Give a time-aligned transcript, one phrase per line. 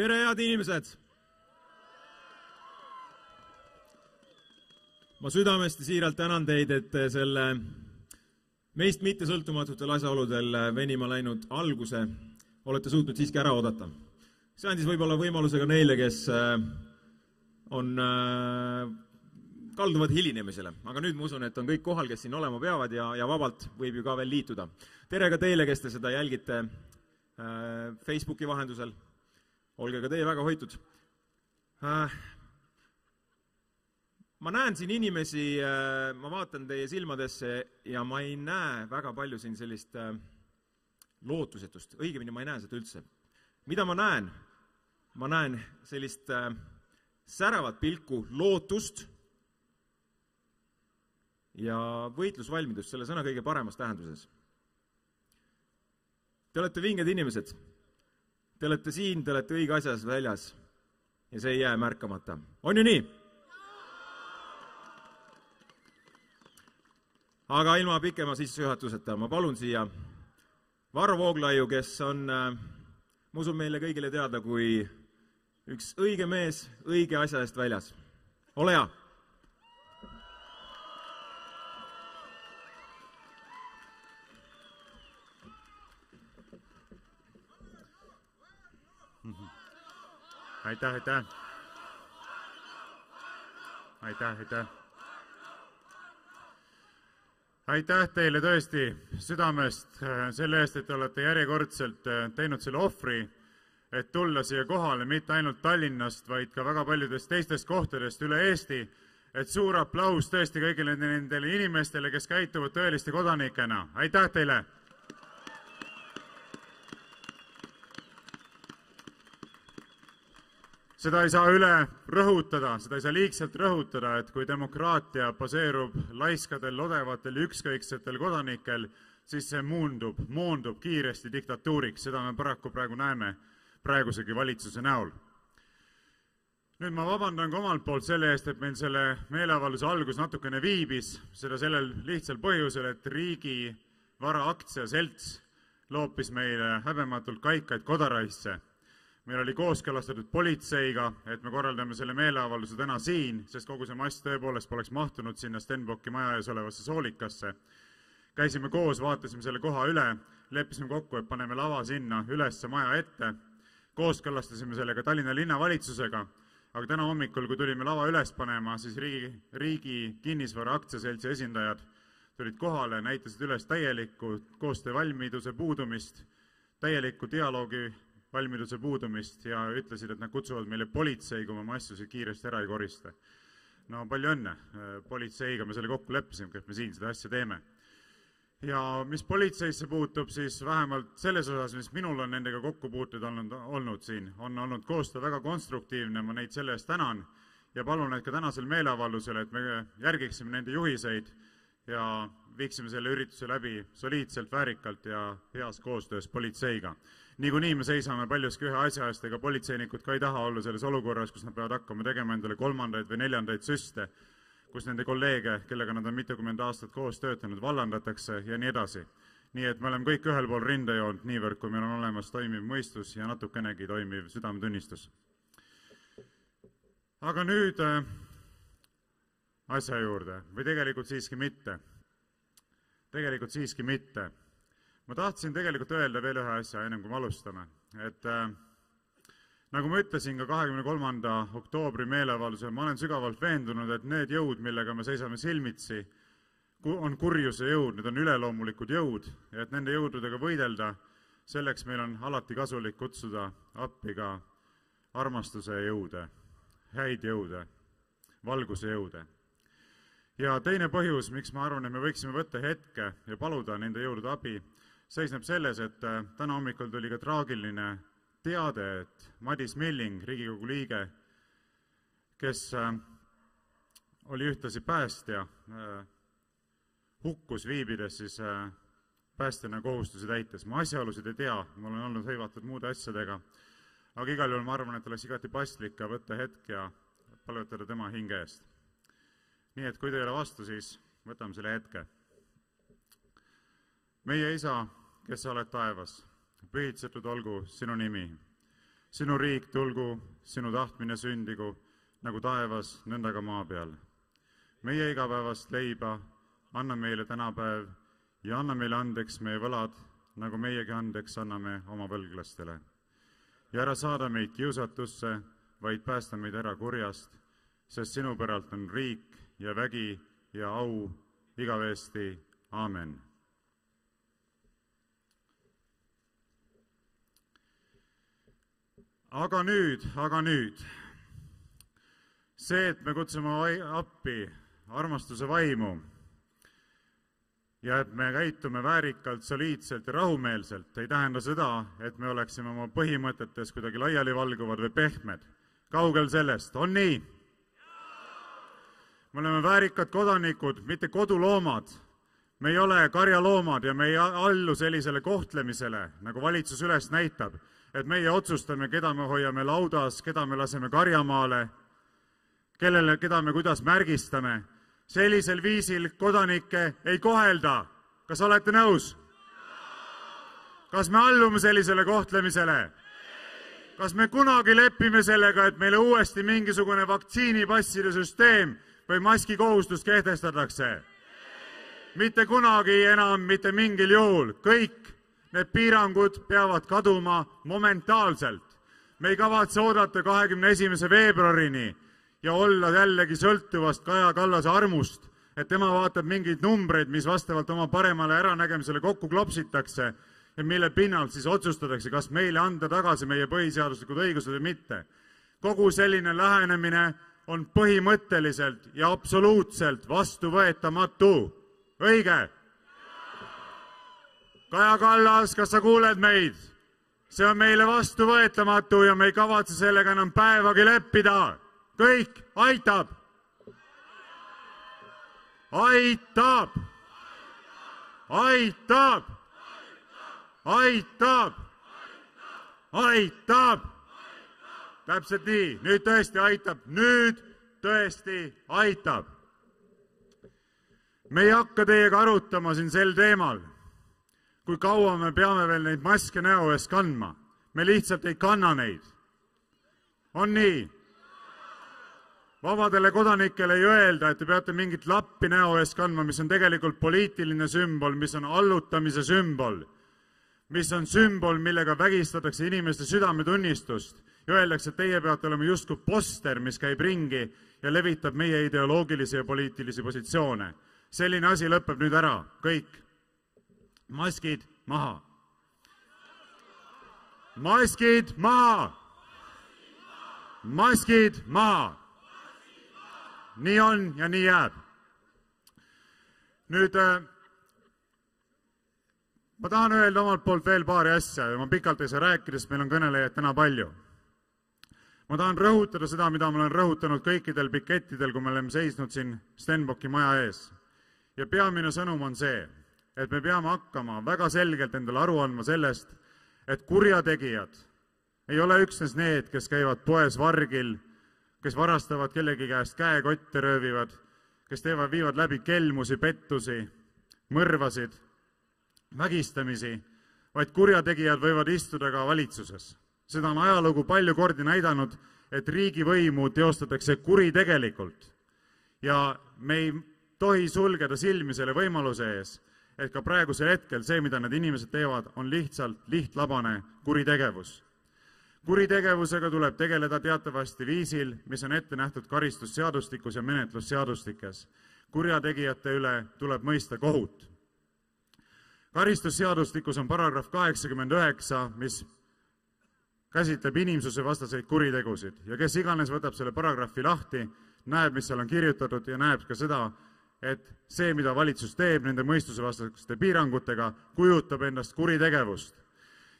[0.00, 0.86] tere, head inimesed!
[5.20, 7.42] ma südamest ja siiralt tänan teid, et te selle
[8.80, 12.00] meist mittesõltumatutel asjaoludel venima läinud alguse
[12.64, 13.90] olete suutnud siiski ära oodata.
[14.56, 16.56] see andis võib-olla võimaluse ka neile, kes äh,
[17.76, 18.88] on, äh,
[19.76, 23.10] kalduvad hilinemisele, aga nüüd ma usun, et on kõik kohal, kes siin olema peavad ja,
[23.20, 24.68] ja vabalt võib ju ka veel liituda.
[25.12, 28.96] tere ka teile, kes te seda jälgite äh, Facebooki vahendusel
[29.80, 30.74] olge ka teie väga hoitud.
[31.80, 32.16] Äh,
[34.44, 37.52] ma näen siin inimesi, äh, ma vaatan teie silmadesse
[37.88, 40.12] ja ma ei näe väga palju siin sellist äh,
[41.24, 43.02] lootusetust, õigemini ma ei näe seda üldse.
[43.66, 44.30] mida ma näen?
[45.14, 46.28] ma näen sellist
[47.26, 49.02] säravat pilku lootust
[51.58, 51.76] ja
[52.14, 54.28] võitlusvalmidust selle sõna kõige paremas tähenduses.
[56.54, 57.50] Te olete vinged inimesed
[58.60, 60.50] Te olete siin, te olete õige asjas väljas
[61.32, 62.36] ja see ei jää märkamata.
[62.62, 63.00] on ju nii?
[67.48, 69.86] aga ilma pikema sissejuhatuseta ma palun siia
[70.94, 72.52] Varro Vooglaiu, kes on, äh,
[73.32, 74.84] ma usun, meile kõigile teada kui
[75.70, 77.94] üks õige mees õige asja eest väljas.
[78.56, 78.88] ole hea
[90.64, 91.24] aitäh, aitäh.
[94.02, 94.66] aitäh, aitäh.
[97.66, 98.86] aitäh teile tõesti
[99.18, 103.20] südamest äh, selle eest, et te olete järjekordselt äh, teinud selle ohvri
[103.92, 108.88] et tulla siia kohale mitte ainult Tallinnast, vaid ka väga paljudest teistest kohtadest üle Eesti.
[109.34, 114.64] et suur aplaus tõesti kõigile nendele inimestele, kes käituvad tõeliste kodanikena, aitäh teile!
[121.00, 121.70] Seda ei saa üle
[122.12, 128.84] rõhutada, seda ei saa liigselt rõhutada, et kui demokraatia baseerub laiskadel, odevatel ja ükskõiksetel kodanikel,
[129.24, 133.34] siis see muundub, moondub kiiresti diktatuuriks, seda me paraku praegu näeme
[133.82, 135.10] praegusegi valitsuse näol.
[136.80, 141.18] nüüd ma vabandan ka omalt poolt selle eest, et meil selle meeleavalduse algus natukene viibis,
[141.32, 143.74] seda sellel lihtsal põhjusel, et riigi
[144.20, 145.40] vara aktsiaselts
[145.90, 148.60] loopis meile häbematult kaikaid kodaraisse
[149.30, 154.24] meil oli kooskõlastatud politseiga, et me korraldame selle meeleavalduse täna siin, sest kogu see mass
[154.24, 157.54] tõepoolest poleks mahtunud sinna Stenbocki maja ees olevasse soolikasse.
[158.34, 160.16] käisime koos, vaatasime selle koha üle,
[160.50, 163.34] leppisime kokku, et paneme lava sinna ülesse maja ette,
[163.94, 166.26] kooskõlastasime selle ka Tallinna linnavalitsusega,
[166.74, 171.86] aga täna hommikul, kui tulime lava üles panema, siis riigi, riigi kinnisvara aktsiaseltsi esindajad
[172.36, 176.24] tulid kohale, näitasid üles täielikku koostöövalmiduse puudumist,
[176.80, 177.92] täielikku dialoogi
[178.32, 182.62] valmiduse puudumist ja ütlesid, et nad kutsuvad meile politsei, kui me oma asjusid kiiresti ära
[182.62, 183.12] ei korista.
[183.90, 184.54] no palju õnne,
[185.08, 187.60] politseiga me selle kokku leppisime, et me siin seda asja teeme.
[188.62, 194.02] ja mis politseisse puutub, siis vähemalt selles osas, mis minul on nendega kokkupuuted olnud, olnud
[194.02, 197.24] siin, on olnud koostöö väga konstruktiivne, ma neid selle eest tänan
[197.74, 199.60] ja palun, et ka tänasel meeleavaldusel, et me
[200.02, 201.30] järgiksime nende juhiseid
[201.86, 206.94] ja viiksime selle ürituse läbi soliidselt, väärikalt ja heas koostöös politseiga
[207.40, 211.32] niikuinii me seisame paljuski ühe asja eest, ega politseinikud ka ei taha olla selles olukorras,
[211.32, 214.08] kus nad peavad hakkama tegema endale kolmandaid või neljandaid süste,
[214.72, 219.06] kus nende kolleege, kellega nad on mitukümmend aastat koos töötanud, vallandatakse ja nii edasi.
[219.52, 223.16] nii et me oleme kõik ühel pool rindejoont, niivõrd kui meil on olemas toimiv mõistus
[223.16, 225.08] ja natukenegi toimiv südametunnistus.
[227.20, 228.04] aga nüüd äh,
[229.68, 231.78] asja juurde või tegelikult siiski mitte.
[233.10, 234.30] Tegelikult siiski mitte
[235.10, 237.64] ma tahtsin tegelikult öelda veel ühe asja, ennem kui me alustame,
[238.06, 238.44] et äh,
[239.74, 244.62] nagu ma ütlesin ka kahekümne kolmanda oktoobri meeleavaldusel, ma olen sügavalt veendunud, et need jõud,
[244.62, 245.98] millega me seisame silmitsi,
[246.86, 250.92] on kurjuse jõud, need on üleloomulikud jõud ja et nende jõududega võidelda,
[251.42, 253.50] selleks meil on alati kasulik kutsuda
[253.82, 254.36] appi ka
[255.18, 256.22] armastuse jõude,
[256.94, 257.66] häid jõude,
[258.46, 259.26] valguse jõude.
[260.40, 264.30] Ja teine põhjus, miks ma arvan, et me võiksime võtta hetke ja paluda nende jõudude
[264.32, 264.56] abi,
[265.10, 267.88] seisneb selles, et äh, täna hommikul tuli ka traagiline
[268.44, 271.02] teade, et Madis Milling, Riigikogu liige,
[272.40, 272.92] kes äh,
[274.32, 276.00] oli ühtlasi päästja, äh,
[277.24, 278.38] hukkus viibides siis
[279.36, 280.64] päästjana kohustusi täites.
[280.66, 283.36] ma asjaolusid ei tea, ma olen olnud hõivatud muude asjadega,
[284.14, 286.88] aga igal juhul ma arvan, et oleks igati paslik ka võtta hetk ja
[287.44, 288.69] palvetada tema hinge eest.
[289.76, 292.06] Nii et kui te ei ole vastu, siis võtame selle hetke.
[294.24, 294.86] meie isa
[295.30, 296.12] kes sa oled taevas,
[296.72, 298.24] pühitsetud olgu sinu nimi.
[299.10, 301.76] sinu riik tulgu, sinu tahtmine sündigu
[302.22, 303.92] nagu taevas, nõnda ka maa peal.
[304.82, 306.18] meie igapäevast leiba
[306.72, 307.86] anna meile tänapäev
[308.42, 309.94] ja anna meile andeks meie võlad,
[310.36, 312.80] nagu meiegi andeks anname oma võlglastele.
[313.72, 315.40] ja ära saada meid kiusatusse,
[315.80, 317.38] vaid päästa meid ära kurjast,
[317.88, 320.20] sest sinu päralt on riik ja vägi
[320.52, 321.10] ja au
[321.56, 322.38] igavesti,
[322.72, 323.18] aamen
[329.30, 330.80] aga nüüd, aga nüüd,
[332.58, 333.52] see, et me kutsume
[333.94, 334.42] appi
[334.90, 335.92] armastuse vaimu
[337.86, 342.88] ja et me käitume väärikalt, soliidselt ja rahumeelselt, ei tähenda seda, et me oleksime oma
[342.92, 345.46] põhimõtetes kuidagi laialivalguvad või pehmed.
[345.90, 347.22] kaugel sellest, on nii?
[349.32, 351.88] Me oleme väärikad kodanikud, mitte koduloomad.
[352.58, 357.54] me ei ole karjaloomad ja me ei allu sellisele kohtlemisele, nagu valitsus üles näitab
[357.94, 361.68] et meie otsustame, keda me hoiame laudas, keda me laseme karjamaale,
[362.78, 364.62] kellele, keda me kuidas märgistame.
[365.06, 367.86] sellisel viisil kodanikke ei kohelda.
[368.26, 369.16] kas olete nõus?
[370.90, 372.90] kas me allume sellisele kohtlemisele?
[373.98, 378.78] kas me kunagi lepime sellega, et meile uuesti mingisugune vaktsiinipasside süsteem
[379.10, 381.02] või maskikohustus kehtestatakse?
[382.14, 385.10] mitte kunagi enam, mitte mingil juhul, kõik
[385.50, 388.62] Need piirangud peavad kaduma momentaalselt.
[389.18, 391.96] me ei kavatse oodata kahekümne esimese veebruarini
[392.42, 395.26] ja olla jällegi sõltuvast Kaja Kallase armust,
[395.56, 400.14] et tema vaatab mingeid numbreid, mis vastavalt oma paremale äranägemisele kokku klopsitakse
[400.56, 405.04] ja mille pinnalt siis otsustatakse, kas meile anda tagasi meie põhiseaduslikud õigused või mitte.
[405.60, 407.14] kogu selline lähenemine
[407.50, 411.50] on põhimõtteliselt ja absoluutselt vastuvõetamatu.
[412.00, 412.48] õige?
[414.70, 416.54] Kaja Kallas, kas sa kuuled meid?
[417.30, 421.56] see on meile vastuvõetamatu ja me ei kavatse sellega enam päevagi leppida.
[421.98, 423.10] kõik aitab.
[425.72, 426.70] aitab.
[428.28, 429.24] aitab.
[430.64, 431.54] aitab.
[432.92, 433.99] aitab.
[435.10, 437.42] Täpselt nii, nüüd tõesti aitab, nüüd
[437.82, 439.26] tõesti aitab.
[441.30, 443.60] me ei hakka teiega arutama siin sel teemal
[444.70, 447.34] kui kaua me peame veel neid maske näo ees kandma.
[447.74, 449.02] me lihtsalt ei kanna neid.
[450.34, 450.88] on nii?
[452.62, 457.00] vabadele kodanikele ei öelda, et te peate mingit lappi näo ees kandma, mis on tegelikult
[457.00, 459.82] poliitiline sümbol, mis on allutamise sümbol,
[460.68, 466.58] mis on sümbol, millega vägistatakse inimeste südametunnistust ja öeldakse, et teie peate olema justkui poster,
[466.60, 467.44] mis käib ringi
[467.82, 470.74] ja levitab meie ideoloogilisi ja poliitilisi positsioone.
[471.10, 472.86] selline asi lõpeb nüüd ära, kõik
[474.08, 475.22] maskid maha.
[477.56, 478.92] maskid maha.
[480.62, 481.96] maskid maha.
[483.56, 484.72] nii on ja nii jääb.
[486.68, 487.22] nüüd äh,
[489.58, 492.70] ma tahan öelda omalt poolt veel paari asja ja ma pikalt ei saa rääkida, sest
[492.70, 493.90] meil on kõnelejaid täna palju.
[495.30, 499.38] Ma tahan rõhutada seda, mida ma olen rõhutanud kõikidel pikettidel, kui me oleme seisnud siin
[499.56, 500.72] Stenbocki maja ees.
[501.36, 502.66] ja peamine sõnum on see
[503.16, 506.08] et me peame hakkama väga selgelt endale aru andma sellest,
[506.68, 507.74] et kurjategijad
[508.50, 510.96] ei ole üksnes need, kes käivad poes vargil,
[511.62, 514.10] kes varastavad kellegi käest käekotte, röövivad,
[514.68, 516.80] kes teevad, viivad läbi kelmusi, pettusi,
[517.54, 518.14] mõrvasid,
[519.18, 519.92] vägistamisi,
[520.54, 522.94] vaid kurjategijad võivad istuda ka valitsuses.
[523.30, 525.14] Seda on ajalugu palju kordi näidanud,
[525.52, 528.32] et riigivõimu teostatakse kuritegelikult
[529.02, 529.92] ja me ei
[530.38, 532.58] tohi sulgeda silmi selle võimaluse ees
[533.00, 537.82] et ka praegusel hetkel see, mida need inimesed teevad, on lihtsalt lihtlabane kuritegevus.
[538.66, 544.68] kuritegevusega tuleb tegeleda teatavasti viisil, mis on ette nähtud karistusseadustikus ja menetlusseadustikes.
[545.10, 547.48] kurjategijate üle tuleb mõista kohut.
[548.92, 552.04] karistusseadustikus on paragrahv kaheksakümmend üheksa, mis
[553.32, 557.44] käsitleb inimsusevastaseid kuritegusid ja kes iganes võtab selle paragrahvi lahti,
[557.86, 559.84] näeb, mis seal on kirjutatud ja näeb ka seda,
[560.42, 565.74] et see, mida valitsus teeb nende mõistusevastaste piirangutega, kujutab endast kuritegevust.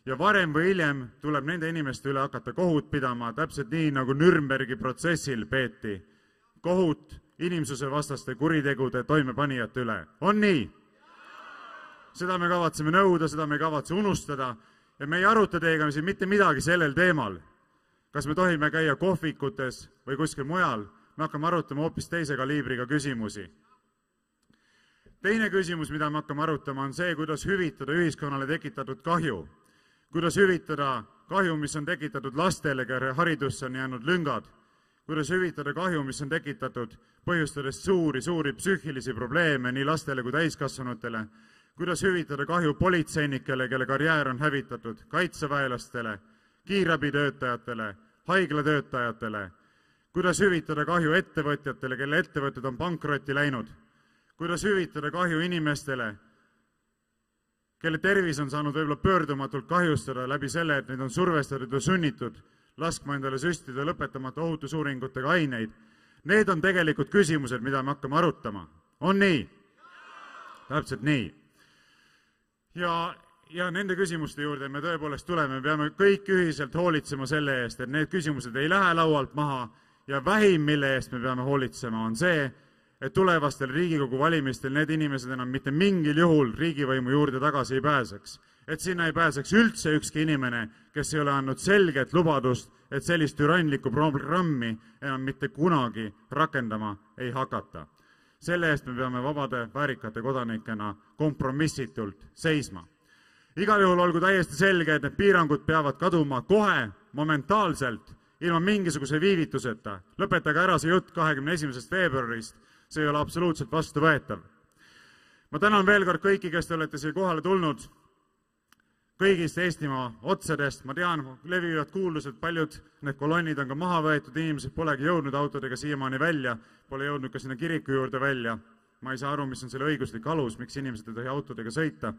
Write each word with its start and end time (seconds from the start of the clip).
ja 0.06 0.16
varem 0.18 0.52
või 0.52 0.70
hiljem 0.70 1.02
tuleb 1.20 1.44
nende 1.44 1.68
inimeste 1.68 2.08
üle 2.08 2.20
hakata 2.20 2.52
kohut 2.52 2.90
pidama, 2.90 3.32
täpselt 3.32 3.70
nii, 3.70 3.90
nagu 3.90 4.14
Nürnbergi 4.14 4.76
protsessil 4.76 5.46
peeti 5.46 6.00
kohut 6.60 7.20
inimsusevastaste 7.38 8.34
kuritegude 8.34 9.04
toimepanijate 9.04 9.80
üle. 9.80 10.06
on 10.20 10.40
nii? 10.40 10.70
seda 12.12 12.38
me 12.38 12.48
kavatseme 12.48 12.90
nõuda, 12.90 13.28
seda 13.28 13.46
me 13.46 13.54
ei 13.54 13.60
kavatse 13.60 13.94
unustada 13.94 14.56
ja 15.00 15.06
me 15.06 15.18
ei 15.18 15.24
aruta 15.24 15.60
teiega 15.60 15.90
siin 15.90 16.04
mitte 16.04 16.26
midagi 16.26 16.60
sellel 16.60 16.92
teemal, 16.94 17.38
kas 18.12 18.26
me 18.26 18.34
tohime 18.34 18.70
käia 18.70 18.96
kohvikutes 18.96 19.88
või 20.06 20.16
kuskil 20.16 20.44
mujal, 20.44 20.86
me 21.16 21.24
hakkame 21.24 21.46
arutama 21.46 21.88
hoopis 21.88 22.08
teise 22.08 22.36
kaliibriga 22.36 22.86
küsimusi 22.86 23.48
teine 25.22 25.50
küsimus, 25.50 25.90
mida 25.90 26.10
me 26.10 26.20
hakkame 26.20 26.42
arutama, 26.42 26.84
on 26.88 26.94
see, 26.96 27.14
kuidas 27.16 27.44
hüvitada 27.46 27.92
ühiskonnale 27.92 28.46
tekitatud 28.48 29.02
kahju. 29.04 29.48
kuidas 30.12 30.36
hüvitada 30.36 31.04
kahju, 31.28 31.56
mis 31.56 31.76
on 31.76 31.84
tekitatud 31.84 32.36
lastele, 32.36 32.86
kelle 32.86 33.12
haridusse 33.12 33.66
on 33.66 33.74
jäänud 33.74 34.04
lüngad. 34.04 34.44
kuidas 35.06 35.30
hüvitada 35.30 35.74
kahju, 35.74 36.04
mis 36.04 36.22
on 36.22 36.28
tekitatud, 36.28 36.96
põhjustades 37.26 37.84
suuri-suuri 37.84 38.52
psüühilisi 38.52 39.14
probleeme 39.14 39.72
nii 39.72 39.84
lastele 39.84 40.22
kui 40.22 40.32
täiskasvanutele. 40.32 41.26
Kuidas 41.76 42.02
hüvitada 42.02 42.46
kahju 42.46 42.74
politseinikele, 42.74 43.68
kelle 43.68 43.86
karjäär 43.86 44.28
on 44.28 44.38
hävitatud, 44.38 44.98
kaitseväelastele, 45.08 46.18
kiirabitöötajatele, 46.64 47.96
haiglatöötajatele. 48.26 49.50
kuidas 50.12 50.40
hüvitada 50.40 50.84
kahju 50.84 51.12
ettevõtjatele, 51.12 51.96
kelle 51.96 52.18
ettevõtted 52.18 52.64
on 52.64 52.76
pankrotti 52.76 53.34
läinud 53.34 53.66
kuidas 54.40 54.62
hüvitada 54.64 55.10
kahju 55.12 55.42
inimestele, 55.44 56.14
kelle 57.80 57.98
tervis 58.00 58.38
on 58.40 58.48
saanud 58.48 58.72
võib-olla 58.72 58.96
pöördumatult 58.96 59.66
kahjustada 59.68 60.24
läbi 60.28 60.48
selle, 60.48 60.78
et 60.80 60.88
neid 60.88 61.02
on 61.04 61.12
survestatud 61.12 61.72
ja 61.76 61.80
sunnitud 61.84 62.38
laskma 62.80 63.18
endale 63.18 63.36
süstida 63.38 63.84
lõpetamata 63.84 64.40
ohutusuuringutega 64.40 65.34
aineid. 65.36 65.74
Need 66.24 66.48
on 66.48 66.64
tegelikult 66.64 67.12
küsimused, 67.12 67.60
mida 67.60 67.82
me 67.82 67.92
hakkame 67.92 68.16
arutama. 68.16 68.64
on 69.00 69.18
nii? 69.18 69.44
täpselt 70.68 71.02
nii. 71.02 71.28
Ja, 72.74 73.14
ja 73.50 73.70
nende 73.70 73.96
küsimuste 73.98 74.42
juurde 74.42 74.68
me 74.68 74.82
tõepoolest 74.84 75.26
tuleme, 75.26 75.58
me 75.58 75.62
peame 75.64 75.90
kõik 75.98 76.28
ühiselt 76.30 76.74
hoolitsema 76.74 77.26
selle 77.26 77.62
eest, 77.64 77.80
et 77.80 77.90
need 77.90 78.10
küsimused 78.12 78.56
ei 78.56 78.68
lähe 78.70 78.94
laualt 78.94 79.34
maha 79.34 79.68
ja 80.08 80.24
vähim, 80.24 80.62
mille 80.66 80.94
eest 80.96 81.12
me 81.12 81.20
peame 81.22 81.46
hoolitsema, 81.46 82.04
on 82.06 82.16
see, 82.16 82.50
et 83.00 83.14
tulevastel 83.14 83.72
Riigikogu 83.72 84.18
valimistel 84.18 84.74
need 84.76 84.90
inimesed 84.92 85.32
enam 85.32 85.48
mitte 85.48 85.72
mingil 85.72 86.18
juhul 86.20 86.52
riigivõimu 86.58 87.10
juurde 87.10 87.40
tagasi 87.40 87.78
ei 87.78 87.80
pääseks. 87.80 88.40
et 88.70 88.80
sinna 88.80 89.06
ei 89.06 89.12
pääseks 89.12 89.52
üldse 89.52 89.90
ükski 89.96 90.22
inimene, 90.22 90.68
kes 90.94 91.14
ei 91.14 91.20
ole 91.20 91.32
andnud 91.32 91.58
selget 91.58 92.12
lubadust, 92.14 92.70
et 92.90 93.02
sellist 93.02 93.36
türannlikku 93.36 93.90
programmi 93.90 94.78
enam 95.02 95.20
mitte 95.20 95.48
kunagi 95.48 96.14
rakendama 96.30 96.96
ei 97.18 97.30
hakata. 97.30 97.86
Selle 98.40 98.70
eest 98.70 98.86
me 98.86 98.94
peame 98.96 99.22
vabade, 99.22 99.68
väärikate 99.74 100.22
kodanikena 100.22 100.94
kompromissitult 101.16 102.26
seisma. 102.34 102.86
igal 103.56 103.80
juhul 103.80 103.98
olgu 103.98 104.20
täiesti 104.20 104.54
selge, 104.54 104.94
et 104.94 105.02
need 105.02 105.16
piirangud 105.16 105.66
peavad 105.66 105.98
kaduma 105.98 106.42
kohe, 106.42 106.88
momentaalselt, 107.12 108.14
ilma 108.40 108.60
mingisuguse 108.60 109.20
viivituseta. 109.20 110.00
lõpetage 110.18 110.58
ära 110.58 110.78
see 110.78 110.90
jutt 110.90 111.10
kahekümne 111.10 111.52
esimesest 111.52 111.90
veebruarist 111.90 112.56
see 112.90 113.04
ei 113.04 113.08
ole 113.08 113.18
absoluutselt 113.18 113.70
vastuvõetav. 113.72 114.40
ma 115.50 115.58
tänan 115.58 115.86
veel 115.86 116.04
kord 116.04 116.22
kõiki, 116.22 116.50
kes 116.50 116.66
te 116.66 116.74
olete 116.74 116.98
siia 116.98 117.12
kohale 117.12 117.42
tulnud, 117.42 117.78
kõigist 119.20 119.58
Eestimaa 119.60 120.06
otsadest, 120.32 120.86
ma 120.88 120.94
tean, 120.96 121.22
levivad 121.44 121.90
kuuldused, 121.92 122.38
paljud 122.40 122.78
need 123.04 123.18
kolonnid 123.20 123.58
on 123.60 123.68
ka 123.68 123.76
maha 123.76 124.00
võetud, 124.06 124.36
inimesed 124.36 124.72
polegi 124.72 125.04
jõudnud 125.04 125.36
autodega 125.36 125.76
siiamaani 125.76 126.20
välja, 126.20 126.56
pole 126.88 127.08
jõudnud 127.08 127.32
ka 127.32 127.42
sinna 127.42 127.56
kiriku 127.60 127.92
juurde 127.92 128.20
välja. 128.20 128.58
ma 129.00 129.12
ei 129.12 129.18
saa 129.18 129.32
aru, 129.32 129.46
mis 129.46 129.62
on 129.64 129.70
selle 129.72 129.86
õiguslik 129.88 130.26
alus, 130.28 130.58
miks 130.58 130.76
inimesed 130.76 131.08
ei 131.08 131.14
tohi 131.14 131.28
autodega 131.28 131.70
sõita. 131.70 132.14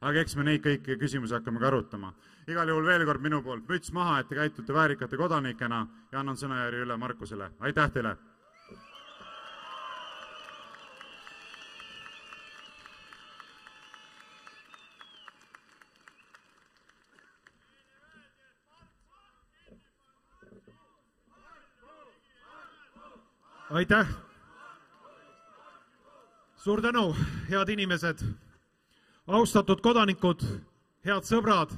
aga 0.00 0.20
eks 0.20 0.36
me 0.36 0.44
neid 0.44 0.60
kõiki 0.64 0.98
küsimusi 1.00 1.34
hakkame 1.34 1.60
ka 1.60 1.66
arutama. 1.66 2.14
igal 2.48 2.68
juhul 2.68 2.86
veel 2.86 3.04
kord 3.04 3.20
minu 3.20 3.42
poolt 3.42 3.68
müts 3.68 3.92
maha, 3.92 4.20
et 4.20 4.28
te 4.28 4.34
käitute 4.34 4.72
väärikate 4.72 5.16
kodanikena 5.16 5.86
ja 6.12 6.20
annan 6.20 6.36
sõnajärje 6.36 6.82
üle 6.82 6.96
Markusele, 6.96 7.50
aitäh 7.60 7.90
teile! 7.90 8.16
Aitäh. 23.70 24.06
suur 26.56 26.82
tänu, 26.82 27.16
head 27.50 27.68
inimesed, 27.68 28.18
austatud 29.26 29.80
kodanikud, 29.80 30.42
head 31.04 31.24
sõbrad. 31.24 31.72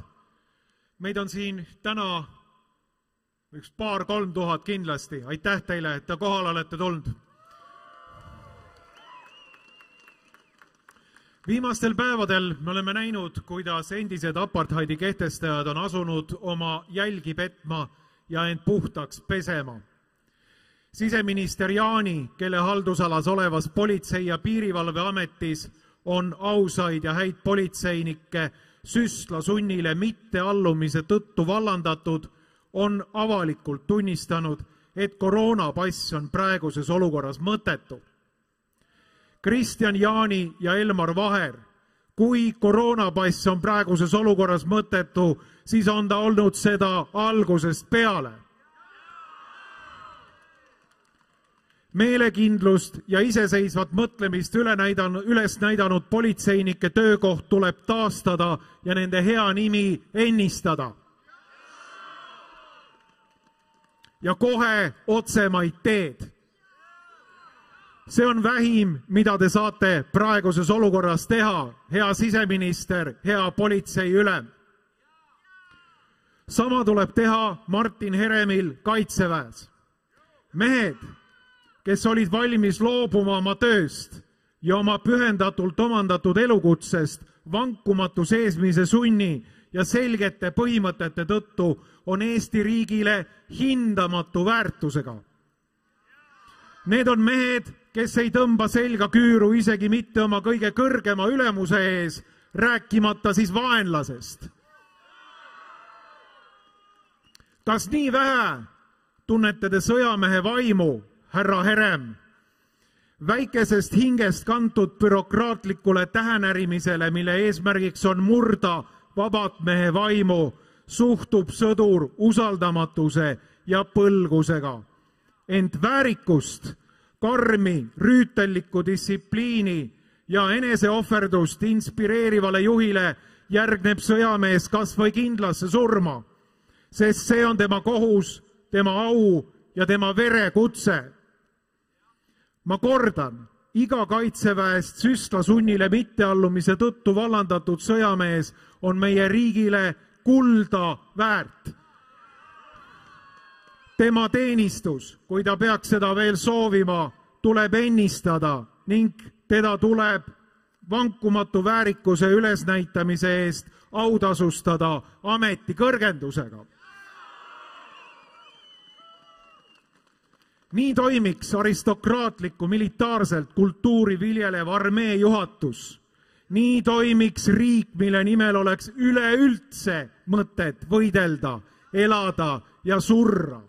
meid 0.99 1.17
on 1.17 1.29
siin 1.29 1.67
täna 1.83 2.25
üks 3.53 3.71
paar-kolm 3.77 4.33
tuhat 4.33 4.65
kindlasti, 4.65 5.23
aitäh 5.25 5.63
teile, 5.63 5.95
et 5.95 6.07
te 6.07 6.17
kohale 6.17 6.49
olete 6.49 6.77
tulnud. 6.77 7.09
viimastel 11.47 11.95
päevadel 11.95 12.55
me 12.61 12.71
oleme 12.71 12.93
näinud, 12.93 13.41
kuidas 13.47 13.93
endised 13.93 14.37
apartheidi 14.37 14.97
kehtestajad 14.97 15.67
on 15.67 15.79
asunud 15.79 16.39
oma 16.41 16.85
jälgi 16.89 17.35
petma 17.35 17.89
ja 18.29 18.47
end 18.47 18.61
puhtaks 18.65 19.21
pesema 19.21 19.81
siseminister 20.97 21.71
Jaani, 21.71 22.31
kelle 22.39 22.57
haldusalas 22.57 23.29
olevas 23.29 23.69
Politsei- 23.69 24.27
ja 24.27 24.39
Piirivalveametis 24.39 25.73
on 26.05 26.37
ausaid 26.39 27.05
ja 27.05 27.13
häid 27.13 27.35
politseinikke 27.45 28.51
süstla 28.85 29.43
sunnile 29.43 29.95
mitteallumise 29.95 31.03
tõttu 31.03 31.47
vallandatud, 31.47 32.27
on 32.73 33.05
avalikult 33.13 33.87
tunnistanud, 33.87 34.61
et 34.97 35.19
koroonapass 35.19 36.13
on 36.13 36.31
praeguses 36.31 36.91
olukorras 36.91 37.41
mõttetu. 37.41 38.01
Kristjan 39.43 40.01
Jaani 40.01 40.57
ja 40.61 40.77
Elmar 40.77 41.15
Vaher, 41.15 41.55
kui 42.17 42.53
koroonapass 42.53 43.47
on 43.47 43.61
praeguses 43.61 44.15
olukorras 44.15 44.65
mõttetu, 44.67 45.43
siis 45.65 45.89
on 45.89 46.09
ta 46.09 46.17
olnud 46.17 46.55
seda 46.55 47.07
algusest 47.13 47.91
peale 47.91 48.46
meelekindlust 51.97 52.99
ja 53.09 53.21
iseseisvat 53.25 53.93
mõtlemist 53.97 54.55
üle 54.61 54.75
näidanud, 54.77 55.25
üles 55.25 55.57
näidanud 55.61 56.11
politseinike 56.11 56.91
töökoht 56.91 57.49
tuleb 57.49 57.85
taastada 57.89 58.59
ja 58.85 58.95
nende 58.95 59.25
hea 59.25 59.53
nimi 59.53 60.03
ennistada. 60.15 60.93
ja 64.23 64.35
kohe 64.35 64.93
otsemaid 65.07 65.75
teed. 65.83 66.21
see 68.09 68.27
on 68.27 68.43
vähim, 68.43 68.99
mida 69.09 69.39
te 69.39 69.49
saate 69.49 70.05
praeguses 70.13 70.71
olukorras 70.71 71.27
teha, 71.27 71.75
hea 71.93 72.15
siseminister, 72.15 73.15
hea 73.25 73.51
politseiülem. 73.51 74.47
sama 76.49 76.85
tuleb 76.85 77.15
teha 77.15 77.57
Martin 77.67 78.15
Heremil 78.15 78.75
Kaitseväes. 78.83 79.71
mehed 80.53 80.97
kes 81.87 82.07
olid 82.11 82.31
valmis 82.33 82.81
loobuma 82.83 83.37
oma 83.39 83.55
tööst 83.55 84.19
ja 84.63 84.81
oma 84.81 84.99
pühendatult 84.99 85.79
omandatud 85.81 86.39
elukutsest 86.43 87.23
vankumatu 87.53 88.25
seesmise 88.27 88.87
sunni 88.91 89.45
ja 89.73 89.85
selgete 89.87 90.51
põhimõtete 90.57 91.27
tõttu 91.31 91.69
on 92.11 92.23
Eesti 92.27 92.63
riigile 92.67 93.17
hindamatu 93.61 94.45
väärtusega. 94.47 95.15
Need 96.87 97.09
on 97.09 97.23
mehed, 97.23 97.71
kes 97.95 98.19
ei 98.19 98.31
tõmba 98.35 98.67
selga 98.71 99.09
küüru 99.11 99.53
isegi 99.59 99.89
mitte 99.91 100.23
oma 100.23 100.43
kõige 100.43 100.73
kõrgema 100.75 101.31
ülemuse 101.31 101.79
ees, 101.79 102.21
rääkimata 102.55 103.35
siis 103.35 103.55
vaenlasest. 103.55 104.51
kas 107.67 107.89
nii 107.91 108.13
vähe 108.15 108.63
tunnete 109.27 109.67
te 109.71 109.81
sõjamehe 109.83 110.39
vaimu 110.43 111.03
härra 111.37 111.63
Herem, 111.63 112.15
väikesest 113.27 113.93
hingest 113.93 114.45
kantud 114.45 114.95
bürokraatlikule 115.01 116.07
tähenärimisele, 116.07 117.11
mille 117.11 117.35
eesmärgiks 117.37 118.07
on 118.07 118.23
murda 118.23 118.85
vabat 119.17 119.59
mehe 119.61 119.91
vaimu, 119.93 120.53
suhtub 120.87 121.51
sõdur 121.53 122.09
usaldamatuse 122.17 123.37
ja 123.67 123.85
põlgusega. 123.85 124.81
ent 125.49 125.83
väärikust, 125.83 126.75
karmi 127.21 127.87
rüütellikku 127.99 128.87
distsipliini 128.87 129.93
ja 130.29 130.51
eneseohverdust 130.51 131.63
inspireerivale 131.63 132.61
juhile 132.61 133.17
järgneb 133.49 133.99
sõjamees 133.99 134.69
kas 134.69 134.97
või 134.99 135.13
kindlasse 135.13 135.69
surma, 135.69 136.23
sest 136.91 137.29
see 137.29 137.47
on 137.47 137.57
tema 137.57 137.81
kohus, 137.81 138.43
tema 138.71 138.91
au 139.05 139.45
ja 139.75 139.87
tema 139.87 140.17
verekutse 140.17 141.16
ma 142.67 142.79
kordan, 142.79 143.49
iga 143.75 144.07
kaitseväest 144.07 145.03
süstlasunnile 145.05 145.89
mitteallumise 145.93 146.77
tõttu 146.81 147.15
vallandatud 147.15 147.83
sõjamees 147.83 148.53
on 148.83 148.99
meie 148.99 149.29
riigile 149.29 149.95
kulda 150.25 150.97
väärt. 151.17 151.75
tema 153.97 154.29
teenistus, 154.29 155.19
kui 155.29 155.45
ta 155.45 155.57
peaks 155.57 155.89
seda 155.89 156.15
veel 156.15 156.37
soovima, 156.37 157.13
tuleb 157.43 157.75
ennistada 157.75 158.65
ning 158.87 159.15
teda 159.49 159.79
tuleb 159.79 160.23
vankumatu 160.91 161.65
väärikuse 161.65 162.27
ülesnäitamise 162.27 163.31
eest 163.45 163.67
autasustada 163.93 165.03
ametikõrgendusega 165.23 166.67
nii 170.77 170.95
toimiks 170.95 171.55
aristokraatlikku 171.55 172.69
militaarselt 172.69 173.53
kultuuri 173.53 174.21
viljelev 174.21 174.69
armee 174.69 175.15
juhatus. 175.15 176.01
nii 176.49 176.83
toimiks 176.83 177.49
riik, 177.49 177.89
mille 177.95 178.25
nimel 178.25 178.57
oleks 178.57 178.93
üleüldse 178.97 180.11
mõtet 180.31 180.85
võidelda, 180.91 181.61
elada 181.93 182.61
ja 182.85 183.01
surra. 183.01 183.61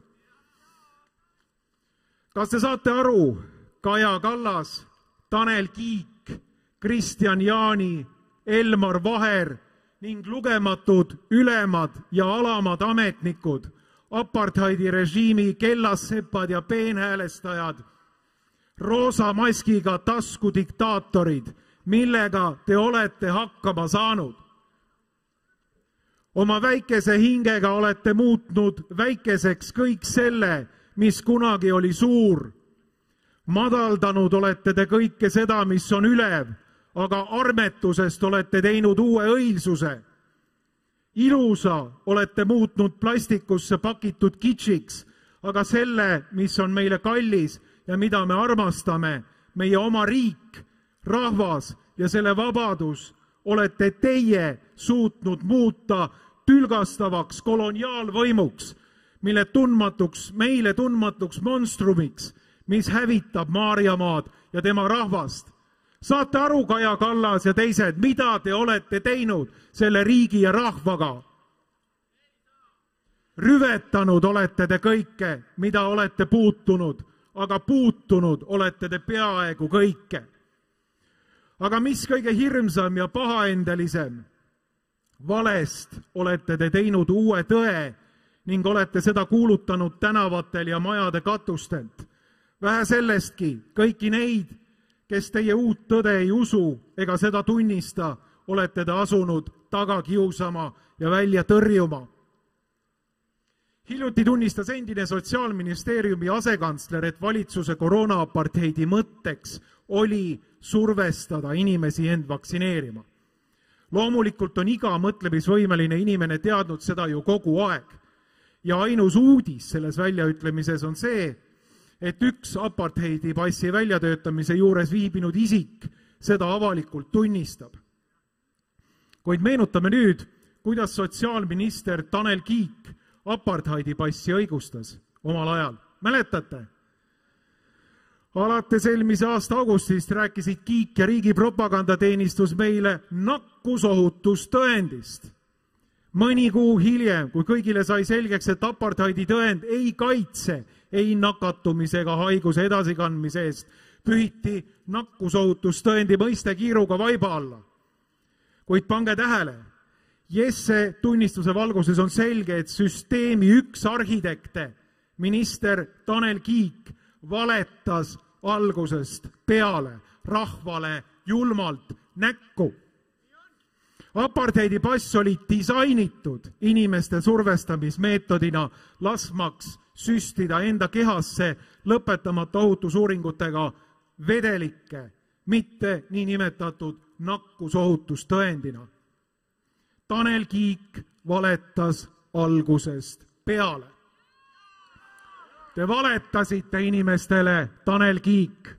kas 2.33 2.49
te 2.49 2.59
saate 2.59 2.91
aru, 2.91 3.37
Kaja 3.81 4.19
Kallas, 4.19 4.87
Tanel 5.29 5.67
Kiik, 5.67 6.41
Kristjan 6.79 7.41
Jaani, 7.41 8.05
Elmar 8.45 9.03
Vaher 9.03 9.57
ning 10.01 10.27
lugematud 10.27 11.15
ülemad 11.31 11.91
ja 12.11 12.25
alamad 12.25 12.81
ametnikud 12.81 13.76
apartheidi 14.11 14.91
režiimi 14.91 15.53
kellassepad 15.53 16.49
ja 16.49 16.61
peenhäälestajad, 16.61 17.75
roosa 18.77 19.33
maskiga 19.33 19.97
taskudiktaatorid, 19.97 21.47
millega 21.85 22.57
te 22.65 22.77
olete 22.77 23.27
hakkama 23.27 23.87
saanud. 23.87 24.35
oma 26.35 26.61
väikese 26.61 27.17
hingega 27.17 27.71
olete 27.71 28.13
muutnud 28.13 28.83
väikeseks 28.97 29.73
kõik 29.73 30.03
selle, 30.03 30.67
mis 30.95 31.21
kunagi 31.21 31.71
oli 31.71 31.93
suur. 31.93 32.51
madaldanud 33.45 34.33
olete 34.33 34.73
te 34.73 34.85
kõike 34.85 35.29
seda, 35.29 35.65
mis 35.65 35.91
on 35.91 36.05
ülev, 36.05 36.47
aga 36.95 37.21
armetusest 37.21 38.23
olete 38.23 38.61
teinud 38.61 38.99
uue 38.99 39.25
õilsuse 39.25 40.06
ilusa 41.17 41.91
olete 42.05 42.45
muutnud 42.45 42.99
plastikusse 42.99 43.77
pakitud 43.77 44.37
kitšiks, 44.37 45.05
aga 45.43 45.63
selle, 45.63 46.23
mis 46.31 46.59
on 46.59 46.71
meile 46.71 46.99
kallis 46.99 47.57
ja 47.87 47.97
mida 47.97 48.25
me 48.25 48.33
armastame, 48.33 49.23
meie 49.55 49.77
oma 49.77 50.05
riik, 50.05 50.61
rahvas 51.05 51.73
ja 51.97 52.09
selle 52.09 52.35
vabadus, 52.35 53.15
olete 53.45 53.91
teie 53.91 54.59
suutnud 54.75 55.43
muuta 55.43 56.09
tülgastavaks 56.45 57.41
koloniaalvõimuks, 57.41 58.75
mille 59.21 59.45
tundmatuks, 59.45 60.31
meile 60.33 60.73
tundmatuks 60.73 61.41
monstrumiks, 61.41 62.33
mis 62.67 62.89
hävitab 62.93 63.49
Maarjamaad 63.49 64.29
ja 64.53 64.61
tema 64.61 64.87
rahvast 64.87 65.56
saate 66.01 66.37
aru, 66.37 66.65
Kaja 66.65 66.97
Kallas 66.97 67.45
ja 67.45 67.53
teised, 67.53 67.97
mida 67.97 68.39
te 68.39 68.53
olete 68.53 68.99
teinud 68.99 69.49
selle 69.71 70.03
riigi 70.03 70.41
ja 70.41 70.51
rahvaga? 70.51 71.23
rüvetanud 73.37 74.23
olete 74.25 74.65
te 74.67 74.79
kõike, 74.81 75.31
mida 75.61 75.83
olete 75.85 76.25
puutunud, 76.25 77.03
aga 77.35 77.59
puutunud 77.59 78.47
olete 78.47 78.89
te 78.89 78.99
peaaegu 78.99 79.69
kõike. 79.69 80.23
aga 81.59 81.79
mis 81.79 82.07
kõige 82.07 82.33
hirmsam 82.33 82.97
ja 82.97 83.07
pahaendelisem, 83.07 84.23
valest 85.27 85.99
olete 86.15 86.57
te 86.57 86.69
teinud 86.69 87.09
uue 87.09 87.43
tõe 87.43 87.93
ning 88.45 88.65
olete 88.65 89.01
seda 89.01 89.25
kuulutanud 89.25 89.99
tänavatel 89.99 90.67
ja 90.67 90.79
majade 90.79 91.21
katustelt. 91.21 92.07
vähe 92.61 92.85
sellestki, 92.85 93.59
kõiki 93.73 94.09
neid, 94.09 94.66
kes 95.07 95.31
teie 95.31 95.53
uut 95.53 95.87
tõde 95.87 96.17
ei 96.19 96.31
usu 96.31 96.93
ega 96.97 97.17
seda 97.17 97.43
tunnista, 97.43 98.15
olete 98.47 98.85
te 98.85 98.91
asunud 98.91 99.49
taga 99.71 100.01
kiusama 100.01 100.71
ja 100.99 101.09
välja 101.09 101.43
tõrjuma. 101.43 102.07
hiljuti 103.89 104.23
tunnistas 104.25 104.69
endine 104.69 105.05
Sotsiaalministeeriumi 105.05 106.29
asekantsler, 106.29 107.05
et 107.05 107.21
valitsuse 107.21 107.75
koroonaaparteidi 107.75 108.85
mõtteks 108.85 109.61
oli 109.87 110.41
survestada 110.59 111.53
inimesi 111.53 112.07
end 112.09 112.27
vaktsineerima. 112.27 113.03
loomulikult 113.91 114.57
on 114.57 114.67
iga 114.67 114.97
mõtlemisvõimeline 114.99 115.99
inimene 115.99 116.37
teadnud 116.37 116.81
seda 116.81 117.07
ju 117.07 117.21
kogu 117.21 117.59
aeg 117.59 117.85
ja 118.63 118.81
ainus 118.81 119.15
uudis 119.15 119.69
selles 119.69 119.97
väljaütlemises 119.97 120.83
on 120.83 120.95
see, 120.95 121.35
et 122.01 122.23
üks 122.23 122.57
apartheidi 122.61 123.33
passi 123.33 123.71
väljatöötamise 123.73 124.53
juures 124.57 124.91
viibinud 124.91 125.35
isik 125.35 125.87
seda 126.19 126.55
avalikult 126.55 127.11
tunnistab. 127.11 127.73
kuid 129.23 129.41
meenutame 129.41 129.89
nüüd, 129.89 130.27
kuidas 130.63 130.95
sotsiaalminister 130.95 132.03
Tanel 132.03 132.41
Kiik 132.41 132.89
apartheidi 133.25 133.95
passi 133.95 134.33
õigustas 134.33 134.99
omal 135.23 135.47
ajal, 135.47 135.73
mäletate? 136.01 136.65
alates 138.35 138.85
eelmise 138.85 139.25
aasta 139.25 139.55
augustist 139.55 140.11
rääkisid 140.11 140.57
Kiik 140.65 140.99
ja 140.99 141.05
riigi 141.05 141.33
propagandateenistus 141.33 142.55
meile 142.55 142.99
nakkusohutustõendist. 143.11 145.31
mõni 146.13 146.51
kuu 146.51 146.77
hiljem, 146.77 147.31
kui 147.31 147.43
kõigile 147.43 147.83
sai 147.83 148.05
selgeks, 148.05 148.47
et 148.49 148.63
apartheidi 148.63 149.25
tõend 149.25 149.63
ei 149.63 149.93
kaitse 149.93 150.65
ei 150.91 151.15
nakatumise 151.15 152.01
ega 152.01 152.15
haiguse 152.15 152.65
edasikandmise 152.65 153.45
eest, 153.45 153.67
pühiti 154.05 154.61
nakkusohutustõendi 154.87 156.17
mõiste 156.17 156.55
kiiruga 156.55 156.97
vaiba 156.97 157.35
alla. 157.35 157.63
kuid 158.65 158.83
pange 158.87 159.15
tähele, 159.15 159.55
Jesse 160.29 160.95
tunnistuse 161.01 161.53
valguses 161.53 161.99
on 161.99 162.09
selge, 162.09 162.57
et 162.57 162.67
süsteemi 162.67 163.47
üks 163.61 163.85
arhitekte, 163.87 164.71
minister 165.17 165.85
Tanel 166.05 166.41
Kiik, 166.43 166.91
valetas 167.29 168.17
algusest 168.43 169.27
peale 169.45 169.99
rahvale 170.25 171.03
julmalt 171.25 171.93
näkku. 172.15 172.75
apartheidi 174.13 174.79
pass 174.79 175.15
oli 175.15 175.37
disainitud 175.49 176.47
inimeste 176.61 177.21
survestamismeetodina, 177.21 178.69
laskmaks 178.99 179.79
süstida 179.97 180.61
enda 180.61 180.87
kehasse 180.87 181.55
lõpetamata 181.85 182.59
ohutusuuringutega 182.59 183.71
vedelikke, 184.27 185.09
mitte 185.45 186.03
niinimetatud 186.09 186.99
nakkusohutustõendina. 187.19 188.87
Tanel 190.07 190.45
Kiik 190.45 191.01
valetas 191.27 192.05
algusest 192.33 193.25
peale. 193.45 193.85
Te 195.75 195.87
valetasite 195.87 196.81
inimestele, 196.81 197.69
Tanel 197.85 198.19
Kiik. 198.19 198.69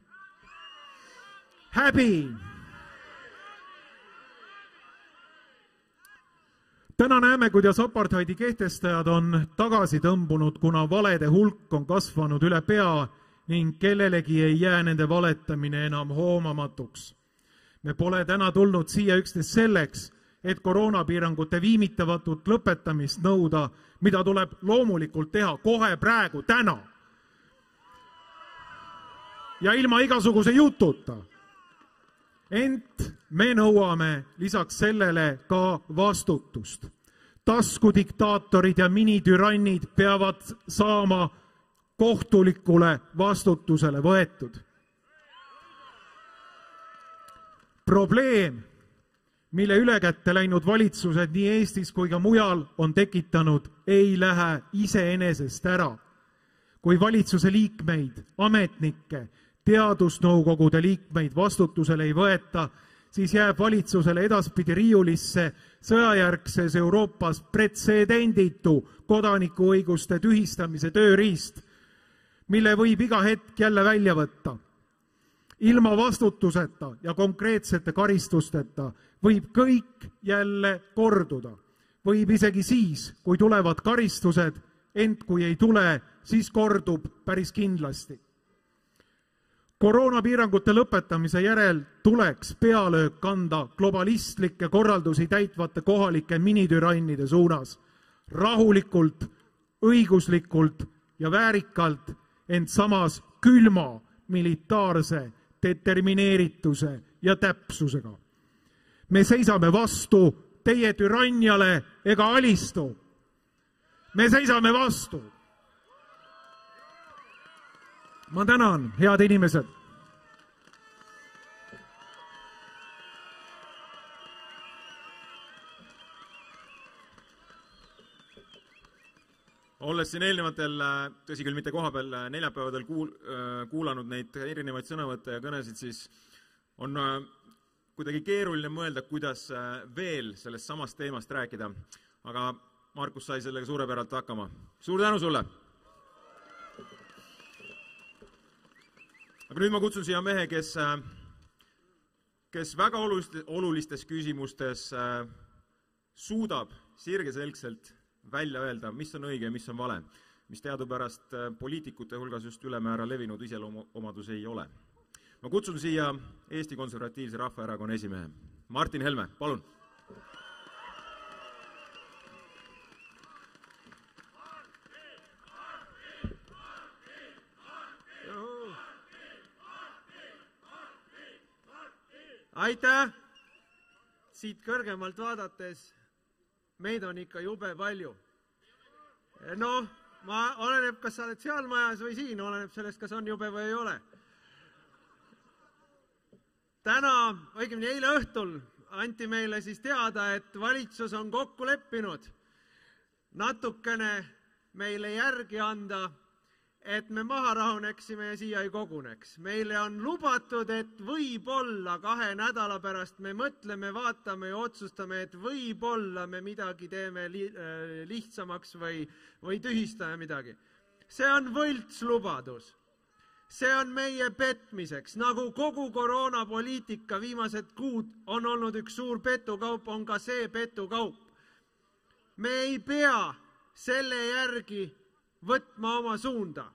häbi. 1.70 2.28
Täna 6.98 7.20
näeme, 7.20 7.50
kuidas 7.50 7.80
apartheidi 7.80 8.34
kehtestajad 8.34 9.06
on 9.06 9.46
tagasi 9.56 10.00
tõmbunud, 10.02 10.58
kuna 10.58 10.82
valede 10.90 11.26
hulk 11.30 11.72
on 11.72 11.84
kasvanud 11.86 12.42
üle 12.42 12.58
pea 12.66 13.06
ning 13.48 13.76
kellelegi 13.78 14.42
ei 14.44 14.60
jää 14.60 14.82
nende 14.82 15.08
valetamine 15.08 15.86
enam 15.86 16.08
hoomamatuks. 16.08 17.14
me 17.82 17.94
pole 17.94 18.24
täna 18.24 18.52
tulnud 18.52 18.88
siia 18.88 19.16
üksnes 19.16 19.52
selleks, 19.54 20.12
et 20.44 20.60
koroonapiirangute 20.60 21.60
viimitamatut 21.60 22.48
lõpetamist 22.48 23.22
nõuda, 23.22 23.68
mida 24.00 24.24
tuleb 24.24 24.50
loomulikult 24.62 25.32
teha 25.32 25.56
kohe 25.56 25.96
praegu, 25.96 26.42
täna. 26.42 26.78
ja 29.60 29.72
ilma 29.72 30.00
igasuguse 30.00 30.50
jututa. 30.50 31.16
Ent 32.50 33.12
me 33.30 33.52
nõuame 33.54 34.24
lisaks 34.38 34.78
sellele 34.78 35.38
ka 35.48 35.80
vastutust. 35.96 36.86
taskudiktaatorid 37.44 38.78
ja 38.78 38.88
minitürannid 38.88 39.86
peavad 39.96 40.42
saama 40.68 41.30
kohtulikule 41.96 43.00
vastutusele 43.18 44.00
võetud. 44.00 44.58
probleem, 47.86 48.62
mille 49.50 49.76
ülekätte 49.76 50.34
läinud 50.34 50.66
valitsused 50.66 51.30
nii 51.32 51.48
Eestis 51.48 51.92
kui 51.92 52.08
ka 52.08 52.18
mujal 52.18 52.66
on 52.78 52.94
tekitanud, 52.94 53.68
ei 53.86 54.20
lähe 54.20 54.62
iseenesest 54.72 55.66
ära. 55.66 55.96
kui 56.82 57.00
valitsuse 57.00 57.52
liikmeid, 57.52 58.24
ametnikke, 58.38 59.28
teadusnõukogude 59.68 60.80
liikmeid 60.82 61.34
vastutusele 61.36 62.08
ei 62.08 62.14
võeta, 62.16 62.68
siis 63.10 63.34
jääb 63.34 63.58
valitsusele 63.58 64.24
edaspidi 64.24 64.74
riiulisse 64.74 65.50
sõjajärgses 65.84 66.76
Euroopas 66.76 67.42
pretsedenditu 67.52 68.80
kodanikuõiguste 69.06 70.18
tühistamise 70.24 70.90
tööriist 70.90 71.68
mille 72.48 72.74
võib 72.76 73.04
iga 73.04 73.20
hetk 73.24 73.60
jälle 73.60 73.84
välja 73.84 74.14
võtta. 74.14 74.56
ilma 75.60 75.96
vastutuseta 75.96 76.92
ja 77.02 77.14
konkreetsete 77.14 77.92
karistusteta 77.92 78.92
võib 79.24 79.50
kõik 79.52 80.06
jälle 80.22 80.80
korduda. 80.94 81.50
võib 82.06 82.30
isegi 82.30 82.62
siis, 82.62 83.14
kui 83.22 83.36
tulevad 83.38 83.80
karistused, 83.84 84.54
ent 84.94 85.24
kui 85.24 85.44
ei 85.44 85.56
tule, 85.56 86.00
siis 86.24 86.50
kordub 86.50 87.06
päris 87.24 87.52
kindlasti. 87.52 88.20
Koroonapiirangute 89.78 90.74
lõpetamise 90.74 91.40
järel 91.42 91.80
tuleks 92.02 92.54
pealöök 92.60 93.20
kanda 93.20 93.66
globalistlikke 93.78 94.68
korraldusi 94.68 95.26
täitvate 95.26 95.80
kohalike 95.80 96.38
minitürannide 96.38 97.26
suunas. 97.26 97.78
rahulikult, 98.28 99.24
õiguslikult 99.82 100.84
ja 101.18 101.30
väärikalt 101.30 102.10
ent 102.48 102.68
samas 102.68 103.22
külma 103.40 104.00
militaarse 104.28 105.32
determineerituse 105.62 107.00
ja 107.22 107.36
täpsusega. 107.36 108.18
me 109.10 109.24
seisame 109.24 109.72
vastu 109.72 110.36
teie 110.64 110.92
türanniale 110.92 111.82
ega 112.04 112.26
alistu. 112.26 112.96
me 114.14 114.28
seisame 114.28 114.72
vastu. 114.72 115.22
Ma 118.30 118.44
tänan, 118.44 118.92
head 118.98 119.20
inimesed 119.24 119.66
olles 129.88 130.10
siin 130.12 130.22
eelnevatel, 130.26 130.76
tõsi 131.26 131.46
küll, 131.46 131.56
mitte 131.56 131.72
kohapeal, 131.74 132.12
neljapäevadel 132.32 132.84
kuul-, 132.86 133.14
kuulanud 133.70 134.08
neid 134.10 134.36
erinevaid 134.44 134.86
sõnavõtte 134.86 135.38
ja 135.38 135.42
kõnesid, 135.42 135.78
siis 135.80 136.04
on 136.84 136.98
kuidagi 137.98 138.20
keeruline 138.26 138.70
mõelda, 138.70 139.02
kuidas 139.08 139.48
veel 139.96 140.34
sellest 140.38 140.68
samast 140.68 140.98
teemast 140.98 141.30
rääkida. 141.30 141.70
aga 142.24 142.52
Markus 142.94 143.26
sai 143.26 143.40
sellega 143.40 143.66
suurepäraselt 143.66 144.12
hakkama. 144.12 144.50
suur 144.80 145.00
tänu 145.00 145.18
sulle! 145.18 145.44
Aga 149.48 149.62
nüüd 149.62 149.72
ma 149.72 149.80
kutsun 149.80 150.04
siia 150.04 150.20
mehe, 150.20 150.44
kes, 150.48 150.74
kes 152.52 152.74
väga 152.76 153.00
olulistes, 153.00 153.44
olulistes 153.48 154.04
küsimustes 154.08 154.88
suudab 156.18 156.74
sirgeselgselt 157.00 157.94
välja 158.32 158.60
öelda, 158.66 158.92
mis 158.92 159.14
on 159.16 159.24
õige 159.30 159.48
ja 159.48 159.54
mis 159.54 159.68
on 159.72 159.78
vale, 159.80 160.02
mis 160.52 160.60
teadupärast 160.64 161.32
poliitikute 161.60 162.20
hulgas 162.20 162.44
just 162.44 162.64
ülemäära 162.64 163.08
levinud 163.08 163.40
iseloomuomadus 163.42 164.28
ei 164.36 164.46
ole. 164.46 164.68
ma 165.42 165.48
kutsun 165.48 165.78
siia 165.78 166.14
Eesti 166.50 166.76
Konservatiivse 166.76 167.36
Rahvaerakonna 167.36 167.94
esimehe 167.94 168.28
Martin 168.68 169.02
Helme, 169.02 169.28
palun. 169.38 169.62
Aitäh! 182.58 183.12
siit 184.34 184.60
kõrgemalt 184.62 185.18
vaadates 185.18 185.80
meid 186.82 187.04
on 187.06 187.18
ikka 187.18 187.40
jube 187.42 187.70
palju. 187.78 188.14
noh, 189.56 189.86
ma, 190.26 190.40
oleneb, 190.66 190.98
kas 191.02 191.18
sa 191.18 191.26
oled 191.26 191.40
seal 191.42 191.66
majas 191.70 192.02
või 192.02 192.14
siin, 192.18 192.40
oleneb 192.40 192.72
sellest, 192.74 193.00
kas 193.00 193.14
on 193.14 193.26
jube 193.26 193.50
või 193.54 193.66
ei 193.66 193.74
ole. 193.74 193.94
täna, 196.82 197.14
õigemini 197.58 197.92
eile 197.92 198.14
õhtul 198.18 198.58
anti 198.90 199.26
meile 199.26 199.60
siis 199.62 199.80
teada, 199.84 200.32
et 200.34 200.54
valitsus 200.58 201.12
on 201.14 201.30
kokku 201.30 201.66
leppinud 201.66 202.26
natukene 203.38 204.12
meile 204.72 205.12
järgi 205.14 205.60
anda 205.60 206.08
et 206.84 207.10
me 207.10 207.22
maha 207.22 207.54
rahuneksime 207.54 208.26
ja 208.26 208.36
siia 208.36 208.60
ei 208.62 208.70
koguneks. 208.70 209.38
meile 209.38 209.78
on 209.80 209.98
lubatud, 210.02 210.70
et 210.70 211.00
võib-olla 211.00 211.98
kahe 212.00 212.34
nädala 212.34 212.78
pärast 212.80 213.18
me 213.18 213.32
mõtleme, 213.34 213.92
vaatame 213.94 214.48
ja 214.48 214.56
otsustame, 214.56 215.22
et 215.22 215.34
võib-olla 215.34 216.26
me 216.26 216.40
midagi 216.40 216.88
teeme 216.88 217.28
li 217.28 217.46
äh, 217.48 218.08
lihtsamaks 218.08 218.76
või, 218.76 219.08
või 219.42 219.60
tühistame 219.60 220.16
midagi. 220.16 220.56
see 221.08 221.26
on 221.26 221.52
võltslubadus. 221.54 222.74
see 223.48 223.74
on 223.74 223.92
meie 223.92 224.30
petmiseks, 224.30 225.16
nagu 225.16 225.52
kogu 225.52 225.90
koroonapoliitika 225.90 227.20
viimased 227.20 227.72
kuud 227.74 228.06
on 228.26 228.46
olnud 228.46 228.76
üks 228.76 228.96
suur 228.96 229.20
petukaup, 229.20 229.88
on 229.88 230.04
ka 230.04 230.18
see 230.18 230.48
petukaup. 230.48 231.16
me 232.36 232.48
ei 232.48 232.78
pea 232.78 233.34
selle 233.74 234.16
järgi 234.26 234.97
võtma 235.46 235.98
oma 235.98 236.16
suunda 236.18 236.66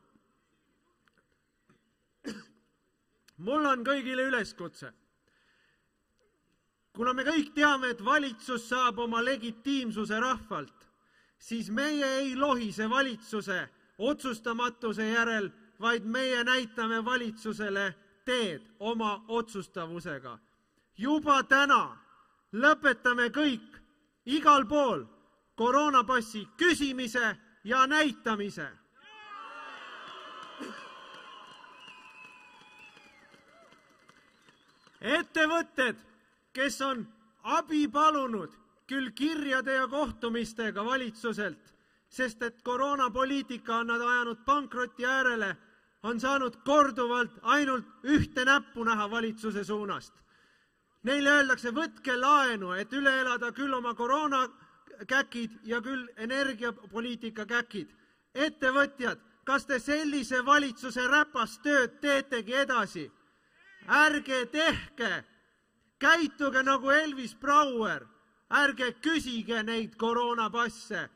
mul 3.38 3.66
on 3.66 3.84
kõigile 3.86 4.28
üleskutse. 4.30 4.94
kuna 6.94 7.14
me 7.14 7.24
kõik 7.24 7.54
teame, 7.56 7.90
et 7.90 8.06
valitsus 8.06 8.68
saab 8.70 9.00
oma 9.00 9.24
legitiimsuse 9.24 10.20
rahvalt, 10.20 10.88
siis 11.40 11.70
meie 11.70 12.06
ei 12.06 12.36
lohise 12.36 12.90
valitsuse 12.90 13.70
otsustamatuse 13.98 15.08
järel, 15.10 15.50
vaid 15.80 16.06
meie 16.06 16.44
näitame 16.44 17.06
valitsusele 17.06 17.96
teed 18.26 18.62
oma 18.80 19.26
otsustavusega. 19.28 20.40
juba 20.98 21.44
täna 21.44 21.98
lõpetame 22.54 23.30
kõik 23.30 23.82
igal 24.26 24.66
pool 24.66 25.06
koroonapassi 25.56 26.48
küsimise 26.58 27.38
ja 27.64 27.88
näitamise 27.88 28.68
ettevõtted, 35.04 36.00
kes 36.54 36.82
on 36.82 37.04
abi 37.44 37.88
palunud 37.92 38.52
küll 38.88 39.12
kirjade 39.16 39.76
ja 39.76 39.88
kohtumistega 39.88 40.86
valitsuselt, 40.86 41.74
sest 42.10 42.44
et 42.44 42.62
koroonapoliitika 42.64 43.76
on 43.82 43.88
nad 43.88 44.02
ajanud 44.02 44.44
pankroti 44.46 45.06
äärele, 45.06 45.56
on 46.04 46.20
saanud 46.20 46.56
korduvalt 46.66 47.40
ainult 47.42 47.86
ühte 48.04 48.46
näppu 48.46 48.84
näha 48.84 49.10
valitsuse 49.12 49.64
suunast. 49.64 50.14
Neile 51.04 51.30
öeldakse, 51.30 51.72
võtke 51.76 52.16
laenu, 52.20 52.72
et 52.72 52.94
üle 52.94 53.12
elada 53.22 53.52
küll 53.52 53.74
oma 53.74 53.94
koroonakäkid 54.94 55.52
ja 55.64 55.82
küll 55.82 56.08
energiapoliitika 56.18 57.46
käkid. 57.46 57.90
ettevõtjad, 58.34 59.20
kas 59.44 59.66
te 59.66 59.80
sellise 59.80 60.46
valitsuse 60.46 61.08
räpast 61.08 61.62
tööd 61.62 62.00
teetegi 62.02 62.54
edasi? 62.54 63.12
ärge 63.88 64.46
tehke, 64.46 65.24
käituge 66.00 66.64
nagu 66.64 66.90
Elvis 66.90 67.36
Brouer, 67.36 68.06
ärge 68.50 68.94
küsige 69.02 69.64
neid 69.64 69.96
koroonapasse. 69.96 71.10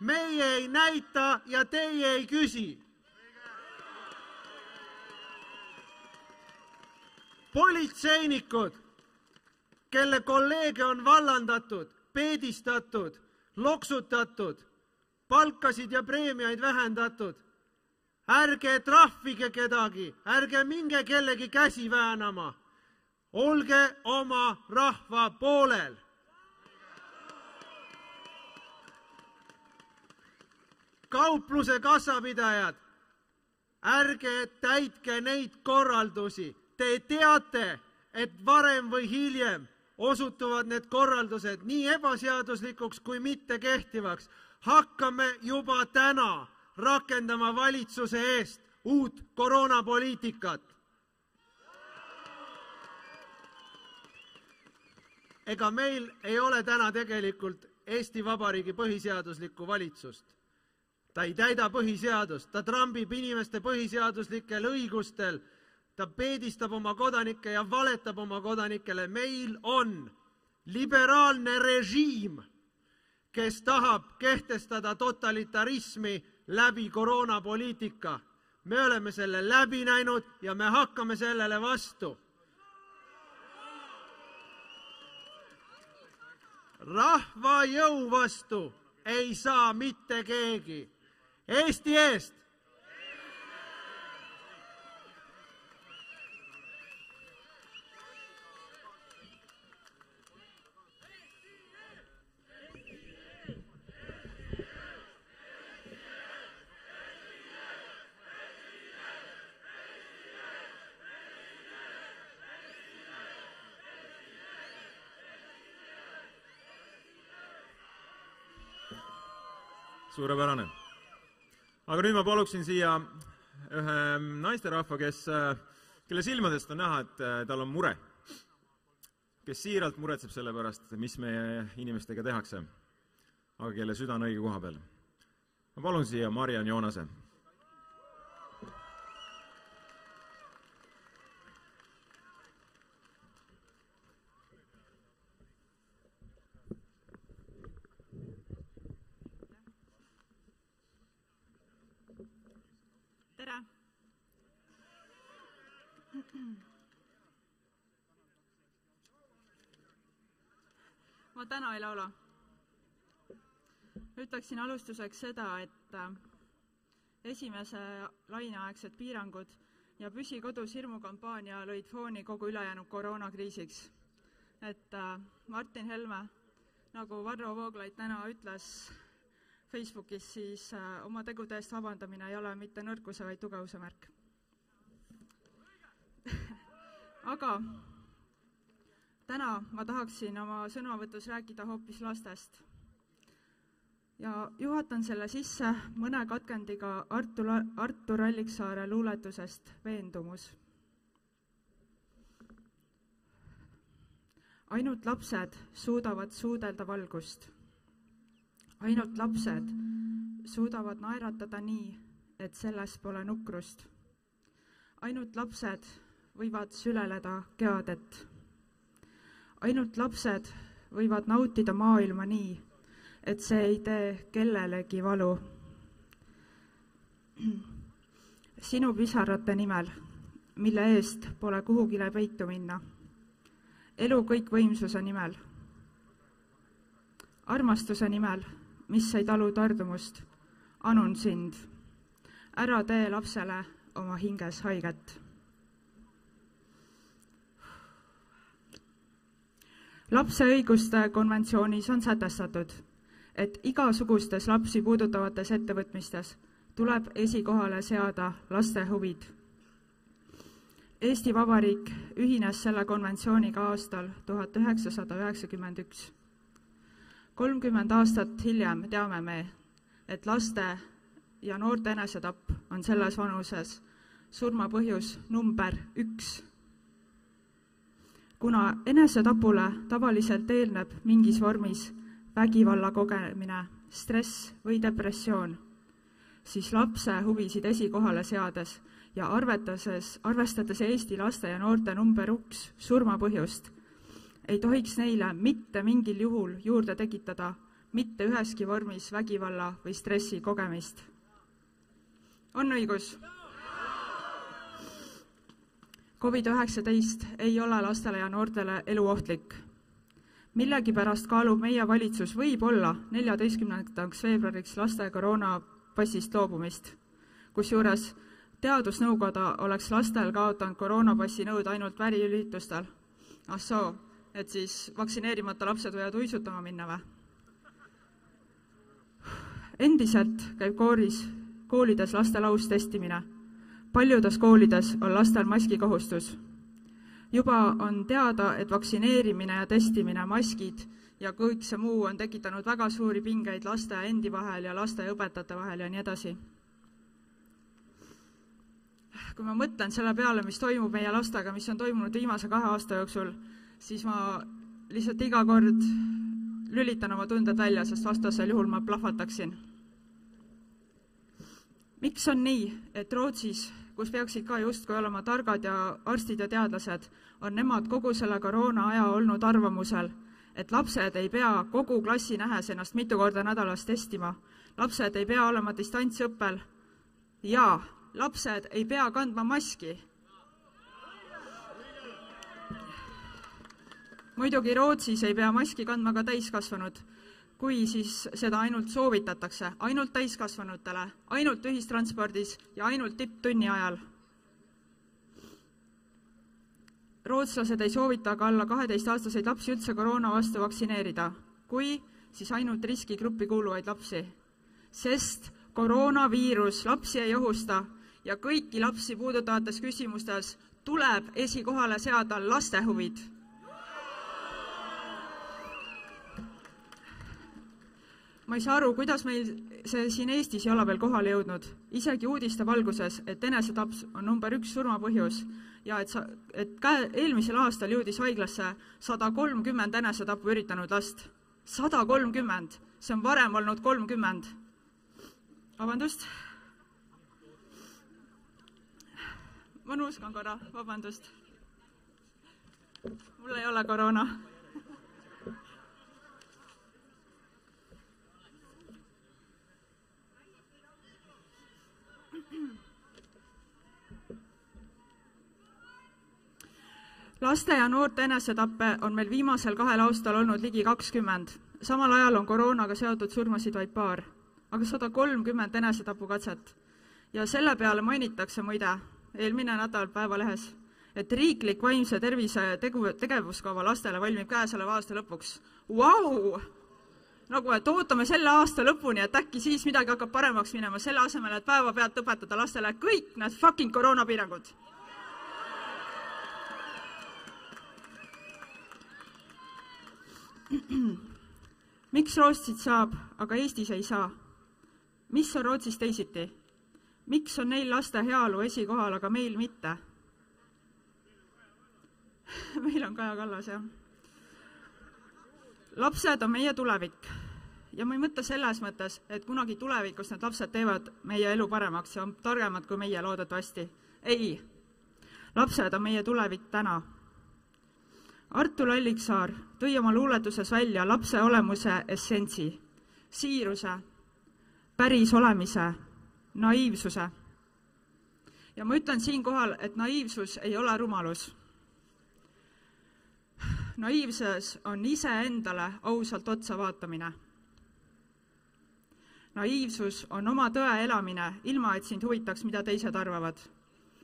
meie 0.00 0.44
ei 0.44 0.68
näita 0.68 1.40
ja 1.46 1.64
teie 1.64 2.06
ei 2.06 2.26
küsi. 2.26 2.78
politseinikud, 7.52 8.72
kelle 9.90 10.20
kolleege 10.20 10.84
on 10.84 11.04
vallandatud, 11.04 11.97
peedistatud, 12.18 13.14
loksutatud, 13.56 14.58
palkasid 15.28 15.92
ja 15.92 16.02
preemiaid 16.02 16.60
vähendatud 16.60 17.36
ärge 18.28 18.80
trahvige 18.84 19.50
kedagi, 19.50 20.14
ärge 20.26 20.64
minge 20.64 21.04
kellegi 21.04 21.48
käsi 21.48 21.90
väänama. 21.90 22.54
olge 23.32 23.96
oma 24.04 24.56
rahva 24.70 25.30
poolel. 25.30 25.96
kaupluse 31.08 31.80
kassapidajad, 31.80 32.74
ärge 33.82 34.46
täitke 34.60 35.20
neid 35.20 35.50
korraldusi. 35.62 36.56
Te 36.76 36.98
teate, 36.98 37.80
et 38.14 38.32
varem 38.44 38.90
või 38.90 39.08
hiljem 39.08 39.68
osutuvad 39.98 40.66
need 40.66 40.86
korraldused 40.86 41.62
nii 41.64 41.88
ebaseaduslikuks 41.88 43.00
kui 43.00 43.20
mittekehtivaks. 43.20 44.30
hakkame 44.60 45.38
juba 45.42 45.86
täna 45.86 46.46
rakendama 46.76 47.54
valitsuse 47.56 48.20
eest 48.20 48.62
uut 48.84 49.24
koroonapoliitikat. 49.34 50.78
ega 55.46 55.70
meil 55.70 56.10
ei 56.22 56.38
ole 56.38 56.62
täna 56.62 56.92
tegelikult 56.92 57.66
Eesti 57.86 58.24
Vabariigi 58.24 58.72
põhiseaduslikku 58.72 59.66
valitsust. 59.66 60.26
ta 61.14 61.22
ei 61.22 61.34
täida 61.34 61.70
põhiseadust, 61.70 62.50
ta 62.52 62.62
trambib 62.62 63.12
inimeste 63.12 63.60
põhiseaduslikel 63.60 64.64
õigustel, 64.64 65.40
ta 65.98 66.06
peedistab 66.06 66.72
oma 66.72 66.94
kodanikke 66.94 67.50
ja 67.50 67.70
valetab 67.70 68.18
oma 68.18 68.40
kodanikele. 68.40 69.08
meil 69.08 69.58
on 69.62 70.10
liberaalne 70.64 71.58
režiim, 71.58 72.38
kes 73.32 73.62
tahab 73.62 74.04
kehtestada 74.18 74.94
totalitarismi 74.94 76.24
läbi 76.46 76.90
koroonapoliitika. 76.90 78.20
me 78.64 78.82
oleme 78.82 79.12
selle 79.12 79.48
läbi 79.48 79.84
näinud 79.84 80.24
ja 80.42 80.54
me 80.54 80.64
hakkame 80.64 81.16
sellele 81.16 81.60
vastu. 81.60 82.18
rahva 86.78 87.64
jõu 87.64 88.10
vastu 88.10 88.72
ei 89.04 89.34
saa 89.34 89.72
mitte 89.72 90.24
keegi. 90.24 90.90
Eesti 91.48 91.96
eest 91.96 92.37
suurepärane. 120.18 120.66
aga 121.86 122.02
nüüd 122.02 122.16
ma 122.16 122.24
paluksin 122.26 122.64
siia 122.66 122.96
ühe 123.70 123.98
naisterahva, 124.42 124.96
kes, 124.98 125.20
kelle 126.10 126.24
silmadest 126.26 126.72
on 126.74 126.80
näha, 126.82 126.96
et 127.04 127.22
äh, 127.22 127.36
tal 127.46 127.62
on 127.62 127.70
mure. 127.70 127.92
kes 129.46 129.62
siiralt 129.62 129.96
muretseb 130.02 130.34
selle 130.34 130.52
pärast, 130.52 130.90
mis 130.98 131.14
meie 131.22 131.68
inimestega 131.78 132.24
tehakse, 132.26 132.64
aga 133.58 133.70
kelle 133.76 133.94
süda 133.94 134.18
on 134.18 134.26
õige 134.26 134.42
koha 134.42 134.58
peal. 134.66 134.82
ma 135.76 135.86
palun 135.86 136.06
siia 136.06 136.30
Mariann 136.34 136.66
Joonase 136.66 137.06
ma 161.38 161.46
täna 161.46 161.68
ei 161.74 161.80
laula. 161.80 162.10
ütleksin 164.18 164.58
alustuseks 164.58 165.20
seda, 165.22 165.44
et 165.62 165.94
äh, 165.94 166.10
esimese 167.24 167.78
laineaegsed 168.28 168.96
piirangud 168.98 169.52
ja 170.02 170.10
Püsi 170.10 170.40
kodus 170.42 170.74
hirmukampaania 170.74 171.60
lõid 171.70 171.86
fooni 171.92 172.24
kogu 172.26 172.48
ülejäänud 172.50 172.88
koroonakriisiks. 172.90 173.78
et 174.62 174.94
äh, 174.94 175.20
Martin 175.48 175.86
Helme 175.86 176.18
nagu 176.92 177.22
Varro 177.24 177.54
Vooglaid 177.56 177.94
täna 177.96 178.18
ütles 178.32 178.66
Facebookis, 179.70 180.26
siis 180.34 180.66
äh, 180.74 181.06
oma 181.06 181.22
tegude 181.24 181.54
eest 181.60 181.72
vabandamine 181.72 182.28
ei 182.32 182.36
ole 182.36 182.54
mitte 182.54 182.82
nõrkuse, 182.82 183.24
vaid 183.24 183.38
tugevuse 183.38 183.78
märk. 183.78 184.10
aga 187.36 187.60
täna 189.28 189.48
ma 189.76 189.84
tahaksin 189.84 190.38
oma 190.40 190.58
sõnavõtus 190.72 191.26
rääkida 191.28 191.64
hoopis 191.68 191.98
lastest. 192.00 192.60
ja 194.18 194.30
juhatan 194.58 195.02
selle 195.04 195.26
sisse 195.28 195.68
mõne 196.04 196.22
katkendiga 196.30 196.92
Artur, 197.18 197.50
Artur 197.84 198.22
Alliksaare 198.26 198.86
luuletusest 198.90 199.72
Veendumus. 199.84 200.46
ainult 204.70 205.04
lapsed 205.06 205.56
suudavad 205.74 206.30
suudelda 206.30 206.86
valgust. 206.86 207.48
ainult 208.80 209.18
lapsed 209.18 209.68
suudavad 210.54 211.00
naeratada 211.04 211.60
nii, 211.60 211.98
et 212.38 212.54
selles 212.54 212.98
pole 212.98 213.24
nukrust. 213.24 213.84
ainult 215.02 215.36
lapsed 215.36 215.84
võivad 216.38 216.72
süleleda 216.72 217.42
kevadet 217.56 218.24
ainult 219.60 219.96
lapsed 219.96 220.50
võivad 220.94 221.26
nautida 221.26 221.74
maailma 221.74 222.26
nii, 222.26 222.52
et 223.26 223.40
see 223.42 223.64
ei 223.64 223.78
tee 223.84 224.28
kellelegi 224.32 225.02
valu. 225.02 225.38
sinu 228.60 228.94
pisarate 228.94 229.54
nimel, 229.54 229.90
mille 230.56 230.86
eest 230.94 231.28
pole 231.40 231.62
kuhugile 231.62 232.10
peitu 232.10 232.46
minna. 232.46 232.80
elu 233.98 234.22
kõikvõimsuse 234.22 235.02
nimel. 235.02 235.34
armastuse 237.46 238.08
nimel, 238.08 238.44
mis 238.88 239.14
ei 239.14 239.24
talu 239.24 239.52
tardumust, 239.52 240.22
anun 240.80 241.16
sind. 241.16 241.54
ära 242.56 242.84
tee 242.84 243.10
lapsele 243.10 243.64
oma 243.94 244.16
hinges 244.16 244.60
haiget 244.62 245.27
lapse 250.10 250.44
õiguste 250.44 251.08
konventsioonis 251.12 251.90
on 251.90 252.02
sätestatud, 252.02 252.72
et 253.34 253.58
igasugustes 253.62 254.48
lapsi 254.48 254.82
puudutavates 254.82 255.50
ettevõtmistes 255.52 256.36
tuleb 256.74 257.10
esikohale 257.14 257.82
seada 257.82 258.32
laste 258.50 258.84
huvid. 258.88 259.26
Eesti 261.00 261.34
Vabariik 261.34 261.90
ühines 262.16 262.62
selle 262.62 262.84
konventsiooniga 262.84 263.68
aastal 263.70 264.08
tuhat 264.26 264.56
üheksasada 264.56 265.16
üheksakümmend 265.16 265.78
üks. 265.78 266.12
kolmkümmend 267.34 267.90
aastat 267.90 268.44
hiljem 268.44 268.88
teame 268.90 269.20
me, 269.20 269.46
et 270.08 270.26
laste 270.26 270.78
ja 271.42 271.58
noorte 271.58 271.90
enesetapp 271.90 272.50
on 272.70 272.82
selles 272.82 273.18
vanuses 273.18 273.82
surmapõhjus 274.30 275.18
number 275.30 275.76
üks 275.96 276.47
kuna 278.38 278.76
enesetapule 278.86 279.72
tavaliselt 279.88 280.50
eelneb 280.50 280.90
mingis 281.04 281.40
vormis 281.40 281.88
vägivalla 282.36 282.90
kogemine, 282.90 283.64
stress 283.90 284.52
või 284.64 284.78
depressioon, 284.82 285.56
siis 286.44 286.72
lapse 286.72 287.20
huvisid 287.26 287.64
esikohale 287.64 288.22
seades 288.24 288.78
ja 289.16 289.26
arvetades, 289.34 290.18
arvestades 290.22 290.80
Eesti 290.80 291.16
laste 291.18 291.50
ja 291.50 291.58
noorte 291.58 291.94
number 291.94 292.30
üks 292.30 292.68
surmapõhjust, 292.78 293.72
ei 294.48 294.58
tohiks 294.58 294.98
neile 294.98 295.32
mitte 295.32 295.82
mingil 295.82 296.20
juhul 296.20 296.54
juurde 296.64 296.94
tekitada 296.94 297.54
mitte 297.92 298.28
üheski 298.28 298.66
vormis 298.68 299.10
vägivalla 299.12 299.72
või 299.84 299.94
stressi 299.94 300.40
kogemist. 300.40 301.02
on 302.54 302.72
õigus? 302.72 303.18
Covid-19 306.20 307.26
ei 307.38 307.60
ole 307.60 307.82
lastele 307.82 308.18
ja 308.18 308.28
noortele 308.28 308.82
eluohtlik. 308.86 309.54
millegipärast 310.54 311.26
kaalub 311.30 311.60
meie 311.60 311.84
valitsus 311.88 312.32
võib-olla 312.36 312.96
neljateistkümnendaks 313.10 314.22
veebruariks 314.22 314.76
laste 314.76 315.10
koroonapassist 315.10 316.34
loobumist. 316.34 316.94
kusjuures 317.54 318.16
teadusnõukoda 318.60 319.54
oleks 319.58 319.90
lastel 319.90 320.32
kaotanud 320.32 320.76
koroonapassi 320.76 321.44
nõude 321.44 321.70
ainult 321.70 321.98
väriüritustel. 321.98 322.84
ah 323.48 323.60
soo, 323.60 323.94
et 324.34 324.48
siis 324.48 324.92
vaktsineerimata 324.96 325.66
lapsed 325.66 325.94
võivad 325.94 326.14
uisutama 326.14 326.62
minna 326.62 326.86
või? 326.86 326.98
endiselt 329.78 330.42
käib 330.58 330.76
kooris, 330.76 331.28
koolides 331.68 332.12
laste 332.12 332.40
laustestimine 332.40 333.37
paljudes 333.92 334.38
koolides 334.38 334.96
on 335.00 335.14
lastel 335.14 335.44
maskikohustus. 335.44 336.38
juba 337.32 337.76
on 337.78 338.06
teada, 338.06 338.56
et 338.56 338.70
vaktsineerimine 338.70 339.54
ja 339.56 339.66
testimine, 339.66 340.26
maskid 340.26 340.78
ja 341.20 341.32
kõik 341.32 341.62
see 341.62 341.78
muu 341.78 342.04
on 342.04 342.16
tekitanud 342.16 342.64
väga 342.64 342.90
suuri 342.90 343.20
pingeid 343.20 343.64
laste 343.64 343.94
endi 343.94 344.32
vahel 344.32 344.64
ja 344.64 344.74
laste 344.74 345.04
ja 345.04 345.12
õpetajate 345.12 345.56
vahel 345.56 345.80
ja 345.80 345.88
nii 345.88 346.00
edasi. 346.00 346.36
kui 349.36 349.44
ma 349.44 349.54
mõtlen 349.54 349.90
selle 349.90 350.14
peale, 350.14 350.42
mis 350.42 350.58
toimub 350.58 350.92
meie 350.92 351.12
lastega, 351.12 351.52
mis 351.52 351.68
on 351.68 351.76
toimunud 351.76 352.14
viimase 352.14 352.48
kahe 352.48 352.64
aasta 352.64 352.94
jooksul, 352.94 353.32
siis 353.78 354.04
ma 354.04 354.40
lihtsalt 354.90 355.22
iga 355.22 355.44
kord 355.44 355.82
lülitan 356.70 357.12
oma 357.12 357.26
tunded 357.26 357.58
välja, 357.58 357.84
sest 357.84 358.04
vastasel 358.04 358.50
juhul 358.50 358.66
ma 358.66 358.80
plahvataksin 358.80 359.56
miks 362.00 362.28
on 362.28 362.44
nii, 362.44 362.68
et 362.94 363.12
Rootsis, 363.12 363.68
kus 363.98 364.12
peaksid 364.14 364.44
ka 364.46 364.60
justkui 364.62 364.94
olema 364.94 365.24
targad 365.26 365.64
ja 365.64 365.74
arstid 366.06 366.38
ja 366.38 366.46
teadlased, 366.48 367.08
on 367.42 367.54
nemad 367.58 367.88
kogu 367.90 368.12
selle 368.14 368.38
koroona 368.40 368.84
aja 368.92 369.06
olnud 369.10 369.42
arvamusel, 369.42 370.12
et 370.54 370.70
lapsed 370.70 371.16
ei 371.18 371.28
pea 371.28 371.64
kogu 371.72 371.96
klassi 372.02 372.38
nähes 372.38 372.70
ennast 372.70 372.94
mitu 372.94 373.18
korda 373.18 373.42
nädalas 373.42 373.82
testima, 373.84 374.36
lapsed 374.78 375.16
ei 375.18 375.26
pea 375.26 375.48
olema 375.48 375.74
distantsõppel. 375.74 376.60
Ja 377.42 377.80
lapsed 378.14 378.70
ei 378.70 378.84
pea 378.84 379.10
kandma 379.10 379.44
maski. 379.44 379.98
muidugi 384.38 384.74
Rootsis 384.74 385.22
ei 385.24 385.34
pea 385.34 385.50
maski 385.52 385.84
kandma 385.84 386.12
ka 386.14 386.22
täiskasvanud 386.24 387.02
kui 387.58 387.86
siis 387.90 388.28
seda 388.38 388.60
ainult 388.60 388.88
soovitatakse, 388.88 389.72
ainult 389.78 390.12
täiskasvanutele, 390.14 391.08
ainult 391.34 391.64
ühistranspordis 391.66 392.54
ja 392.76 392.86
ainult 392.86 393.16
tipptunni 393.16 393.68
ajal. 393.68 393.98
rootslased 397.28 397.80
ei 397.84 397.90
soovita 397.90 398.30
aga 398.30 398.46
alla 398.46 398.64
kaheteistaastaseid 398.66 399.46
lapsi 399.46 399.72
üldse 399.74 399.92
koroona 399.94 400.30
vastu 400.32 400.62
vaktsineerida, 400.62 401.26
kui, 401.68 401.98
siis 402.32 402.52
ainult 402.52 402.84
riskigruppi 402.84 403.46
kuuluvaid 403.46 403.86
lapsi. 403.86 404.24
sest 404.90 405.50
koroonaviirus 405.74 406.86
lapsi 406.86 407.20
ei 407.20 407.34
ohusta 407.34 407.84
ja 408.24 408.36
kõiki 408.36 408.80
lapsi 408.80 409.16
puudutavates 409.16 409.80
küsimustes 409.80 410.56
tuleb 410.84 411.28
esikohale 411.34 411.98
seada 411.98 412.40
laste 412.48 412.80
huvid 412.82 413.18
ma 418.48 418.56
ei 418.56 418.60
saa 418.64 418.78
aru, 418.80 418.94
kuidas 418.96 419.26
meil 419.28 419.44
see 419.84 420.08
siin 420.10 420.30
Eestis 420.32 420.64
ei 420.66 420.72
ole 420.72 420.86
veel 420.88 420.98
kohale 421.00 421.34
jõudnud, 421.34 421.66
isegi 422.00 422.26
uudiste 422.26 422.64
valguses, 422.66 423.20
et 423.28 423.44
enesetapp 423.44 423.92
on 424.16 424.24
number 424.24 424.56
üks 424.56 424.72
surmapõhjus 424.72 425.42
ja 425.84 426.00
et 426.00 426.08
sa, 426.08 426.24
et 426.56 426.72
käe, 426.80 427.10
eelmisel 427.12 427.60
aastal 427.60 427.92
jõudis 427.92 428.20
haiglasse 428.24 428.72
sada 429.04 429.30
kolmkümmend 429.36 430.00
enesetappu 430.00 430.54
üritanud 430.54 430.90
last. 430.90 431.28
sada 431.68 432.04
kolmkümmend, 432.08 432.80
see 433.00 433.14
on 433.14 433.22
varem 433.22 433.54
olnud 433.54 433.82
kolmkümmend. 433.84 434.44
vabandust. 435.78 436.26
ma 439.84 439.96
nuuskan 439.96 440.32
korra, 440.32 440.58
vabandust. 440.72 441.28
mul 443.38 443.56
ei 443.56 443.66
ole 443.66 443.84
koroona 443.84 444.26
laste 457.40 457.72
ja 457.72 457.88
noorte 457.88 458.24
enesetappe 458.24 458.96
on 459.02 459.14
meil 459.14 459.30
viimasel 459.30 459.76
kahel 459.76 460.00
aastal 460.00 460.34
olnud 460.34 460.62
ligi 460.62 460.84
kakskümmend. 460.84 461.48
samal 461.82 462.12
ajal 462.12 462.36
on 462.36 462.46
koroonaga 462.46 462.94
seotud 462.94 463.30
surmasid 463.30 463.74
vaid 463.74 463.90
paar, 463.94 464.22
aga 464.70 464.84
sada 464.84 465.10
kolmkümmend 465.10 465.74
enesetapukatset. 465.74 466.76
ja 467.32 467.46
selle 467.46 467.76
peale 467.76 468.02
mainitakse 468.02 468.62
muide 468.62 468.98
eelmine 469.34 469.76
nädal 469.76 470.08
Päevalehes, 470.08 470.76
et 471.16 471.32
riiklik 471.32 471.82
vaimse 471.82 472.20
tervise 472.20 472.76
tegu, 472.80 473.06
tegevuskava 473.20 473.84
lastele 473.84 474.20
valmib 474.20 474.48
käesoleva 474.48 474.94
aasta 474.94 475.14
lõpuks. 475.14 475.60
Vau! 475.96 476.60
nagu, 477.48 477.72
et 477.72 477.88
ootame 477.88 478.26
selle 478.28 478.50
aasta 478.50 478.84
lõpuni, 478.84 479.22
et 479.24 479.36
äkki 479.36 479.60
siis 479.60 479.86
midagi 479.88 480.10
hakkab 480.12 480.32
paremaks 480.32 480.74
minema, 480.76 480.98
selle 480.98 481.20
asemel, 481.24 481.56
et 481.56 481.64
päevapealt 481.64 482.20
õpetada 482.20 482.56
lastele 482.56 482.92
kõik 483.00 483.36
need 483.36 483.56
fucking 483.60 483.92
koroonapiirangud. 483.92 484.68
miks 492.16 492.36
Rootsit 492.36 492.78
saab, 492.78 493.14
aga 493.38 493.54
Eestis 493.54 493.90
ei 493.90 494.02
saa? 494.02 494.30
mis 495.32 495.56
on 495.56 495.64
Rootsis 495.64 495.98
teisiti? 495.98 496.48
miks 497.26 497.58
on 497.58 497.68
neil 497.68 497.90
laste 497.90 498.22
heaolu 498.24 498.60
esikohal, 498.60 499.12
aga 499.12 499.30
meil 499.30 499.56
mitte? 499.56 499.96
meil 502.84 503.04
on 503.04 503.14
Kaja 503.14 503.36
Kallas, 503.36 503.68
jah 503.68 503.82
lapsed 505.98 506.42
on 506.42 506.50
meie 506.50 506.74
tulevik 506.74 507.26
ja 507.92 508.06
ma 508.06 508.14
ei 508.14 508.20
mõtle 508.22 508.42
selles 508.46 508.78
mõttes, 508.82 509.18
et 509.28 509.44
kunagi 509.44 509.76
tulevikus 509.76 510.30
need 510.30 510.42
lapsed 510.46 510.70
teevad 510.70 511.10
meie 511.26 511.52
elu 511.52 511.66
paremaks 511.68 512.16
ja 512.16 512.22
on 512.22 512.36
targemad 512.42 512.86
kui 512.86 512.96
meie 512.96 513.22
loodetavasti. 513.22 513.88
ei, 514.22 514.60
lapsed 515.56 515.94
on 515.94 516.02
meie 516.02 516.22
tulevik 516.22 516.68
täna. 516.70 517.02
Artur 518.50 518.90
Alliksaar 518.90 519.52
tõi 519.78 519.98
oma 519.98 520.12
luuletuses 520.12 520.70
välja 520.72 521.08
lapse 521.08 521.42
olemuse 521.42 522.04
essentsi, 522.08 522.80
siiruse, 523.30 523.98
päris 524.96 525.34
olemise, 525.34 525.92
naiivsuse. 526.54 527.28
ja 528.76 528.84
ma 528.84 528.94
ütlen 528.94 529.20
siinkohal, 529.20 529.76
et 529.78 529.96
naiivsus 529.96 530.58
ei 530.62 530.76
ole 530.76 530.96
rumalus 530.96 531.54
naiivses 533.98 534.78
on 534.84 535.04
iseendale 535.06 535.92
ausalt 536.02 536.48
otsa 536.48 536.78
vaatamine. 536.78 537.32
naiivsus 539.54 540.26
on 540.30 540.48
oma 540.48 540.68
tõe 540.70 541.00
elamine, 541.02 541.54
ilma 541.64 541.96
et 541.96 542.04
sind 542.04 542.22
huvitaks, 542.22 542.64
mida 542.64 542.82
teised 542.82 543.16
arvavad. 543.16 543.58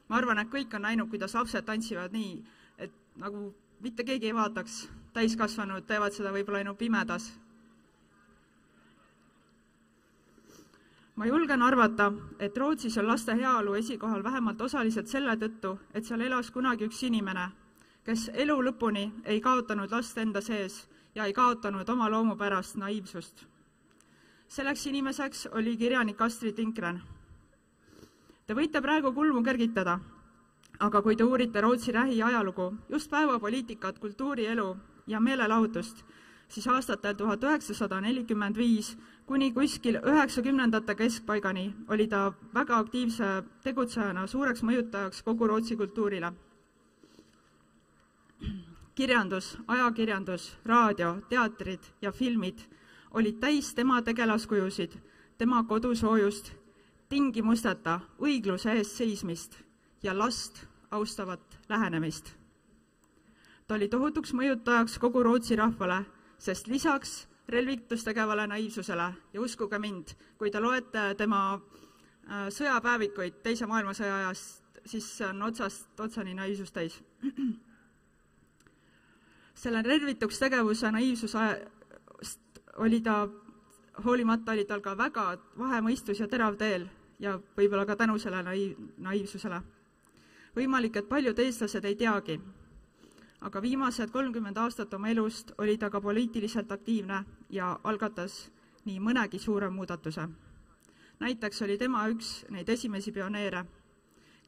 ma 0.08 0.16
arvan, 0.16 0.38
et 0.38 0.48
kõik 0.48 0.74
on 0.74 0.82
näinud, 0.82 1.08
kuidas 1.10 1.34
lapsed 1.34 1.64
tantsivad 1.64 2.12
nii, 2.12 2.44
et 2.78 2.92
nagu 3.16 3.54
mitte 3.80 4.04
keegi 4.04 4.26
ei 4.26 4.34
vaataks, 4.34 4.88
täiskasvanud 5.14 5.86
teevad 5.86 6.12
seda 6.12 6.32
võib-olla 6.34 6.62
ainult 6.62 6.78
pimedas. 6.78 7.32
ma 11.16 11.26
julgen 11.26 11.62
arvata, 11.62 12.12
et 12.38 12.56
Rootsis 12.58 12.96
on 12.98 13.06
laste 13.06 13.34
heaolu 13.38 13.74
esikohal 13.74 14.24
vähemalt 14.24 14.60
osaliselt 14.60 15.06
selle 15.06 15.36
tõttu, 15.36 15.78
et 15.94 16.04
seal 16.04 16.20
elas 16.20 16.50
kunagi 16.50 16.84
üks 16.84 17.02
inimene 17.06 17.52
kes 18.04 18.28
elu 18.34 18.56
lõpuni 18.66 19.04
ei 19.24 19.40
kaotanud 19.40 19.92
last 19.92 20.18
enda 20.20 20.42
sees 20.44 20.82
ja 21.16 21.24
ei 21.24 21.32
kaotanud 21.32 21.88
oma 21.88 22.10
loomupärast 22.10 22.76
naiivsust. 22.76 23.46
selleks 24.48 24.86
inimeseks 24.86 25.46
oli 25.52 25.76
kirjanik 25.76 26.20
Astrid 26.20 26.58
Lindgren. 26.58 27.00
Te 28.46 28.54
võite 28.54 28.82
praegu 28.82 29.12
kulmu 29.12 29.42
kergitada, 29.42 29.98
aga 30.78 31.02
kui 31.02 31.16
te 31.16 31.24
uurite 31.24 31.60
Rootsi 31.60 31.92
lähiajalugu, 31.92 32.74
just 32.88 33.10
päevapoliitikat, 33.10 33.98
kultuurielu 33.98 34.76
ja 35.06 35.20
meelelahutust, 35.20 36.04
siis 36.48 36.66
aastatel 36.68 37.14
tuhat 37.14 37.44
üheksasada 37.44 38.00
nelikümmend 38.00 38.56
viis 38.56 38.96
kuni 39.26 39.52
kuskil 39.52 39.98
üheksakümnendate 40.02 40.94
keskpaigani 40.94 41.74
oli 41.88 42.06
ta 42.06 42.32
väga 42.54 42.78
aktiivse 42.78 43.42
tegutsejana 43.64 44.26
suureks 44.26 44.62
mõjutajaks 44.62 45.22
kogu 45.24 45.46
Rootsi 45.46 45.76
kultuurile 45.76 46.32
kirjandus, 48.94 49.58
ajakirjandus, 49.68 50.56
raadio, 50.64 51.16
teatrid 51.28 51.82
ja 52.02 52.12
filmid 52.12 52.60
olid 53.10 53.40
täis 53.40 53.74
tema 53.74 54.02
tegelaskujusid, 54.02 54.92
tema 55.38 55.64
kodusoojust, 55.64 56.52
tingimusteta 57.08 58.00
õigluse 58.22 58.74
eest 58.78 58.96
seismist 58.98 59.58
ja 60.02 60.18
last 60.18 60.64
austavat 60.90 61.60
lähenemist. 61.68 62.34
Ta 63.66 63.74
oli 63.74 63.88
tohutuks 63.88 64.34
mõjutajaks 64.36 64.98
kogu 65.00 65.22
Rootsi 65.22 65.56
rahvale, 65.56 66.04
sest 66.38 66.66
lisaks 66.68 67.28
relvitustegevale 67.48 68.46
naiivsusele 68.46 69.08
ja 69.32 69.40
uskuge 69.40 69.78
mind, 69.78 70.14
kui 70.38 70.50
te 70.50 70.60
loete 70.60 71.14
tema 71.18 71.40
äh, 71.54 72.48
sõjapäevikuid 72.48 73.42
Teise 73.42 73.66
maailmasõja 73.66 74.16
ajast, 74.22 74.80
siis 74.86 75.10
see 75.18 75.28
on 75.28 75.42
otsast 75.42 76.00
otsani 76.00 76.34
naiivsust 76.34 76.74
täis 76.74 77.00
selle 79.54 79.82
nervituks 79.82 80.38
tegevuse 80.38 80.90
naiivsusest 80.92 82.60
oli 82.76 83.00
ta, 83.00 83.28
hoolimata 84.04 84.52
oli 84.52 84.64
tal 84.64 84.82
ka 84.82 84.96
väga 84.98 85.26
vahemõistus 85.58 86.20
ja 86.20 86.28
terav 86.28 86.56
teel 86.58 86.88
ja 87.22 87.36
võib-olla 87.56 87.86
ka 87.86 87.96
tänu 87.96 88.18
selle 88.18 88.42
naiiv, 88.42 88.76
naiivsusele. 88.98 89.60
võimalik, 90.56 90.96
et 90.96 91.08
paljud 91.08 91.38
eestlased 91.38 91.84
ei 91.84 91.96
teagi, 91.96 92.40
aga 93.44 93.60
viimased 93.62 94.10
kolmkümmend 94.10 94.56
aastat 94.56 94.94
oma 94.96 95.10
elust 95.12 95.52
oli 95.58 95.76
ta 95.78 95.90
ka 95.90 96.00
poliitiliselt 96.00 96.72
aktiivne 96.72 97.24
ja 97.50 97.74
algatas 97.84 98.38
nii 98.84 98.98
mõnegi 99.00 99.38
suure 99.38 99.70
muudatuse. 99.70 100.28
näiteks 101.20 101.62
oli 101.62 101.78
tema 101.78 102.08
üks 102.08 102.44
neid 102.50 102.68
esimesi 102.68 103.12
pioneere, 103.12 103.64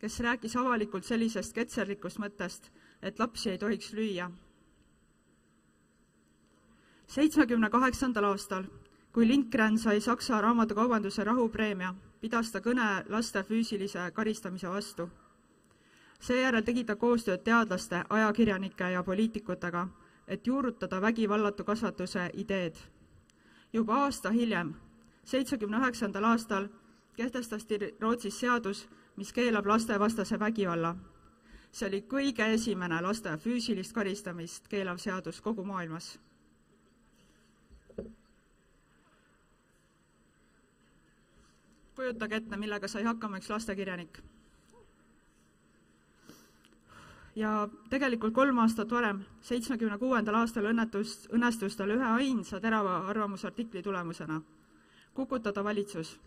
kes 0.01 0.21
rääkis 0.21 0.57
avalikult 0.57 1.05
sellisest 1.05 1.55
ketserlikust 1.55 2.19
mõttest, 2.19 2.73
et 3.03 3.19
lapsi 3.19 3.51
ei 3.51 3.59
tohiks 3.59 3.93
lüüa 3.93 4.31
seitsmekümne 7.07 7.71
kaheksandal 7.71 8.25
aastal, 8.25 8.65
kui 9.13 9.29
Lindgren 9.29 9.79
sai 9.79 10.01
Saksa 10.01 10.41
raamatukaubanduse 10.41 11.25
rahupreemia, 11.25 11.95
pidas 12.21 12.51
ta 12.53 12.61
kõne 12.61 12.89
laste 13.09 13.43
füüsilise 13.47 14.11
karistamise 14.15 14.69
vastu. 14.69 15.09
Seejärel 16.21 16.63
tegi 16.63 16.85
ta 16.85 16.97
koostööd 16.97 17.43
teadlaste, 17.45 18.05
ajakirjanike 18.11 18.91
ja 18.91 19.03
poliitikutega, 19.03 19.89
et 20.29 20.47
juurutada 20.47 21.01
vägivallatu 21.01 21.65
kasvatuse 21.65 22.31
ideed. 22.35 22.77
juba 23.73 23.95
aasta 24.05 24.31
hiljem, 24.31 24.75
seitsmekümne 25.25 25.79
üheksandal 25.79 26.25
aastal, 26.25 26.69
kehtestati 27.17 27.95
Rootsis 28.01 28.41
seadus, 28.41 28.89
mis 29.17 29.33
keelab 29.33 29.67
lastevastase 29.67 30.39
vägivalla. 30.39 30.97
see 31.73 31.89
oli 31.89 32.05
kõige 32.09 32.53
esimene 32.55 33.01
laste 33.03 33.37
füüsilist 33.37 33.93
karistamist 33.93 34.69
keelav 34.69 34.97
seadus 34.99 35.41
kogu 35.41 35.65
maailmas 35.65 36.19
kujutage 41.97 42.37
ette, 42.37 42.57
millega 42.61 42.89
sai 42.89 43.05
hakkama 43.09 43.41
üks 43.41 43.51
lastekirjanik. 43.51 44.21
Ja 47.37 47.69
tegelikult 47.91 48.35
kolm 48.35 48.59
aastat 48.59 48.91
varem, 48.91 49.21
seitsmekümne 49.45 49.99
kuuendal 50.01 50.41
aastal 50.41 50.71
õnnetus, 50.71 51.27
õnnestus 51.37 51.77
tal 51.77 51.93
ühe 51.93 52.13
ainsa 52.17 52.61
terava 52.61 52.99
arvamusartikli 53.11 53.83
tulemusena 53.83 54.41
kukutada 55.15 55.65
valitsus. 55.65 56.21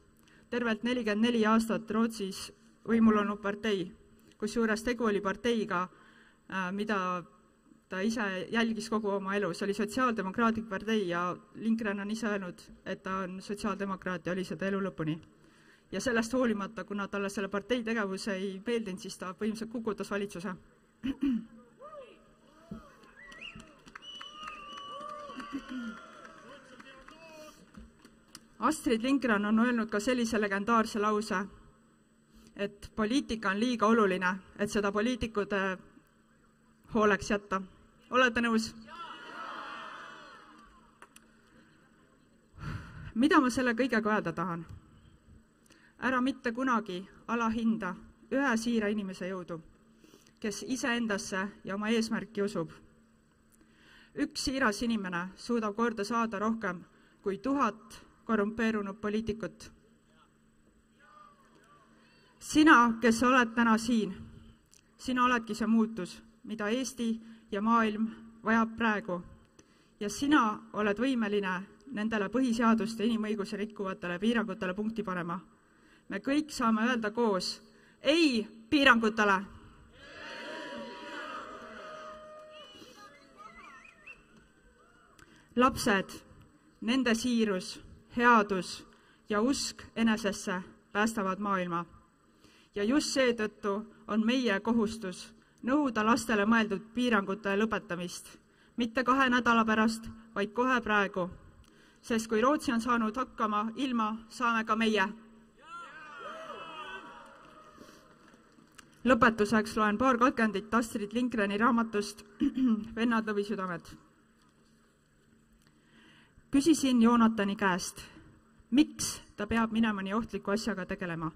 tervelt 0.50 0.84
nelikümmend 0.84 1.22
neli 1.22 1.46
aastat 1.46 1.92
Rootsis 1.92 2.52
võimul 2.88 3.20
olnud 3.22 3.42
partei, 3.42 3.92
kusjuures 4.38 4.84
tegu 4.84 5.06
oli 5.06 5.22
parteiga, 5.22 5.84
äh, 6.50 6.72
mida 6.72 7.24
ta 7.90 8.00
ise 8.02 8.48
jälgis 8.52 8.90
kogu 8.90 9.10
oma 9.10 9.36
elu, 9.36 9.54
see 9.54 9.66
oli 9.66 9.74
Sotsiaaldemokraatlik 9.74 10.70
partei 10.70 11.08
ja 11.08 11.36
Lindgren 11.56 12.00
on 12.00 12.12
ise 12.12 12.28
öelnud, 12.28 12.62
et 12.86 13.04
ta 13.04 13.18
on 13.26 13.42
sotsiaaldemokraat 13.42 14.26
ja 14.26 14.34
oli 14.34 14.44
seda 14.44 14.66
elu 14.66 14.82
lõpuni 14.88 15.20
ja 15.92 16.02
sellest 16.02 16.34
hoolimata, 16.34 16.84
kuna 16.84 17.08
talle 17.08 17.30
selle 17.30 17.50
partei 17.50 17.84
tegevus 17.84 18.28
ei 18.28 18.62
meeldinud, 18.66 19.02
siis 19.02 19.18
ta 19.18 19.34
põhimõtteliselt 19.34 19.72
kukutas 19.72 20.12
valitsuse. 20.12 20.54
Astrid 28.60 29.02
Lindgren 29.02 29.46
on 29.46 29.60
öelnud 29.60 29.90
ka 29.90 30.00
sellise 30.00 30.42
legendaarse 30.42 31.00
lause, 31.00 31.46
et 32.56 32.92
poliitika 32.96 33.50
on 33.50 33.60
liiga 33.60 33.88
oluline, 33.88 34.36
et 34.60 34.72
seda 34.72 34.92
poliitikute 34.92 35.78
hooleks 36.94 37.32
jätta. 37.32 37.62
olete 38.12 38.42
nõus? 38.42 38.76
mida 43.16 43.40
ma 43.40 43.50
selle 43.50 43.74
kõigega 43.74 44.10
öelda 44.12 44.34
tahan? 44.34 44.66
ära 46.00 46.22
mitte 46.22 46.52
kunagi 46.52 47.08
alahinda 47.28 47.96
ühe 48.32 48.58
siira 48.58 48.88
inimese 48.88 49.28
jõudu, 49.30 49.62
kes 50.40 50.66
iseendasse 50.68 51.48
ja 51.64 51.76
oma 51.76 51.90
eesmärki 51.90 52.42
usub. 52.42 52.72
üks 54.16 54.46
siiras 54.46 54.82
inimene 54.82 55.28
suudab 55.36 55.76
korda 55.76 56.04
saada 56.04 56.40
rohkem 56.40 56.84
kui 57.22 57.38
tuhat 57.38 58.06
korrumpeerunud 58.26 58.96
poliitikut. 59.02 59.72
sina, 62.40 62.94
kes 63.02 63.24
oled 63.24 63.54
täna 63.56 63.78
siin, 63.78 64.16
sina 64.98 65.26
oledki 65.26 65.56
see 65.56 65.68
muutus, 65.68 66.24
mida 66.44 66.70
Eesti 66.70 67.22
ja 67.52 67.62
maailm 67.62 68.08
vajab 68.44 68.76
praegu. 68.78 69.22
ja 70.00 70.10
sina 70.10 70.70
oled 70.74 71.00
võimeline 71.00 71.62
nendele 71.92 72.30
põhiseadust 72.30 73.00
ja 73.00 73.06
inimõigusi 73.06 73.58
rikkuvatele 73.58 74.20
piirangutele 74.20 74.74
punkti 74.74 75.04
panema. 75.04 75.40
me 76.10 76.20
kõik 76.20 76.50
saame 76.50 76.88
öelda 76.88 77.12
koos 77.12 77.62
ei 78.02 78.48
piirangutele. 78.70 79.59
Lapsed, 85.60 86.14
nende 86.82 87.16
siirus, 87.16 87.82
headus 88.16 88.86
ja 89.30 89.42
usk 89.42 89.84
enesesse 89.96 90.62
päästavad 90.92 91.40
maailma. 91.40 91.86
ja 92.76 92.84
just 92.84 93.12
seetõttu 93.12 93.74
on 94.08 94.26
meie 94.26 94.60
kohustus 94.60 95.34
nõuda 95.64 96.06
lastele 96.06 96.46
mõeldud 96.46 96.86
piirangute 96.96 97.56
lõpetamist, 97.60 98.28
mitte 98.78 99.04
kahe 99.04 99.30
nädala 99.30 99.66
pärast, 99.66 100.08
vaid 100.36 100.54
kohe 100.54 100.82
praegu. 100.82 101.30
sest 102.02 102.28
kui 102.28 102.42
Rootsi 102.42 102.72
on 102.72 102.82
saanud 102.82 103.18
hakkama 103.18 103.72
ilma, 103.76 104.18
saame 104.30 104.64
ka 104.64 104.76
meie. 104.76 105.08
lõpetuseks 109.04 109.76
loen 109.78 109.98
paar 109.98 110.18
katkendit 110.18 110.74
Astrid 110.74 111.14
Lindgreni 111.14 111.58
raamatust 111.58 112.24
Vennad 112.96 113.28
lõvisüdamed. 113.28 114.09
Küsisin 116.52 117.02
Joonatani 117.02 117.56
käest, 117.56 118.02
miks 118.72 119.22
ta 119.38 119.48
peab 119.48 119.72
minema 119.72 120.02
nii 120.02 120.14
ohtliku 120.14 120.52
asjaga 120.52 120.86
tegelema. 120.86 121.32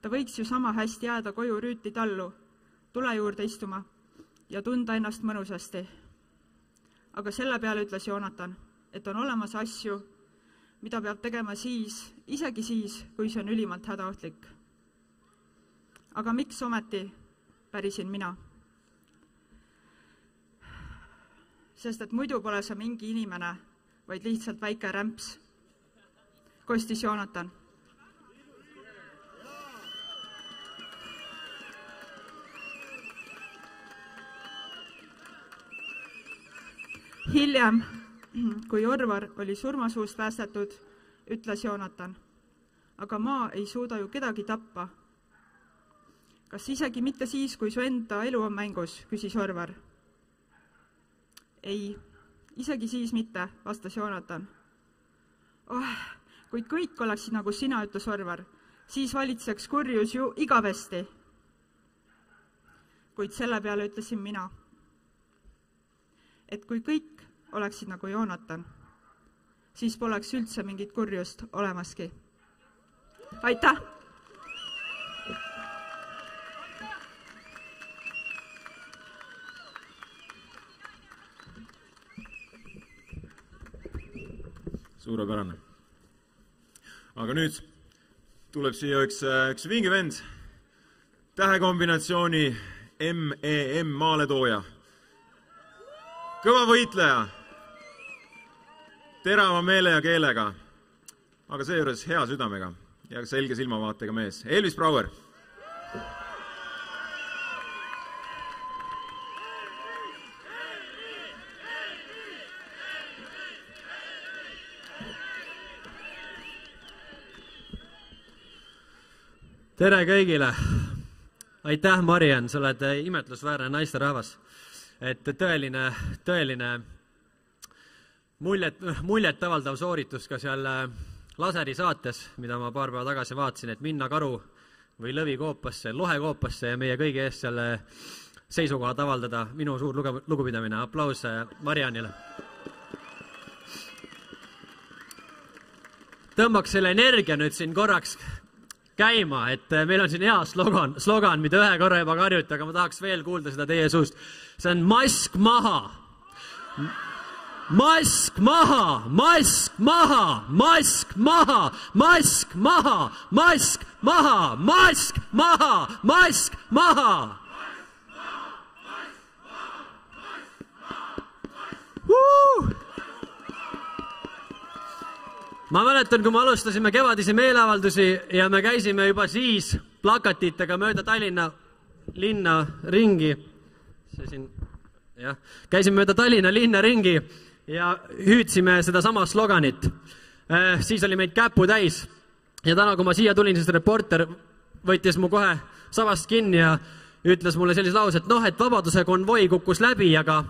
ta 0.00 0.08
võiks 0.08 0.38
ju 0.38 0.44
sama 0.44 0.72
hästi 0.72 1.06
jääda 1.06 1.32
koju 1.32 1.60
rüütli 1.60 1.92
tallu 1.92 2.32
tule 2.92 3.14
juurde 3.14 3.44
istuma 3.44 3.84
ja 4.48 4.62
tunda 4.62 4.94
ennast 4.96 5.22
mõnusasti. 5.22 5.86
aga 7.12 7.30
selle 7.30 7.58
peale 7.58 7.84
ütles 7.84 8.06
Joonatan, 8.08 8.56
et 8.92 9.06
on 9.06 9.16
olemas 9.16 9.54
asju, 9.54 10.00
mida 10.80 11.00
peab 11.00 11.20
tegema 11.20 11.54
siis, 11.54 12.14
isegi 12.26 12.62
siis, 12.62 13.04
kui 13.16 13.28
see 13.28 13.42
on 13.42 13.48
ülimalt 13.48 13.86
hädaohtlik. 13.86 14.46
aga 16.14 16.32
miks 16.32 16.62
ometi, 16.62 17.12
pärisin 17.70 18.08
mina. 18.08 18.36
sest 21.74 22.02
et 22.02 22.12
muidu 22.12 22.40
pole 22.40 22.62
sa 22.62 22.74
mingi 22.74 23.10
inimene, 23.10 23.71
vaid 24.08 24.24
lihtsalt 24.24 24.60
väike 24.60 24.92
rämps, 24.92 25.38
kostis 26.66 27.02
Joonatan 27.02 27.50
hiljem, 37.32 37.82
kui 38.68 38.86
Orvar 38.86 39.28
oli 39.38 39.54
surmasuust 39.56 40.16
päästetud, 40.16 40.72
ütles 41.30 41.64
Joonatan, 41.64 42.16
aga 42.98 43.18
ma 43.18 43.50
ei 43.52 43.66
suuda 43.66 43.98
ju 43.98 44.08
kedagi 44.08 44.44
tappa. 44.44 44.88
kas 46.48 46.68
isegi 46.68 47.00
mitte 47.02 47.26
siis, 47.26 47.56
kui 47.56 47.70
su 47.70 47.80
enda 47.80 48.24
elu 48.28 48.42
on 48.42 48.52
mängus, 48.52 49.06
küsis 49.10 49.36
Orvar. 49.36 49.72
ei, 51.62 51.96
isegi 52.56 52.88
siis 52.88 53.12
mitte, 53.12 53.48
vastas 53.64 53.96
Joonatan. 53.96 54.48
oh, 55.70 55.94
kui 56.50 56.62
kõik 56.62 57.00
oleksid 57.00 57.32
nagu 57.32 57.52
sina, 57.52 57.84
ütles 57.84 58.08
Orvar, 58.08 58.44
siis 58.86 59.14
valitseks 59.14 59.68
kurjus 59.68 60.14
ju 60.14 60.32
igavesti. 60.36 61.06
kuid 63.14 63.32
selle 63.32 63.60
peale 63.60 63.86
ütlesin 63.88 64.18
mina 64.18 64.50
et 66.52 66.66
kui 66.68 66.82
kõik 66.84 67.22
oleksid 67.56 67.88
nagu 67.88 68.10
Joonatan, 68.10 68.64
siis 69.76 69.96
poleks 70.00 70.34
üldse 70.36 70.64
mingit 70.68 70.92
kurjust 70.92 71.46
olemaski. 71.52 72.10
aitäh! 73.42 74.01
Suurepärane. 85.12 85.56
aga 87.20 87.34
nüüd 87.36 87.58
tuleb 88.54 88.76
siia 88.76 89.02
üks, 89.04 89.18
üks 89.52 89.66
vinge 89.68 89.90
vend, 89.92 90.16
tähekombinatsiooni 91.36 92.46
MEM 93.02 93.90
maaletooja. 94.00 94.62
Kõva 96.42 96.62
võitleja, 96.70 97.18
terava 99.26 99.60
meele 99.62 99.92
ja 99.92 100.00
keelega, 100.04 100.46
aga 101.52 101.66
seejuures 101.68 102.06
hea 102.08 102.24
südamega 102.32 102.72
ja 103.12 103.26
selge 103.28 103.58
silmavaatega 103.58 104.16
mees, 104.16 104.42
Elvis 104.48 104.78
Brouer. 104.78 105.10
Tere 119.82 120.04
kõigile! 120.06 120.46
aitäh, 121.66 122.02
Mariann, 122.06 122.46
sa 122.48 122.60
oled 122.60 122.82
imetlusväärne 123.02 123.66
naisterahvas 123.72 124.36
et 125.02 125.26
tõeline, 125.38 125.88
tõeline 126.22 126.68
muljet, 128.46 128.78
muljetavaldav 129.02 129.78
sooritus 129.80 130.28
ka 130.30 130.38
seal 130.38 130.62
äh, 130.70 130.84
laseri 131.42 131.74
saates, 131.74 132.20
mida 132.38 132.58
ma 132.60 132.70
paar 132.70 132.92
päeva 132.94 133.02
tagasi 133.08 133.34
vaatasin, 133.34 133.72
et 133.74 133.82
minna 133.82 134.06
karu 134.12 134.36
või 135.02 135.16
lõvi 135.16 135.34
koopasse, 135.40 135.90
lohe 135.96 136.18
koopasse 136.22 136.74
ja 136.74 136.78
meie 136.78 136.94
kõigi 137.00 137.24
ees 137.24 137.42
seal 137.42 137.58
äh, 137.58 137.82
seisukohad 138.52 139.02
avaldada, 139.02 139.48
minu 139.58 139.74
suur 139.82 139.98
luge-, 139.98 140.22
lugupidamine, 140.30 140.78
aplaus 140.86 141.24
äh, 141.26 141.42
Mariannile. 141.66 142.14
tõmbaks 146.32 146.70
selle 146.72 146.94
energia 146.94 147.34
nüüd 147.36 147.52
siin 147.52 147.74
korraks 147.74 148.14
käima, 148.96 149.46
et 149.52 149.72
meil 149.88 150.04
on 150.04 150.10
siin 150.10 150.24
hea 150.26 150.38
slogan, 150.48 150.94
slogan, 151.00 151.40
mida 151.40 151.60
ühe 151.62 151.78
korra 151.80 152.02
juba 152.02 152.16
karjuti, 152.18 152.54
aga 152.54 152.68
ma 152.68 152.76
tahaks 152.76 153.02
veel 153.02 153.24
kuulda 153.26 153.52
seda 153.52 153.66
teie 153.66 153.88
suust. 153.92 154.16
See 154.58 154.70
on 154.70 154.84
mask 154.86 155.36
maha. 155.36 155.90
mask 157.70 158.38
maha, 158.38 159.08
mask 159.08 159.78
maha, 159.78 160.44
mask 160.48 161.16
maha, 161.16 161.72
mask 161.94 162.54
maha, 162.54 163.12
mask 163.30 163.84
maha, 164.02 164.56
mask 164.56 165.16
maha, 165.32 165.88
mask 166.02 166.52
maha. 166.70 167.38
Ma 175.72 175.84
mäletan, 175.84 176.22
kui 176.22 176.32
me 176.32 176.42
alustasime 176.42 176.92
kevadisi 176.92 177.32
meeleavaldusi 177.32 178.08
ja 178.32 178.48
me 178.52 178.62
käisime 178.62 179.06
juba 179.08 179.26
siis 179.26 179.72
plakatitega 180.02 180.76
mööda 180.76 181.02
Tallinna 181.06 181.48
linna 182.14 182.56
ringi 182.92 183.32
see 184.16 184.28
siin, 184.28 184.46
jah, 185.16 185.38
käisime 185.72 186.02
mööda 186.02 186.14
Tallinna 186.16 186.52
linna 186.52 186.82
ringi 186.84 187.14
ja 187.72 187.92
hüüdsime 188.26 188.80
sedasama 188.82 189.24
sloganit. 189.26 189.86
Äh, 190.52 190.80
siis 190.84 191.04
oli 191.04 191.16
meid 191.16 191.32
käpu 191.32 191.66
täis 191.66 192.02
ja 192.66 192.76
täna, 192.76 192.96
kui 192.96 193.06
ma 193.06 193.14
siia 193.16 193.34
tulin, 193.34 193.56
siis 193.56 193.70
reporter 193.72 194.26
võttis 194.86 195.18
mu 195.18 195.30
kohe 195.32 195.54
sabast 195.94 196.28
kinni 196.28 196.60
ja 196.60 196.74
ütles 197.24 197.56
mulle 197.56 197.74
sellise 197.74 197.94
lause, 197.96 198.18
et 198.18 198.28
noh, 198.28 198.44
et 198.44 198.58
Vabaduse 198.58 199.04
konvoi 199.06 199.46
kukkus 199.48 199.80
läbi, 199.80 200.10
aga 200.18 200.42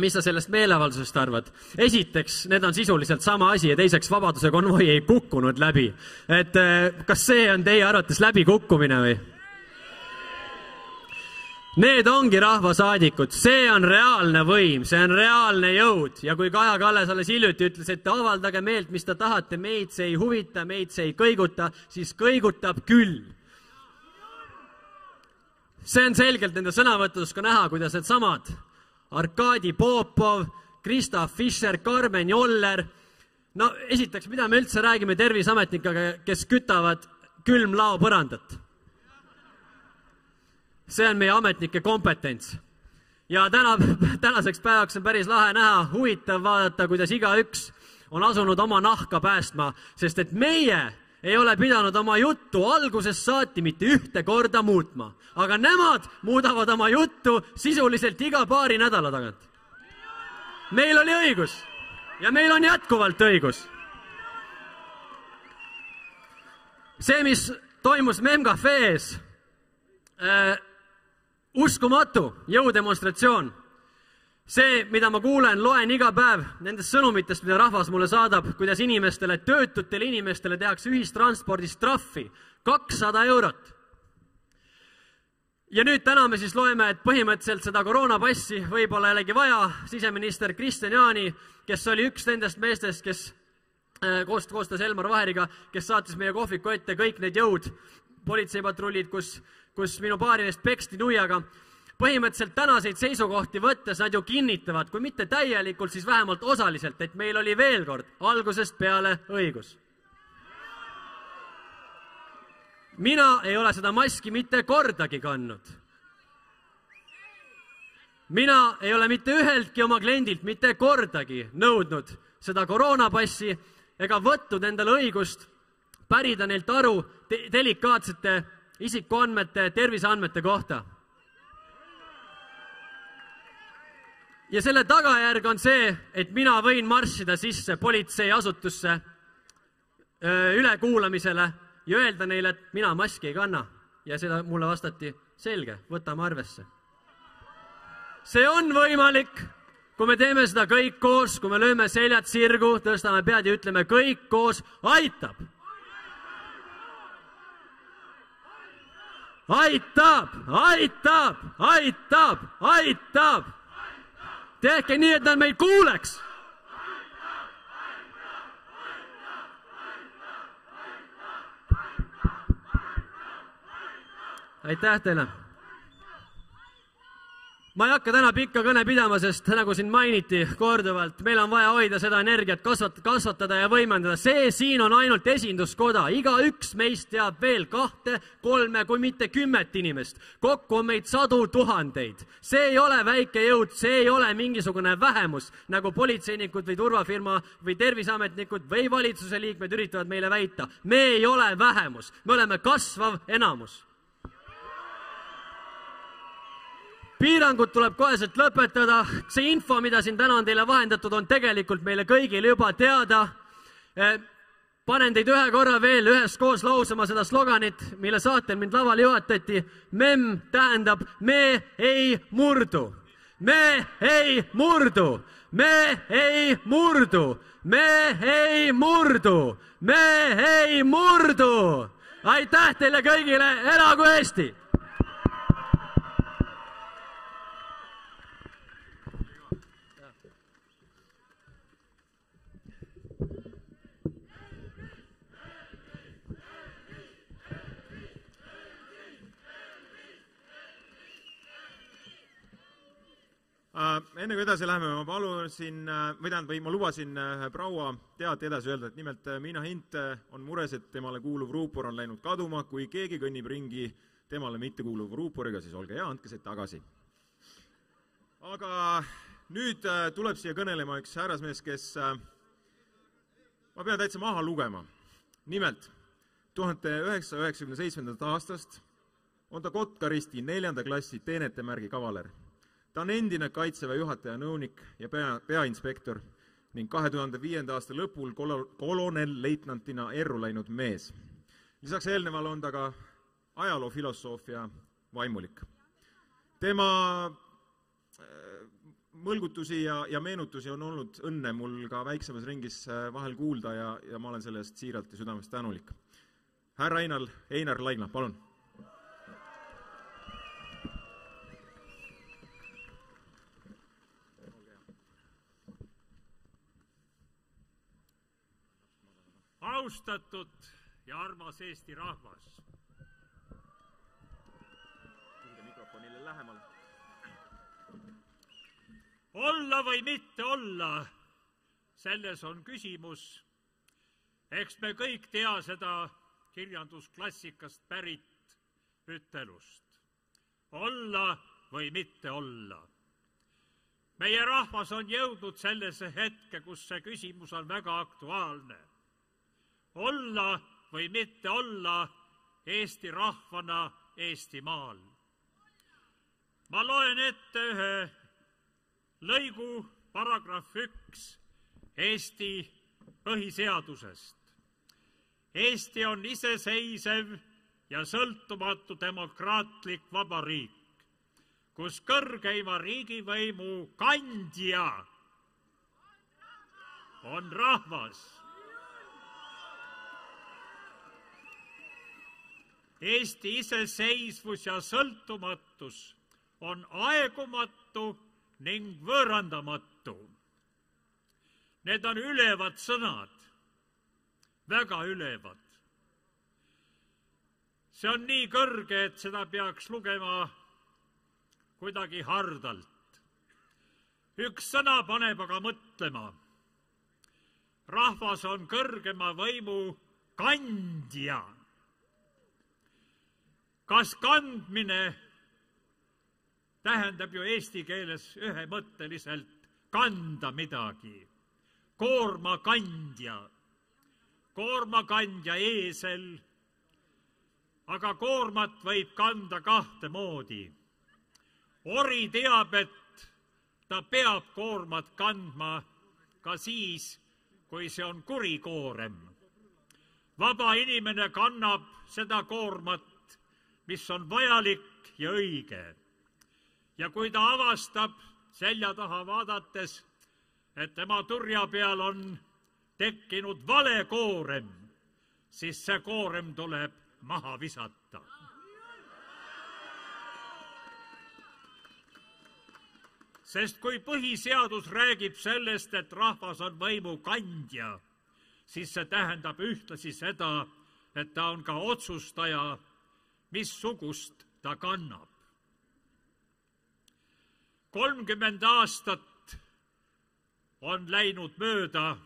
mis 0.00 0.14
sa 0.16 0.22
sellest 0.24 0.50
meeleavaldusest 0.52 1.16
arvad? 1.20 1.50
esiteks, 1.78 2.46
need 2.50 2.64
on 2.64 2.74
sisuliselt 2.74 3.22
sama 3.22 3.52
asi 3.54 3.72
ja 3.72 3.76
teiseks, 3.76 4.10
Vabaduse 4.10 4.50
konvoi 4.50 4.88
ei 4.90 5.00
kukkunud 5.00 5.58
läbi. 5.58 5.92
et 6.28 6.56
äh, 6.56 7.04
kas 7.06 7.26
see 7.26 7.50
on 7.52 7.64
teie 7.64 7.84
arvates 7.84 8.20
läbikukkumine 8.20 9.04
või? 9.04 9.18
Need 11.80 12.08
ongi 12.10 12.40
rahvasaadikud, 12.42 13.30
see 13.30 13.68
on 13.70 13.84
reaalne 13.86 14.40
võim, 14.42 14.82
see 14.84 14.98
on 15.06 15.12
reaalne 15.14 15.68
jõud 15.76 16.18
ja 16.26 16.34
kui 16.36 16.50
Kaja 16.50 16.74
Kallas 16.82 17.12
alles 17.12 17.30
hiljuti 17.30 17.68
ütles, 17.70 17.92
et 17.94 18.08
avaldage 18.10 18.60
meelt, 18.60 18.90
mis 18.90 19.06
te 19.06 19.14
tahate, 19.14 19.54
meid 19.56 19.94
see 19.94 20.08
ei 20.10 20.16
huvita, 20.18 20.64
meid 20.66 20.90
see 20.90 21.12
ei 21.12 21.14
kõiguta, 21.14 21.70
siis 21.88 22.10
kõigutab 22.18 22.82
küll. 22.88 23.22
see 25.84 26.02
on 26.06 26.14
selgelt 26.18 26.58
nende 26.58 26.74
sõnavõttudes 26.74 27.32
ka 27.34 27.46
näha, 27.46 27.68
kuidas 27.70 27.94
needsamad 27.94 28.50
Arkadi 29.10 29.72
Popov, 29.72 30.46
Krista 30.82 31.26
Fischer, 31.28 31.78
Karmen 31.82 32.28
Joller, 32.28 32.84
no 33.54 33.72
esiteks, 33.88 34.28
mida 34.30 34.48
me 34.48 34.60
üldse 34.62 34.82
räägime 34.82 35.16
terviseametnikega, 35.18 36.22
kes 36.24 36.46
kütavad 36.46 37.08
külmlao 37.44 37.98
põrandat 37.98 38.60
see 40.90 41.08
on 41.08 41.18
meie 41.18 41.30
ametnike 41.30 41.80
kompetents. 41.80 42.56
ja 43.28 43.50
täna, 43.50 43.76
tänaseks 44.20 44.60
päevaks 44.60 44.96
on 44.96 45.02
päris 45.02 45.28
lahe 45.28 45.52
näha, 45.52 45.86
huvitav 45.92 46.42
vaadata, 46.42 46.88
kuidas 46.88 47.10
igaüks 47.10 47.72
on 48.10 48.22
asunud 48.22 48.58
oma 48.58 48.80
nahka 48.80 49.20
päästma, 49.20 49.72
sest 49.96 50.18
et 50.18 50.32
meie 50.32 50.92
ei 51.22 51.36
ole 51.36 51.56
pidanud 51.56 51.96
oma 51.96 52.16
juttu 52.18 52.64
algusest 52.64 53.24
saati 53.24 53.62
mitte 53.62 53.86
ühte 53.86 54.22
korda 54.24 54.62
muutma, 54.62 55.12
aga 55.36 55.58
nemad 55.58 56.08
muudavad 56.22 56.68
oma 56.68 56.88
juttu 56.88 57.40
sisuliselt 57.54 58.20
iga 58.20 58.46
paari 58.46 58.78
nädala 58.78 59.10
tagant. 59.10 59.48
meil 60.70 60.98
oli 60.98 61.12
õigus 61.12 61.52
ja 62.20 62.32
meil 62.32 62.52
on 62.52 62.64
jätkuvalt 62.64 63.20
õigus. 63.20 63.68
see, 67.00 67.22
mis 67.22 67.52
toimus 67.82 68.20
Memcafe's 68.20 69.18
äh,, 70.20 70.56
uskumatu 71.54 72.34
jõudemonstratsioon 72.48 73.59
see, 74.50 74.84
mida 74.90 75.10
ma 75.10 75.20
kuulen, 75.22 75.60
loen 75.62 75.90
iga 75.94 76.10
päev 76.14 76.42
nendest 76.64 76.90
sõnumitest, 76.90 77.44
mida 77.46 77.58
rahvas 77.60 77.90
mulle 77.92 78.08
saadab, 78.10 78.48
kuidas 78.58 78.80
inimestele, 78.82 79.38
töötutele 79.46 80.08
inimestele 80.10 80.58
tehakse 80.58 80.90
ühistranspordis 80.90 81.76
trahvi. 81.78 82.30
kakssada 82.64 83.24
eurot. 83.24 83.74
ja 85.70 85.84
nüüd 85.84 86.02
täna 86.02 86.28
me 86.28 86.36
siis 86.36 86.54
loeme, 86.54 86.90
et 86.90 87.02
põhimõtteliselt 87.04 87.62
seda 87.62 87.84
koroonapassi 87.84 88.64
võib-olla 88.70 89.08
jällegi 89.08 89.34
vaja, 89.34 89.70
siseminister 89.86 90.54
Kristjan 90.54 90.92
Jaani, 90.92 91.34
kes 91.66 91.86
oli 91.86 92.08
üks 92.10 92.26
nendest 92.26 92.58
meestest, 92.58 93.04
kes 93.04 93.34
äh, 94.02 94.26
koos, 94.26 94.46
koostöös 94.46 94.80
Elmar 94.80 95.08
Vaheriga, 95.08 95.48
kes 95.72 95.86
saatis 95.86 96.16
meie 96.16 96.32
kohviku 96.32 96.74
ette 96.74 96.96
kõik 96.98 97.20
need 97.20 97.36
jõud, 97.36 97.70
politseipatrullid, 98.26 99.08
kus, 99.08 99.40
kus 99.74 100.00
minu 100.00 100.18
paari 100.18 100.50
eest 100.50 100.62
peksti 100.62 100.98
nuiaga 100.98 101.40
põhimõtteliselt 102.00 102.54
tänaseid 102.56 102.96
seisukohti 102.96 103.60
võttes 103.60 104.00
nad 104.00 104.14
ju 104.14 104.22
kinnitavad, 104.24 104.88
kui 104.90 105.02
mitte 105.04 105.26
täielikult, 105.28 105.92
siis 105.92 106.06
vähemalt 106.06 106.42
osaliselt, 106.42 107.00
et 107.00 107.14
meil 107.14 107.36
oli 107.36 107.56
veel 107.56 107.84
kord 107.84 108.08
algusest 108.20 108.78
peale 108.78 109.18
õigus. 109.28 109.76
mina 113.00 113.40
ei 113.48 113.56
ole 113.56 113.72
seda 113.72 113.92
maski 113.92 114.30
mitte 114.30 114.62
kordagi 114.62 115.20
kandnud. 115.20 115.60
mina 118.28 118.76
ei 118.80 118.94
ole 118.94 119.08
mitte 119.08 119.32
üheltki 119.32 119.82
oma 119.82 120.00
kliendilt 120.00 120.42
mitte 120.42 120.74
kordagi 120.74 121.48
nõudnud 121.52 122.16
seda 122.40 122.66
koroonapassi 122.66 123.58
ega 123.98 124.20
võtnud 124.20 124.64
endale 124.64 124.90
õigust 124.90 125.48
pärida 126.08 126.46
neilt 126.46 126.70
aru 126.70 127.02
te 127.28 127.48
delikaatsete 127.52 128.44
isikuandmete, 128.80 129.70
terviseandmete 129.70 130.42
kohta 130.42 130.84
ja 134.52 134.62
selle 134.62 134.84
tagajärg 134.84 135.46
on 135.46 135.58
see, 135.58 135.90
et 136.14 136.32
mina 136.34 136.58
võin 136.64 136.86
marssida 136.88 137.36
sisse 137.38 137.76
politseiasutusse 137.76 138.96
ülekuulamisele 140.56 141.46
ja 141.86 141.98
öelda 141.98 142.26
neile, 142.26 142.48
et 142.48 142.74
mina 142.76 142.94
maski 142.94 143.30
ei 143.30 143.34
kanna 143.34 143.64
ja 144.04 144.18
seda 144.18 144.42
mulle 144.42 144.66
vastati, 144.66 145.14
selge, 145.36 145.78
võtame 145.90 146.26
arvesse. 146.26 146.64
see 148.24 148.48
on 148.48 148.68
võimalik, 148.74 149.30
kui 149.96 150.06
me 150.06 150.16
teeme 150.16 150.46
seda 150.46 150.66
kõik 150.66 150.98
koos, 151.00 151.38
kui 151.40 151.50
me 151.50 151.58
lööme 151.58 151.88
seljad 151.88 152.26
sirgu, 152.26 152.78
tõstame 152.84 153.22
pead 153.24 153.46
ja 153.46 153.54
ütleme 153.54 153.84
kõik 153.84 154.28
koos, 154.28 154.62
aitab. 154.82 155.36
aitab, 159.48 160.28
aitab, 160.48 161.36
aitab, 161.58 162.44
aitab 162.60 163.59
tehke 164.60 164.98
nii, 164.98 165.12
et 165.12 165.24
nad 165.24 165.38
meid 165.38 165.56
kuuleks. 165.56 166.20
aitäh 174.64 175.00
teile 175.02 175.26
ma 177.80 177.86
ei 177.86 177.94
hakka 177.94 178.12
täna 178.12 178.28
pikka 178.36 178.60
kõne 178.60 178.82
pidama, 178.84 179.16
sest 179.22 179.46
nagu 179.56 179.72
siin 179.72 179.88
mainiti 179.88 180.42
korduvalt, 180.60 181.22
meil 181.24 181.38
on 181.40 181.48
vaja 181.48 181.70
hoida 181.72 181.96
seda 182.02 182.18
energiat, 182.20 182.60
kasvat-, 182.60 182.98
kasvatada 183.00 183.56
ja 183.56 183.70
võimendada. 183.72 184.18
see 184.20 184.50
siin 184.52 184.84
on 184.84 184.92
ainult 184.92 185.24
esinduskoda, 185.24 186.02
igaüks 186.12 186.74
meist 186.76 187.08
teab 187.08 187.40
veel 187.40 187.64
kahte, 187.72 188.20
kolme, 188.44 188.84
kui 188.84 189.00
mitte 189.00 189.30
kümmet 189.32 189.72
inimest. 189.80 190.20
kokku 190.40 190.82
on 190.82 190.92
meid 190.92 191.08
sadu 191.08 191.46
tuhandeid. 191.46 192.20
see 192.42 192.68
ei 192.68 192.78
ole 192.78 193.00
väike 193.04 193.48
jõud, 193.48 193.72
see 193.72 194.02
ei 194.02 194.08
ole 194.10 194.28
mingisugune 194.34 195.00
vähemus, 195.00 195.50
nagu 195.68 195.92
politseinikud 195.92 196.68
või 196.68 196.76
turvafirma 196.76 197.42
või 197.64 197.80
terviseametnikud 197.80 198.68
või 198.68 198.90
valitsuse 198.90 199.40
liikmed 199.40 199.72
üritavad 199.72 200.06
meile 200.06 200.28
väita. 200.28 200.68
me 200.84 201.04
ei 201.16 201.26
ole 201.26 201.58
vähemus, 201.58 202.12
me 202.24 202.32
oleme 202.32 202.58
kasvav 202.58 203.22
enamus 203.28 203.86
piirangud 207.20 207.72
tuleb 207.72 207.96
koheselt 207.98 208.36
lõpetada, 208.40 209.02
see 209.28 209.52
info, 209.52 209.80
mida 209.84 210.00
siin 210.02 210.16
täna 210.18 210.40
on 210.40 210.46
teile 210.46 210.64
vahendatud, 210.66 211.12
on 211.12 211.28
tegelikult 211.28 211.84
meile 211.84 212.06
kõigile 212.08 212.54
juba 212.54 212.72
teada. 212.76 213.26
Eh, 213.96 214.16
panen 214.86 215.14
teid 215.14 215.28
ühe 215.28 215.50
korra 215.52 215.76
veel 215.82 216.08
üheskoos 216.14 216.64
lausuma 216.64 217.06
seda 217.06 217.24
sloganit, 217.24 217.82
mille 218.00 218.20
saatel 218.20 218.56
mind 218.56 218.72
lavale 218.72 219.02
juhatati. 219.02 219.64
memm 219.92 220.40
tähendab 220.52 221.00
me 221.20 221.62
ei 221.78 222.18
murdu, 222.30 222.94
me 223.40 223.86
ei 224.00 224.44
murdu, 224.52 225.20
me 225.52 226.00
ei 226.08 226.56
murdu, 226.64 227.38
me 227.64 228.16
ei 228.22 228.72
murdu, 228.72 229.58
me 229.80 230.02
ei 230.48 230.82
murdu. 230.82 231.90
aitäh 232.24 232.74
teile 232.78 233.02
kõigile, 233.02 233.74
elagu 233.74 234.04
Eesti 234.04 234.54
Äh, 253.80 253.99
enne 254.18 254.34
kui 254.34 254.42
edasi 254.42 254.66
läheme, 254.66 254.88
ma 254.90 255.04
palusin 255.06 255.84
äh, 255.88 255.98
või 256.18 256.30
tähendab, 256.32 256.50
või 256.50 256.60
ma 256.64 256.72
lubasin 256.74 257.12
ühe 257.14 257.46
äh, 257.46 257.52
proua 257.54 257.92
teate 258.18 258.48
edasi 258.48 258.72
öelda, 258.72 258.90
et 258.90 258.98
nimelt 258.98 259.28
Miina 259.42 259.62
Hint 259.62 259.94
on 260.34 260.42
mures, 260.42 260.74
et 260.74 260.88
temale 260.90 261.20
kuuluv 261.22 261.52
ruupor 261.54 261.90
on 261.90 261.98
läinud 261.98 262.18
kaduma, 262.24 262.64
kui 262.66 262.88
keegi 262.90 263.20
kõnnib 263.22 263.46
ringi 263.50 263.86
temale 264.30 264.58
mittekuuluva 264.58 265.16
ruuporiga, 265.16 265.62
siis 265.62 265.74
olge 265.78 265.94
hea, 265.94 266.06
andke 266.06 266.30
see 266.30 266.42
tagasi. 266.42 266.82
aga 268.50 269.04
nüüd 269.54 269.86
tuleb 270.14 270.38
siia 270.38 270.54
kõnelema 270.56 270.98
üks 271.02 271.14
härrasmees, 271.18 271.62
kes 271.62 271.86
ma 271.98 273.84
pean 273.84 273.98
täitsa 273.98 274.18
maha 274.18 274.42
lugema. 274.42 274.84
nimelt, 275.46 275.90
tuhande 276.54 276.98
üheksasaja 277.06 277.42
üheksakümne 277.46 277.76
seitsmendast 277.76 278.22
aastast 278.22 278.80
on 279.50 279.62
ta 279.62 279.70
Kotkaristi 279.70 280.42
neljanda 280.42 280.84
klassi 280.84 281.18
teenetemärgi 281.18 281.88
kavaler 281.88 282.30
ta 282.92 283.00
on 283.00 283.10
endine 283.10 283.48
Kaitseväe 283.50 283.98
juhataja 284.00 284.36
nõunik 284.38 284.82
ja 284.98 285.08
pea, 285.08 285.40
peainspektor 285.46 286.20
ning 286.74 286.90
kahe 286.90 287.10
tuhande 287.10 287.40
viienda 287.42 287.74
aasta 287.74 287.94
lõpul 287.94 288.32
kolo-, 288.38 288.66
kolonelleitnantina 288.78 290.10
erru 290.12 290.40
läinud 290.40 290.68
mees. 290.68 291.12
lisaks 291.82 292.06
eelnevale 292.06 292.48
on 292.48 292.60
ta 292.60 292.72
ka 292.72 292.92
ajaloofilosoofia 293.56 294.68
vaimulik. 295.14 295.60
tema 296.60 296.90
äh, 297.26 298.66
mõlgutusi 299.12 299.82
ja, 299.84 300.04
ja 300.08 300.20
meenutusi 300.20 300.70
on 300.70 300.82
olnud 300.82 301.22
õnne 301.24 301.52
mul 301.52 301.88
ka 301.88 302.04
väiksemas 302.04 302.44
ringis 302.44 302.88
äh, 302.88 303.12
vahel 303.12 303.34
kuulda 303.36 303.74
ja, 303.74 303.98
ja 304.10 304.18
ma 304.18 304.28
olen 304.28 304.42
selle 304.42 304.58
eest 304.58 304.76
siiralt 304.76 305.12
ja 305.12 305.18
südamest 305.18 305.50
tänulik. 305.50 305.90
härra 306.78 307.00
Einar, 307.00 307.26
Einar 307.50 307.82
Laigna, 307.82 308.08
palun 308.08 308.49
austatud 319.80 320.48
ja 321.06 321.20
armas 321.20 321.60
Eesti 321.60 321.94
rahvas. 321.94 322.62
tulge 325.42 325.62
mikrofonile 325.62 326.24
lähemale. 326.24 326.60
olla 329.34 329.84
või 329.84 330.02
mitte 330.02 330.44
olla, 330.44 331.06
selles 331.96 332.44
on 332.44 332.64
küsimus. 332.64 333.44
eks 334.50 334.78
me 334.80 334.92
kõik 334.92 335.30
tea 335.30 335.62
seda 335.62 336.08
kirjandusklassikast 336.52 337.88
pärit 337.88 338.58
ütelust. 339.08 339.84
olla 340.72 341.38
või 341.72 341.90
mitte 341.90 342.30
olla. 342.30 342.82
meie 344.18 344.44
rahvas 344.44 344.92
on 344.92 345.08
jõudnud 345.08 345.56
sellesse 345.56 346.12
hetke, 346.14 346.60
kus 346.60 346.88
see 346.88 347.00
küsimus 347.00 347.52
on 347.52 347.68
väga 347.68 347.98
aktuaalne. 348.00 348.89
Olla 349.94 350.60
või 350.92 351.08
mitte 351.08 351.50
olla 351.50 352.08
Eesti 352.66 353.10
rahvana 353.10 353.90
Eestimaal. 354.16 354.98
ma 356.70 356.82
loen 356.86 357.18
ette 357.18 357.62
ühe 357.72 358.10
lõigu 359.20 359.84
paragrahv 360.12 360.76
üks 360.76 361.38
Eesti 361.96 362.52
põhiseadusest. 363.24 364.36
Eesti 365.54 366.04
on 366.06 366.24
iseseisev 366.24 367.32
ja 367.90 368.04
sõltumatu 368.06 368.94
demokraatlik 369.00 370.06
vabariik, 370.12 371.02
kus 371.74 372.00
kõrgeima 372.06 372.78
riigivõimu 372.78 373.96
kandja 373.98 374.86
on 377.24 377.50
rahvas. 377.52 378.39
Eesti 383.00 383.58
iseseisvus 383.58 384.66
ja 384.66 384.76
sõltumatus 384.84 386.00
on 386.60 386.84
aegumatu 386.90 388.12
ning 388.66 389.00
võõrandamatu. 389.04 390.16
Need 391.88 392.04
on 392.04 392.18
ülevad 392.20 392.76
sõnad, 392.76 393.32
väga 394.68 395.04
ülevad. 395.08 395.56
see 398.00 398.08
on 398.08 398.22
nii 398.24 398.46
kõrge, 398.48 398.98
et 399.06 399.18
seda 399.20 399.44
peaks 399.46 399.90
lugema 399.90 400.48
kuidagi 401.80 402.22
hardalt. 402.22 403.20
üks 404.36 404.70
sõna 404.72 405.00
paneb 405.06 405.40
aga 405.40 405.60
mõtlema. 405.60 406.32
rahvas 407.88 408.44
on 408.44 408.66
kõrgema 408.68 409.32
võimu 409.32 409.96
kandja. 410.36 411.59
Kas 413.90 414.14
kandmine 414.22 415.14
tähendab 416.86 417.34
ju 417.34 417.42
eesti 417.42 417.82
keeles 417.84 418.36
ühemõtteliselt 418.38 419.66
kanda 419.90 420.52
midagi? 420.54 421.26
koormakandja, 422.00 423.34
koormakandja 424.56 425.56
eesel, 425.60 426.22
aga 427.92 428.14
koormat 428.14 428.78
võib 428.86 429.10
kanda 429.18 429.60
kahte 429.60 430.08
moodi. 430.08 430.62
ori 431.84 432.28
teab, 432.32 432.74
et 432.74 433.26
ta 433.88 434.00
peab 434.02 434.54
koormat 434.54 435.12
kandma 435.16 435.82
ka 436.40 436.56
siis, 436.56 437.18
kui 437.68 437.88
see 437.88 438.04
on 438.04 438.22
kuri 438.22 438.58
koorem. 438.58 439.18
vaba 440.38 440.74
inimene 440.74 441.28
kannab 441.28 441.82
seda 442.06 442.42
koormat, 442.42 443.09
mis 443.90 444.10
on 444.10 444.28
vajalik 444.30 445.10
ja 445.18 445.32
õige. 445.34 445.82
ja 446.98 447.08
kui 447.10 447.30
ta 447.30 447.40
avastab 447.54 448.12
selja 448.54 448.92
taha 448.94 449.24
vaadates, 449.26 450.04
et 450.76 450.94
tema 450.94 451.22
turja 451.26 451.66
peal 451.66 452.00
on 452.00 452.38
tekkinud 452.98 453.66
vale 453.66 454.04
koorem, 454.04 454.68
siis 455.50 455.80
see 455.86 455.98
koorem 456.06 456.54
tuleb 456.54 456.92
maha 457.20 457.56
visata. 457.60 458.22
sest 463.50 463.80
kui 463.82 463.98
põhiseadus 463.98 464.86
räägib 464.94 465.34
sellest, 465.34 465.94
et 465.98 466.12
rahvas 466.12 466.60
on 466.62 466.76
võimu 466.78 467.16
kandja, 467.18 467.96
siis 468.66 468.92
see 468.94 469.08
tähendab 469.10 469.58
ühtlasi 469.58 470.12
seda, 470.14 470.68
et 471.18 471.34
ta 471.34 471.48
on 471.50 471.64
ka 471.66 471.74
otsustaja, 471.74 472.78
missugust 473.50 474.46
ta 474.62 474.76
kannab. 474.76 475.28
kolmkümmend 477.90 478.62
aastat 478.62 479.58
on 480.80 481.10
läinud 481.10 481.56
mööda. 481.58 482.16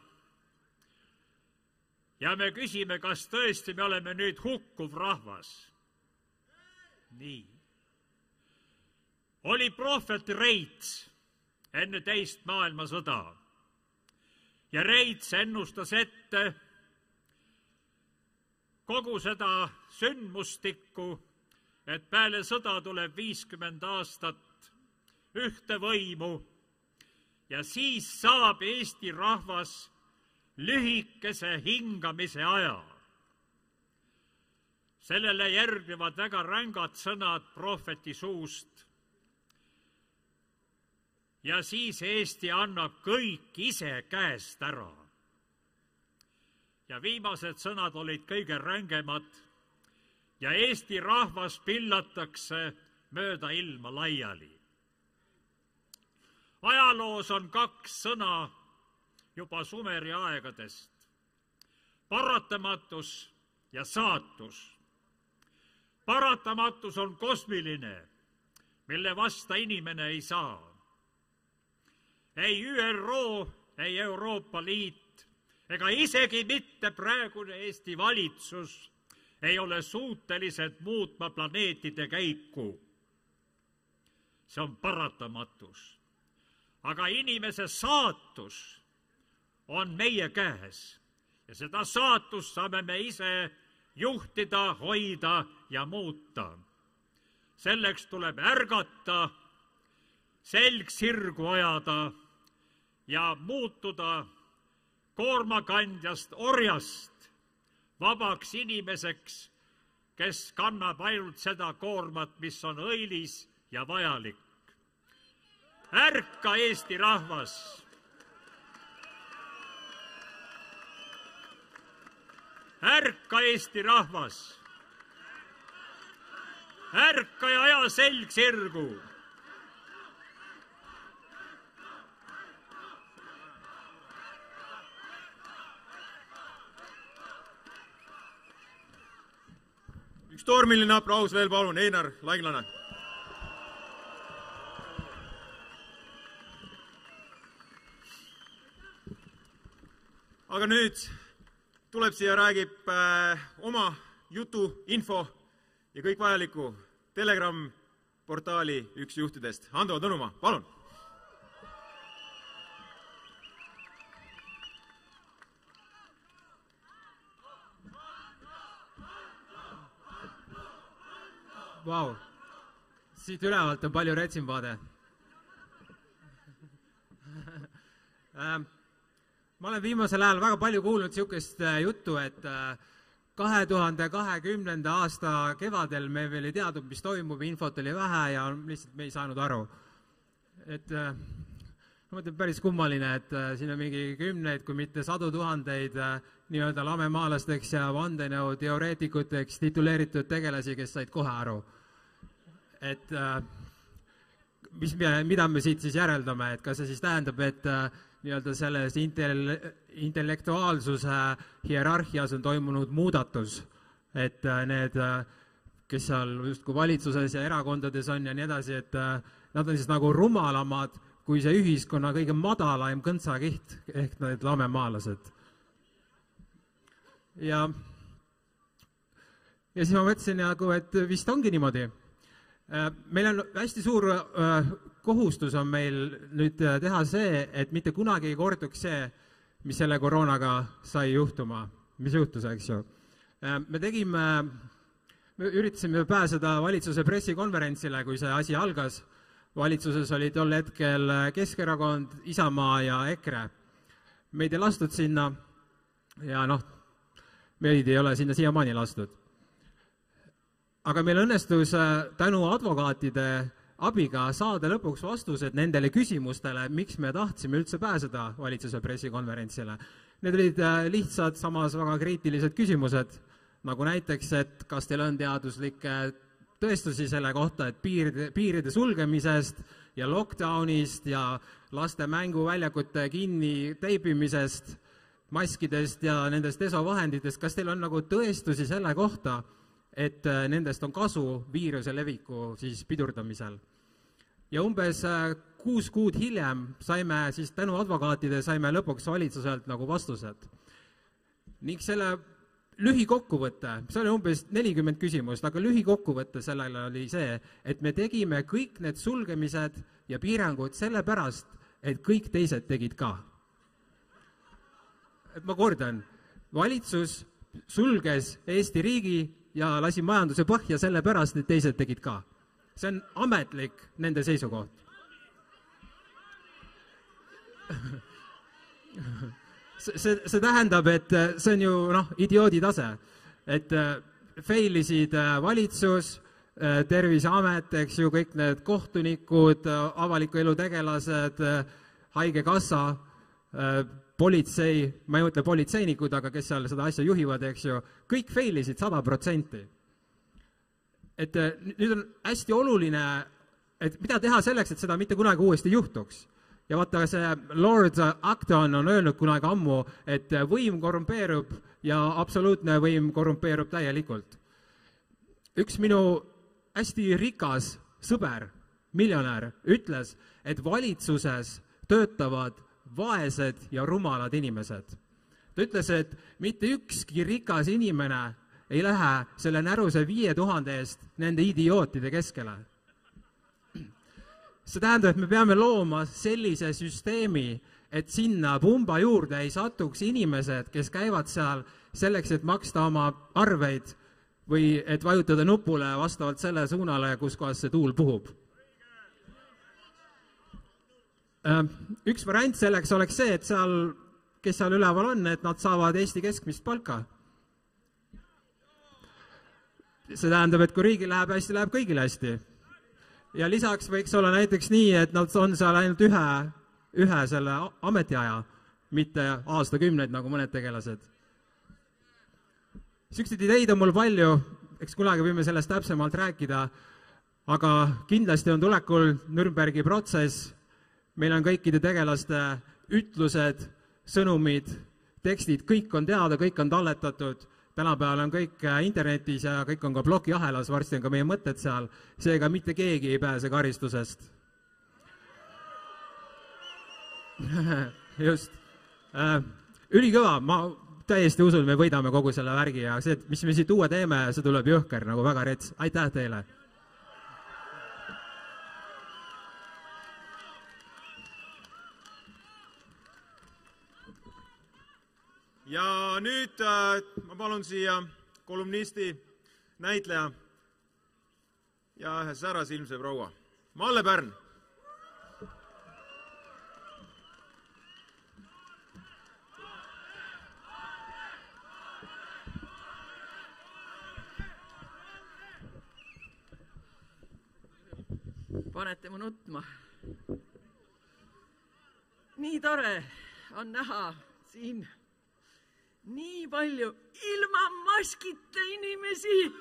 ja 2.20 2.36
me 2.36 2.50
küsime, 2.50 2.98
kas 2.98 3.28
tõesti 3.28 3.74
me 3.74 3.82
oleme 3.82 4.14
nüüd 4.14 4.38
hukkuv 4.44 4.94
rahvas. 4.94 5.70
nii. 7.10 7.46
oli 9.44 9.70
prohvet 9.70 10.28
Reits 10.28 11.10
enne 11.72 12.00
teist 12.00 12.44
maailmasõda 12.46 13.36
ja 14.72 14.82
Reits 14.82 15.32
ennustas 15.32 15.92
ette 15.92 16.54
kogu 18.86 19.18
seda 19.20 19.68
sündmustikku, 19.98 21.08
et 21.86 22.10
peale 22.10 22.42
sõda 22.44 22.80
tuleb 22.84 23.16
viiskümmend 23.16 23.82
aastat 23.84 24.70
ühte 25.34 25.78
võimu 25.82 26.34
ja 27.48 27.62
siis 27.62 28.06
saab 28.20 28.62
Eesti 28.62 29.12
rahvas 29.12 29.90
lühikese 30.56 31.60
hingamise 31.64 32.44
aja. 32.44 32.84
sellele 35.04 35.48
järgnevad 35.52 36.16
väga 36.16 36.42
rängad 36.42 36.94
sõnad 36.96 37.52
prohveti 37.54 38.14
suust. 38.14 38.86
ja 41.42 41.62
siis 41.62 42.02
Eesti 42.02 42.50
annab 42.50 43.02
kõik 43.04 43.58
ise 43.58 44.02
käest 44.08 44.62
ära. 44.62 45.03
Ja 46.88 47.02
viimased 47.02 47.58
sõnad 47.58 47.94
olid 47.96 48.26
kõige 48.28 48.58
rängemad 48.58 49.30
ja 50.40 50.52
Eesti 50.52 51.00
rahvas 51.00 51.60
pillatakse 51.64 52.72
mööda 53.10 53.50
ilma 53.50 53.94
laiali 53.94 54.54
ajaloos 56.64 57.30
on 57.30 57.48
kaks 57.50 57.96
sõna 58.06 58.48
juba 59.36 59.64
Sumeri 59.64 60.12
aegadest. 60.12 60.90
paratamatus 62.08 63.34
ja 63.72 63.84
saatus. 63.84 64.78
paratamatus 66.04 66.98
on 66.98 67.16
kosmiline, 67.16 68.08
mille 68.86 69.16
vasta 69.16 69.54
inimene 69.54 70.06
ei 70.06 70.20
saa. 70.20 70.74
ei 72.36 72.64
ÜRO, 72.64 73.48
ei 73.78 73.98
Euroopa 73.98 74.64
Liit 74.64 75.03
ega 75.70 75.88
isegi 75.88 76.44
mitte 76.44 76.90
praegune 76.90 77.56
Eesti 77.56 77.98
valitsus 77.98 78.90
ei 79.42 79.58
ole 79.58 79.82
suutelised 79.82 80.80
muutma 80.80 81.30
planeetide 81.30 82.08
käiku. 82.08 82.80
see 84.46 84.62
on 84.62 84.76
paratamatus 84.76 85.94
aga 86.84 87.06
inimese 87.08 87.68
saatus 87.68 88.56
on 89.68 89.96
meie 89.96 90.28
käes 90.28 91.00
ja 91.48 91.54
seda 91.54 91.84
saatust 91.84 92.54
saame 92.54 92.82
me 92.82 92.98
ise 93.00 93.50
juhtida, 93.96 94.74
hoida 94.80 95.44
ja 95.70 95.86
muuta. 95.86 96.58
selleks 97.56 98.06
tuleb 98.06 98.38
ärgata, 98.38 99.30
selg 100.42 100.90
sirgu 100.90 101.46
ajada 101.46 102.12
ja 103.06 103.36
muutuda 103.40 104.26
koormakandjast 105.16 106.32
orjast 106.36 107.30
vabaks 108.00 108.54
inimeseks, 108.54 109.50
kes 110.16 110.52
kannab 110.52 111.00
ainult 111.00 111.38
seda 111.38 111.72
koormat, 111.72 112.38
mis 112.38 112.64
on 112.64 112.78
õilis 112.82 113.44
ja 113.70 113.86
vajalik 113.88 114.44
ärka, 115.94 116.56
Eesti 116.56 116.98
rahvas. 116.98 117.82
ärka, 122.82 123.40
Eesti 123.40 123.82
rahvas. 123.82 124.60
ärka 126.94 127.48
ja 127.50 127.62
aja 127.62 127.88
selg 127.88 128.30
sirgu 128.30 129.00
üks 140.44 140.52
tormiline 140.52 140.92
aplaus 140.92 141.32
veel 141.32 141.48
palun, 141.48 141.78
Einar 141.78 142.12
Laiglane 142.22 142.64
aga 150.48 150.66
nüüd 150.66 150.96
tuleb 151.90 152.12
siia, 152.12 152.36
räägib 152.36 152.88
äh, 152.88 153.40
oma 153.62 153.94
jutu, 154.30 154.84
info 154.86 155.24
ja 155.94 156.02
kõik 156.02 156.18
vajalikku 156.20 156.74
Telegram 157.14 157.70
portaali 158.26 158.82
üks 158.96 159.16
juhtidest, 159.16 159.70
Ando 159.72 159.96
Tõnumaa, 159.98 160.32
palun 160.40 160.73
Vau, 171.84 172.14
siit 173.20 173.42
ülevalt 173.44 173.82
on 173.84 173.92
palju 173.92 174.14
retsim 174.16 174.46
vaade 174.48 174.78
Ähm, 178.34 178.64
ma 179.62 179.68
olen 179.68 179.82
viimasel 179.82 180.22
ajal 180.22 180.40
väga 180.42 180.56
palju 180.58 180.80
kuulnud 180.82 181.12
niisugust 181.12 181.60
äh, 181.62 181.76
juttu, 181.84 182.16
et 182.18 182.40
äh, 182.50 182.74
kahe 183.38 183.60
tuhande 183.70 184.08
kahekümnenda 184.10 184.94
aasta 185.04 185.54
kevadel 185.60 186.08
me 186.08 186.24
veel 186.30 186.48
ei 186.48 186.56
teadnud, 186.56 186.88
mis 186.90 187.02
toimub, 187.02 187.42
infot 187.46 187.78
oli 187.78 187.94
vähe 187.94 188.22
ja 188.32 188.48
lihtsalt 188.56 188.96
me 188.98 189.06
ei 189.06 189.12
saanud 189.14 189.38
aru. 189.38 189.60
et 190.66 190.90
äh, 190.90 191.14
ma 192.10 192.18
mõtlen, 192.18 192.34
päris 192.36 192.58
kummaline, 192.60 193.14
et 193.20 193.38
siin 193.60 193.70
on 193.70 193.78
mingi 193.78 194.16
kümneid, 194.18 194.64
kui 194.66 194.74
mitte 194.74 195.06
sadu 195.06 195.30
tuhandeid 195.30 195.94
nii-öelda 196.52 196.84
lamemaalasteks 196.84 197.72
ja 197.72 197.88
vandenõuteoreetikuteks 197.94 199.58
tituleeritud 199.62 200.28
tegelasi, 200.28 200.76
kes 200.76 200.92
said 200.92 201.10
kohe 201.10 201.30
aru. 201.30 201.62
et 202.84 203.12
mis 204.80 204.96
me, 204.96 205.24
mida 205.24 205.48
me 205.48 205.60
siit 205.60 205.80
siis 205.80 205.94
järeldame, 205.96 206.52
et 206.52 206.62
kas 206.62 206.76
see 206.76 206.90
siis 206.90 207.00
tähendab, 207.00 207.40
et 207.40 207.64
nii-öelda 208.24 208.54
selles 208.54 208.96
intel-, 208.96 209.56
intellektuaalsuse 209.94 211.20
hierarhias 211.68 212.32
on 212.32 212.42
toimunud 212.42 212.90
muudatus, 212.90 213.62
et 214.14 214.44
äh, 214.46 214.64
need, 214.66 214.96
äh, 214.96 215.24
kes 215.88 216.08
seal 216.08 216.32
justkui 216.48 216.74
valitsuses 216.74 217.34
ja 217.34 217.44
erakondades 217.44 218.08
on 218.08 218.26
ja 218.26 218.34
nii 218.34 218.46
edasi, 218.46 218.78
et 218.80 218.96
äh, 218.96 219.18
nad 219.54 219.68
on 219.68 219.76
siis 219.76 219.90
nagu 219.90 220.12
rumalamad 220.12 220.96
kui 221.24 221.40
see 221.44 221.56
ühiskonna 221.60 222.12
kõige 222.16 222.36
madalaim 222.36 223.00
kõntsakiht 223.04 223.78
ehk 223.94 224.18
need 224.20 224.44
lamemaalased. 224.44 225.32
Ja, 227.36 227.68
ja 229.74 229.84
siis 229.84 229.94
ma 229.96 230.06
mõtlesin 230.06 230.40
nagu, 230.42 230.70
et 230.70 230.98
vist 231.08 231.28
ongi 231.28 231.50
niimoodi. 231.50 231.88
meil 233.10 233.26
on 233.26 233.42
hästi 233.54 233.82
suur 233.82 234.10
kohustus 235.04 235.54
on 235.58 235.68
meil 235.68 235.96
nüüd 236.32 236.60
äh, 236.64 236.78
teha 236.82 237.02
see, 237.08 237.44
et 237.52 237.72
mitte 237.76 237.92
kunagi 237.92 238.30
ei 238.30 238.36
korduks 238.38 238.84
see, 238.86 239.00
mis 239.68 239.78
selle 239.80 239.98
koroonaga 240.00 240.56
sai 240.84 241.12
juhtuma, 241.12 241.64
mis 242.04 242.16
juhtus, 242.16 242.46
eks 242.48 242.68
ju. 242.70 242.78
Äh, 243.44 243.58
me 243.68 243.80
tegime, 243.80 244.24
me 245.36 245.50
üritasime 245.50 246.06
pääseda 246.08 246.56
valitsuse 246.64 247.04
pressikonverentsile, 247.04 248.04
kui 248.04 248.18
see 248.20 248.32
asi 248.32 248.56
algas. 248.56 249.02
valitsuses 249.54 250.10
oli 250.12 250.32
tol 250.34 250.50
hetkel 250.50 251.10
Keskerakond, 251.34 252.16
Isamaa 252.24 252.80
ja 252.82 252.96
EKRE. 253.12 253.48
meid 254.32 254.52
ei 254.52 254.58
lastud 254.58 254.90
sinna 254.90 255.30
ja 256.26 256.46
noh, 256.46 256.62
meid 257.64 257.88
ei 257.88 257.98
ole 257.98 258.14
sinna 258.16 258.34
siiamaani 258.36 258.74
lastud. 258.76 259.08
aga 260.84 261.02
meil 261.02 261.22
õnnestus 261.22 261.72
äh, 261.72 262.10
tänu 262.16 262.42
advokaatide 262.52 263.28
abiga 263.88 264.26
saada 264.36 264.68
lõpuks 264.68 265.02
vastused 265.02 265.56
nendele 265.56 265.88
küsimustele, 265.90 266.68
miks 266.68 266.98
me 267.00 267.12
tahtsime 267.12 267.62
üldse 267.62 267.80
pääseda 267.80 268.34
valitsuse 268.38 268.80
pressikonverentsile. 268.84 269.78
Need 270.22 270.36
olid 270.36 270.60
äh, 270.60 270.90
lihtsad, 270.92 271.40
samas 271.40 271.76
väga 271.78 271.96
kriitilised 272.02 272.52
küsimused, 272.56 273.16
nagu 273.64 273.88
näiteks, 273.88 274.32
et 274.36 274.68
kas 274.68 274.86
teil 274.86 275.00
on 275.06 275.16
teaduslikke 275.16 275.96
tõestusi 276.60 277.08
selle 277.08 277.32
kohta, 277.32 277.68
et 277.68 277.80
piiride, 277.82 278.28
piiride 278.36 278.72
sulgemisest 278.72 279.64
ja 279.96 280.08
lockdownist 280.10 281.08
ja 281.08 281.38
laste 281.72 282.06
mänguväljakute 282.06 283.08
kinni 283.12 283.74
teibimisest, 283.80 284.76
maskidest 285.30 286.02
ja 286.02 286.24
nendest 286.30 286.60
desovahenditest, 286.60 287.40
kas 287.40 287.54
teil 287.54 287.68
on 287.72 287.80
nagu 287.80 288.02
tõestusi 288.08 288.66
selle 288.68 288.94
kohta, 288.94 289.42
et 289.96 290.26
äh, 290.26 290.44
nendest 290.50 290.82
on 290.84 290.92
kasu 290.92 291.44
viiruse 291.52 291.94
leviku 291.94 292.54
siis 292.58 292.84
pidurdamisel. 292.84 293.58
ja 294.50 294.62
umbes 294.62 295.04
äh, 295.04 295.34
kuus 295.58 295.90
kuud 295.90 296.16
hiljem 296.20 296.74
saime 296.80 297.32
siis 297.32 297.50
tänu 297.50 297.76
advokaatide, 297.76 298.42
saime 298.42 298.70
lõpuks 298.70 299.06
valitsuselt 299.06 299.66
nagu 299.66 299.88
vastused. 299.88 300.48
ning 301.60 301.80
selle 301.80 302.18
lühikokkuvõte, 302.78 303.84
see 303.88 304.00
oli 304.02 304.10
umbes 304.10 304.44
nelikümmend 304.52 304.98
küsimust, 304.98 305.44
aga 305.46 305.62
lühikokkuvõte 305.62 306.42
sellele 306.42 306.88
oli 306.88 307.06
see, 307.08 307.38
et 307.64 307.82
me 307.82 307.92
tegime 307.92 308.42
kõik 308.42 308.80
need 308.80 308.98
sulgemised 308.98 309.78
ja 310.08 310.18
piirangud 310.18 310.74
sellepärast, 310.74 311.46
et 311.82 312.02
kõik 312.02 312.30
teised 312.34 312.66
tegid 312.66 312.96
ka. 312.98 313.16
Et 315.36 315.44
ma 315.44 315.54
kordan, 315.54 316.02
valitsus 316.54 317.24
sulges 317.68 318.38
Eesti 318.46 318.82
riigi 318.82 319.18
ja 319.54 319.80
lasi 319.80 320.02
majanduse 320.02 320.44
põhja 320.44 320.78
sellepärast, 320.78 321.36
et 321.36 321.46
teised 321.46 321.76
tegid 321.78 322.00
ka. 322.00 322.22
see 322.76 322.88
on 322.88 323.02
ametlik 323.14 323.72
nende 323.98 324.24
seisukoht 324.24 324.84
see, 329.78 329.98
see, 329.98 330.16
see 330.26 330.40
tähendab, 330.40 330.86
et 330.88 331.12
äh, 331.12 331.38
see 331.38 331.54
on 331.54 331.64
ju 331.64 331.72
noh, 331.92 332.10
idioodi 332.18 332.60
tase, 332.60 332.90
et 333.46 333.72
äh, 333.72 333.96
fail 334.42 334.82
isid 334.82 335.14
äh, 335.14 335.40
valitsus, 335.42 336.20
Terviseamet, 336.54 337.72
eks 337.80 337.96
ju, 337.98 338.12
kõik 338.14 338.36
need 338.38 338.60
kohtunikud, 338.62 339.64
avaliku 339.98 340.38
elu 340.38 340.52
tegelased, 340.54 341.40
Haigekassa, 342.14 342.82
politsei, 344.18 344.84
ma 345.10 345.18
ei 345.18 345.26
mõtle 345.26 345.42
politseinikud, 345.46 346.12
aga 346.14 346.30
kes 346.34 346.50
seal 346.52 346.68
seda 346.70 346.86
asja 346.88 347.04
juhivad, 347.06 347.42
eks 347.50 347.64
ju, 347.66 347.80
kõik 348.10 348.30
fail 348.34 348.60
isid 348.62 348.78
sada 348.78 349.02
protsenti. 349.02 349.64
et 351.18 351.36
eh, 351.36 351.52
nüüd 351.78 351.92
on 351.94 352.04
hästi 352.26 352.52
oluline, 352.52 353.02
et 353.80 354.00
mida 354.02 354.18
teha 354.18 354.40
selleks, 354.42 354.72
et 354.72 354.78
seda 354.82 354.96
mitte 354.96 355.14
kunagi 355.14 355.42
uuesti 355.42 355.70
juhtuks. 355.70 356.26
ja 356.68 356.76
vaata, 356.76 357.06
see 357.06 357.36
Lord 357.54 357.98
Acton 358.22 358.74
on 358.74 358.88
öelnud 358.88 359.16
kunagi 359.16 359.46
ammu, 359.46 359.84
et 360.06 360.30
võim 360.30 360.80
korrumpeerub 360.80 361.50
ja 361.82 361.98
absoluutne 362.20 362.78
võim 362.78 363.12
korrumpeerub 363.12 363.68
täielikult. 363.70 364.38
üks 365.56 365.78
minu 365.78 366.22
hästi 366.74 367.16
rikas 367.16 367.78
sõber, 368.02 368.48
miljonär, 368.92 369.52
ütles, 369.66 370.16
et 370.44 370.64
valitsuses 370.64 371.60
töötavad 371.88 372.63
vaesed 372.96 373.68
ja 373.70 373.86
rumalad 373.86 374.34
inimesed. 374.34 374.84
ta 375.54 375.62
ütles, 375.62 375.90
et 375.90 376.16
mitte 376.38 376.66
ükski 376.66 377.24
rikas 377.24 377.68
inimene 377.68 378.34
ei 378.70 378.82
lähe 378.82 379.26
selle 379.36 379.62
näruse 379.62 380.06
viie 380.06 380.34
tuhande 380.34 380.78
eest 380.78 381.00
nende 381.18 381.42
idiootide 381.42 382.10
keskele. 382.10 382.56
see 384.64 384.80
tähendab, 384.80 385.10
et 385.10 385.16
me 385.16 385.26
peame 385.26 385.54
looma 385.54 386.04
sellise 386.06 386.72
süsteemi, 386.72 387.60
et 387.92 388.08
sinna 388.08 388.58
pumba 388.58 388.98
juurde 388.98 389.38
ei 389.38 389.50
satuks 389.50 390.02
inimesed, 390.02 390.70
kes 390.72 390.90
käivad 390.90 391.26
seal 391.26 391.62
selleks, 391.94 392.32
et 392.32 392.42
maksta 392.42 392.86
oma 392.86 393.12
arveid 393.34 393.94
või 394.50 394.82
et 394.86 395.04
vajutada 395.04 395.44
nupule 395.44 395.96
vastavalt 395.96 396.38
selle 396.38 396.66
suunale, 396.66 397.16
kus 397.16 397.36
kohas 397.36 397.60
see 397.60 397.70
tuul 397.70 397.92
puhub 397.92 398.32
Äh, 401.33 401.33
üks 401.44 402.24
variant 402.24 402.56
selleks 402.56 402.92
oleks 402.96 403.18
see, 403.18 403.34
et 403.36 403.44
seal, 403.44 403.92
kes 404.44 404.56
seal 404.60 404.76
üleval 404.78 405.10
on, 405.12 405.26
et 405.28 405.42
nad 405.44 405.60
saavad 405.60 405.96
Eesti 405.96 406.22
keskmist 406.24 406.64
palka. 406.64 407.04
see 410.14 410.30
tähendab, 410.30 410.60
et 410.60 410.72
kui 410.72 410.84
riigil 410.84 411.08
läheb 411.08 411.32
hästi, 411.32 411.54
läheb 411.56 411.72
kõigil 411.72 412.00
hästi. 412.00 412.38
ja 413.34 413.48
lisaks 413.48 413.90
võiks 413.90 414.14
olla 414.14 414.30
näiteks 414.32 414.70
nii, 414.70 414.92
et 414.94 415.12
nad 415.12 415.36
on 415.36 415.56
seal 415.56 415.76
ainult 415.76 416.00
ühe, 416.00 416.26
ühe 416.96 417.26
selle 417.26 417.58
ametiaja, 417.82 418.42
mitte 418.90 419.20
aastakümneid, 419.46 420.10
nagu 420.10 420.28
mõned 420.28 420.50
tegelased. 420.50 421.00
niisuguseid 423.10 423.42
ideid 423.42 423.70
on 423.70 423.78
mul 423.78 423.92
palju, 423.92 424.40
eks 424.80 424.96
kunagi 424.96 425.20
võime 425.20 425.44
sellest 425.44 425.68
täpsemalt 425.68 426.14
rääkida, 426.14 426.68
aga 427.46 427.70
kindlasti 428.08 428.50
on 428.50 428.60
tulekul 428.60 429.18
Nürnbergi 429.28 429.82
protsess 429.84 430.54
meil 431.20 431.32
on 431.36 431.44
kõikide 431.46 431.80
tegelaste 431.82 432.40
ütlused, 432.94 433.64
sõnumid, 434.04 434.68
tekstid, 435.24 435.64
kõik 435.68 435.92
on 435.96 436.06
teada, 436.06 436.38
kõik 436.40 436.58
on 436.60 436.70
talletatud, 436.72 437.46
tänapäeval 437.74 438.24
on 438.26 438.32
kõik 438.32 438.64
äh, 438.66 438.82
internetis 438.86 439.46
ja 439.46 439.62
kõik 439.68 439.84
on 439.86 439.94
ka 439.96 440.04
plokiahelas, 440.06 440.70
varsti 440.70 440.98
on 440.98 441.04
ka 441.06 441.12
meie 441.14 441.26
mõtted 441.26 441.58
seal, 441.60 441.88
seega 442.20 442.50
mitte 442.52 442.74
keegi 442.76 443.14
ei 443.14 443.20
pääse 443.22 443.50
karistusest. 443.50 444.30
just. 448.28 448.52
Äh,, 449.14 449.40
ülikõva, 449.94 450.40
ma 450.40 450.58
täiesti 451.06 451.42
usun, 451.42 451.64
me 451.66 451.74
võidame 451.78 452.10
kogu 452.14 452.32
selle 452.32 452.54
värgi 452.54 452.84
ja 452.84 453.00
see, 453.02 453.16
mis 453.28 453.42
me 453.44 453.54
siit 453.56 453.70
uue 453.74 453.88
teeme, 453.90 454.26
see 454.34 454.44
tuleb 454.44 454.66
jõhker 454.70 455.06
nagu 455.08 455.24
väga 455.26 455.44
rets, 455.50 455.74
aitäh 455.82 456.12
teile 456.14 456.44
ja 465.66 466.20
nüüd 466.20 466.60
äh, 466.60 467.02
ma 467.24 467.36
palun 467.36 467.64
siia 467.64 468.02
kolumnisti, 468.44 469.14
näitleja 469.78 470.30
ja 471.96 472.16
ühe 472.22 472.34
särasilmse 472.34 472.98
proua. 472.98 473.30
Malle 473.74 474.02
Pärn. 474.02 474.32
panete 488.74 489.08
mu 489.10 489.18
nutma. 489.18 489.62
nii 492.36 492.60
tore 492.60 493.04
on 493.56 493.72
näha 493.72 494.14
siin 494.52 494.86
nii 496.04 496.48
palju 496.50 496.96
ilma 497.32 497.62
maskita 497.84 498.60
inimesi. 498.74 499.52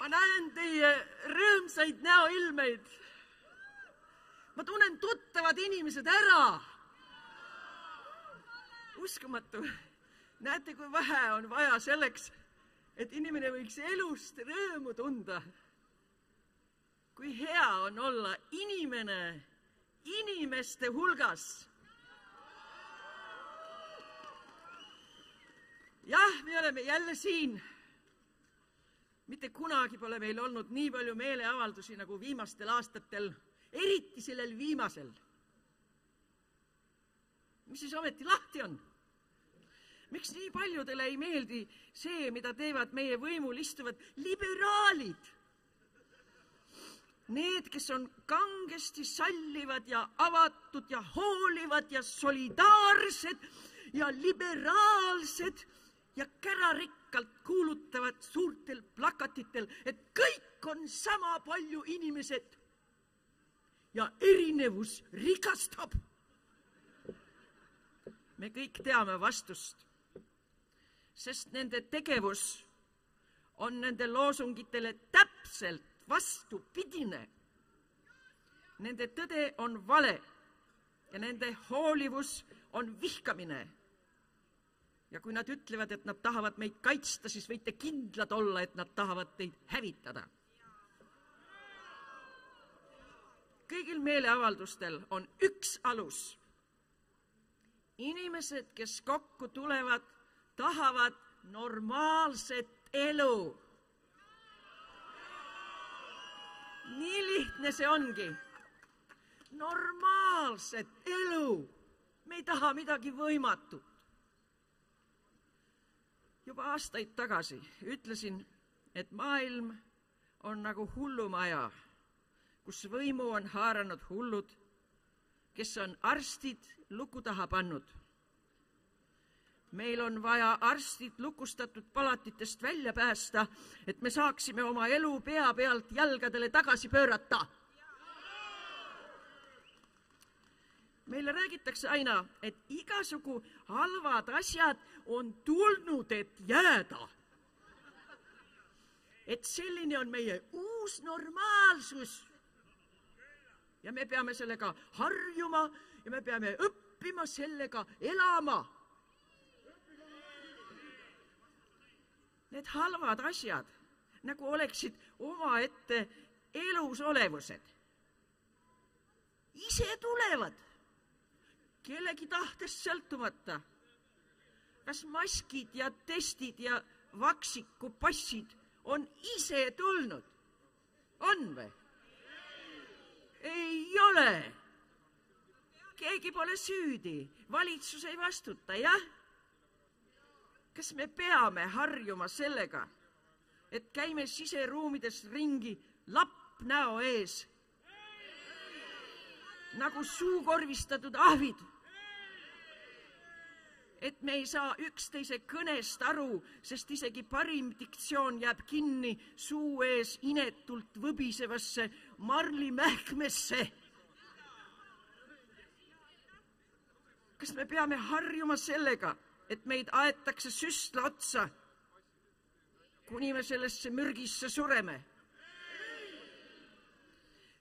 ma 0.00 0.08
näen 0.08 0.50
teie 0.56 0.90
rõõmsaid 1.28 2.02
näoilmeid. 2.04 2.84
ma 4.56 4.64
tunnen 4.64 4.98
tuttavad 4.98 5.58
inimesed 5.58 6.06
ära. 6.06 6.60
uskumatu. 8.96 9.64
näete, 10.40 10.74
kui 10.74 10.92
vähe 10.92 11.32
on 11.32 11.50
vaja 11.50 11.78
selleks, 11.80 12.32
et 12.96 13.12
inimene 13.12 13.50
võiks 13.50 13.78
elust 13.78 14.38
rõõmu 14.38 14.94
tunda. 14.94 15.42
kui 17.14 17.32
hea 17.38 17.68
on 17.88 17.98
olla 17.98 18.36
inimene 18.50 19.46
inimeste 20.04 20.86
hulgas. 20.86 21.69
Jah, 26.10 26.42
me 26.44 26.58
oleme 26.58 26.80
jälle 26.80 27.14
siin. 27.14 27.62
mitte 29.26 29.48
kunagi 29.48 29.98
pole 29.98 30.18
meil 30.18 30.38
olnud 30.42 30.70
nii 30.74 30.90
palju 30.90 31.14
meeleavaldusi 31.14 31.96
nagu 31.96 32.16
viimastel 32.20 32.68
aastatel, 32.68 33.30
eriti 33.72 34.20
sellel 34.20 34.56
viimasel. 34.58 35.10
mis 37.66 37.80
siis 37.80 37.94
ometi 37.94 38.24
lahti 38.24 38.62
on? 38.62 38.80
miks 40.10 40.32
nii 40.34 40.50
paljudele 40.50 41.04
ei 41.04 41.16
meeldi 41.16 41.60
see, 41.94 42.30
mida 42.34 42.54
teevad 42.54 42.92
meie 42.92 43.16
võimul 43.16 43.58
istuvad 43.58 44.00
liberaalid? 44.16 45.28
Need, 47.30 47.68
kes 47.70 47.90
on 47.94 48.08
kangesti 48.26 49.04
sallivad 49.06 49.86
ja 49.86 50.00
avatud 50.18 50.90
ja 50.90 50.98
hoolivad 51.14 51.92
ja 51.94 52.02
solidaarsed 52.02 53.44
ja 53.94 54.08
liberaalsed 54.10 55.62
ja 56.16 56.26
kärarikkalt 56.40 57.38
kuulutavad 57.46 58.22
suurtel 58.22 58.82
plakatitel, 58.96 59.68
et 59.84 60.00
kõik 60.14 60.66
on 60.70 60.88
sama 60.88 61.38
palju 61.46 61.82
inimesed 61.86 62.56
ja 63.94 64.10
erinevus 64.20 65.02
rikastab. 65.12 65.94
me 68.40 68.48
kõik 68.48 68.78
teame 68.82 69.20
vastust 69.20 69.90
sest 71.20 71.52
nende 71.52 71.82
tegevus 71.92 72.42
on 73.60 73.80
nende 73.82 74.06
loosungitele 74.08 74.94
täpselt 75.12 75.84
vastupidine. 76.08 77.20
Nende 78.80 79.10
tõde 79.16 79.50
on 79.60 79.76
vale 79.88 80.14
ja 81.12 81.20
nende 81.20 81.52
hoolivus 81.68 82.40
on 82.72 82.94
vihkamine. 83.02 83.60
Ja 85.10 85.20
kui 85.20 85.34
nad 85.34 85.48
ütlevad, 85.50 85.92
et 85.92 86.04
nad 86.06 86.18
tahavad 86.22 86.58
meid 86.62 86.76
kaitsta, 86.82 87.28
siis 87.28 87.48
võite 87.50 87.74
kindlad 87.78 88.32
olla, 88.32 88.62
et 88.62 88.76
nad 88.78 88.92
tahavad 88.94 89.34
teid 89.36 89.56
hävitada. 89.74 90.26
kõigil 93.70 94.00
meeleavaldustel 94.02 94.96
on 95.10 95.26
üks 95.46 95.78
alus. 95.84 96.36
inimesed, 97.98 98.72
kes 98.74 99.00
kokku 99.00 99.48
tulevad 99.48 100.02
tahavad 100.56 101.14
normaalset 101.42 102.90
elu. 102.92 103.58
nii 106.98 107.20
lihtne 107.26 107.72
see 107.72 107.88
ongi. 107.88 108.30
normaalset 109.50 110.88
elu. 111.06 111.68
me 112.24 112.36
ei 112.36 112.42
taha 112.42 112.74
midagi 112.74 113.10
võimatut. 113.10 113.89
Juba 116.50 116.72
aastaid 116.72 117.12
tagasi 117.14 117.60
ütlesin, 117.86 118.40
et 118.94 119.12
maailm 119.14 119.68
on 120.42 120.62
nagu 120.66 120.88
hullumaja, 120.96 121.68
kus 122.66 122.80
võimu 122.90 123.28
on 123.36 123.46
haaranud 123.52 124.02
hullud, 124.08 124.50
kes 125.54 125.76
on 125.78 125.94
arstid 126.10 126.66
luku 126.90 127.22
taha 127.22 127.46
pannud 127.46 127.86
meil 129.78 130.00
on 130.02 130.18
vaja 130.22 130.56
arstid 130.66 131.20
lukustatud 131.22 131.86
palatitest 131.92 132.62
välja 132.62 132.92
päästa, 132.92 133.46
et 133.86 134.02
me 134.02 134.10
saaksime 134.10 134.64
oma 134.66 134.88
elu 134.90 135.20
pea 135.20 135.52
pealt 135.54 135.92
jalgadele 135.94 136.48
tagasi 136.50 136.88
pöörata. 136.88 137.46
Meile 141.10 141.32
räägitakse 141.32 141.88
aina, 141.88 142.24
et 142.42 142.56
igasugu 142.68 143.40
halvad 143.68 144.28
asjad 144.38 144.78
on 145.06 145.32
tulnud, 145.44 146.12
et 146.12 146.40
jääda. 146.48 147.08
et 149.26 149.44
selline 149.44 149.98
on 149.98 150.10
meie 150.10 150.42
uus 150.52 151.02
normaalsus. 151.02 152.26
ja 153.82 153.92
me 153.92 154.06
peame 154.06 154.34
sellega 154.34 154.74
harjuma 154.92 155.70
ja 156.04 156.10
me 156.10 156.20
peame 156.22 156.56
õppima 156.56 157.26
sellega 157.26 157.86
elama 158.00 158.60
need 162.50 162.66
halvad 162.66 163.20
asjad 163.20 163.66
nagu 164.22 164.52
oleksid 164.52 164.94
omaette 165.18 166.08
elusolevused. 166.54 167.60
ise 169.54 169.96
tulevad, 170.00 170.52
kellegi 171.90 172.28
tahtest 172.30 172.84
sõltumata. 172.86 173.60
kas 174.84 175.04
maskid 175.04 175.74
ja 175.74 175.90
testid 176.06 176.58
ja 176.58 176.80
vaksikupassid 177.18 178.54
on 178.84 179.06
ise 179.36 179.70
tulnud? 179.76 180.24
on 181.20 181.54
või? 181.56 181.70
ei 183.40 183.98
ole. 184.08 184.52
keegi 185.96 186.32
pole 186.32 186.56
süüdi, 186.56 187.28
valitsus 187.50 188.04
ei 188.04 188.16
vastuta, 188.18 188.76
jah 188.76 189.08
kas 190.74 190.92
me 190.94 191.08
peame 191.08 191.66
harjuma 191.74 192.28
sellega, 192.28 192.86
et 193.72 193.90
käime 193.92 194.26
siseruumides 194.26 195.24
ringi 195.32 195.74
lapp 196.14 196.62
näo 196.64 197.00
ees 197.00 197.42
nagu 199.78 200.04
suukorvistatud 200.04 201.14
ahvid? 201.14 201.69
Et 204.00 204.22
me 204.22 204.32
ei 204.32 204.46
saa 204.46 204.72
üksteise 204.80 205.42
kõnest 205.48 206.02
aru, 206.08 206.40
sest 206.62 206.90
isegi 206.90 207.22
parim 207.22 207.72
diktsioon 207.78 208.40
jääb 208.40 208.62
kinni 208.66 209.12
suu 209.36 209.82
ees 209.84 210.16
inetult 210.22 210.96
võbisevasse 210.96 211.90
marlimähkmesse. 212.18 213.70
kas 217.40 217.54
me 217.56 217.64
peame 217.64 217.96
harjuma 217.96 218.56
sellega, 218.60 219.14
et 219.48 219.64
meid 219.64 219.88
aetakse 219.96 220.50
süstla 220.52 221.06
otsa, 221.08 221.46
kuni 223.08 223.32
me 223.32 223.42
sellesse 223.42 223.90
mürgisse 223.90 224.48
sureme. 224.48 225.00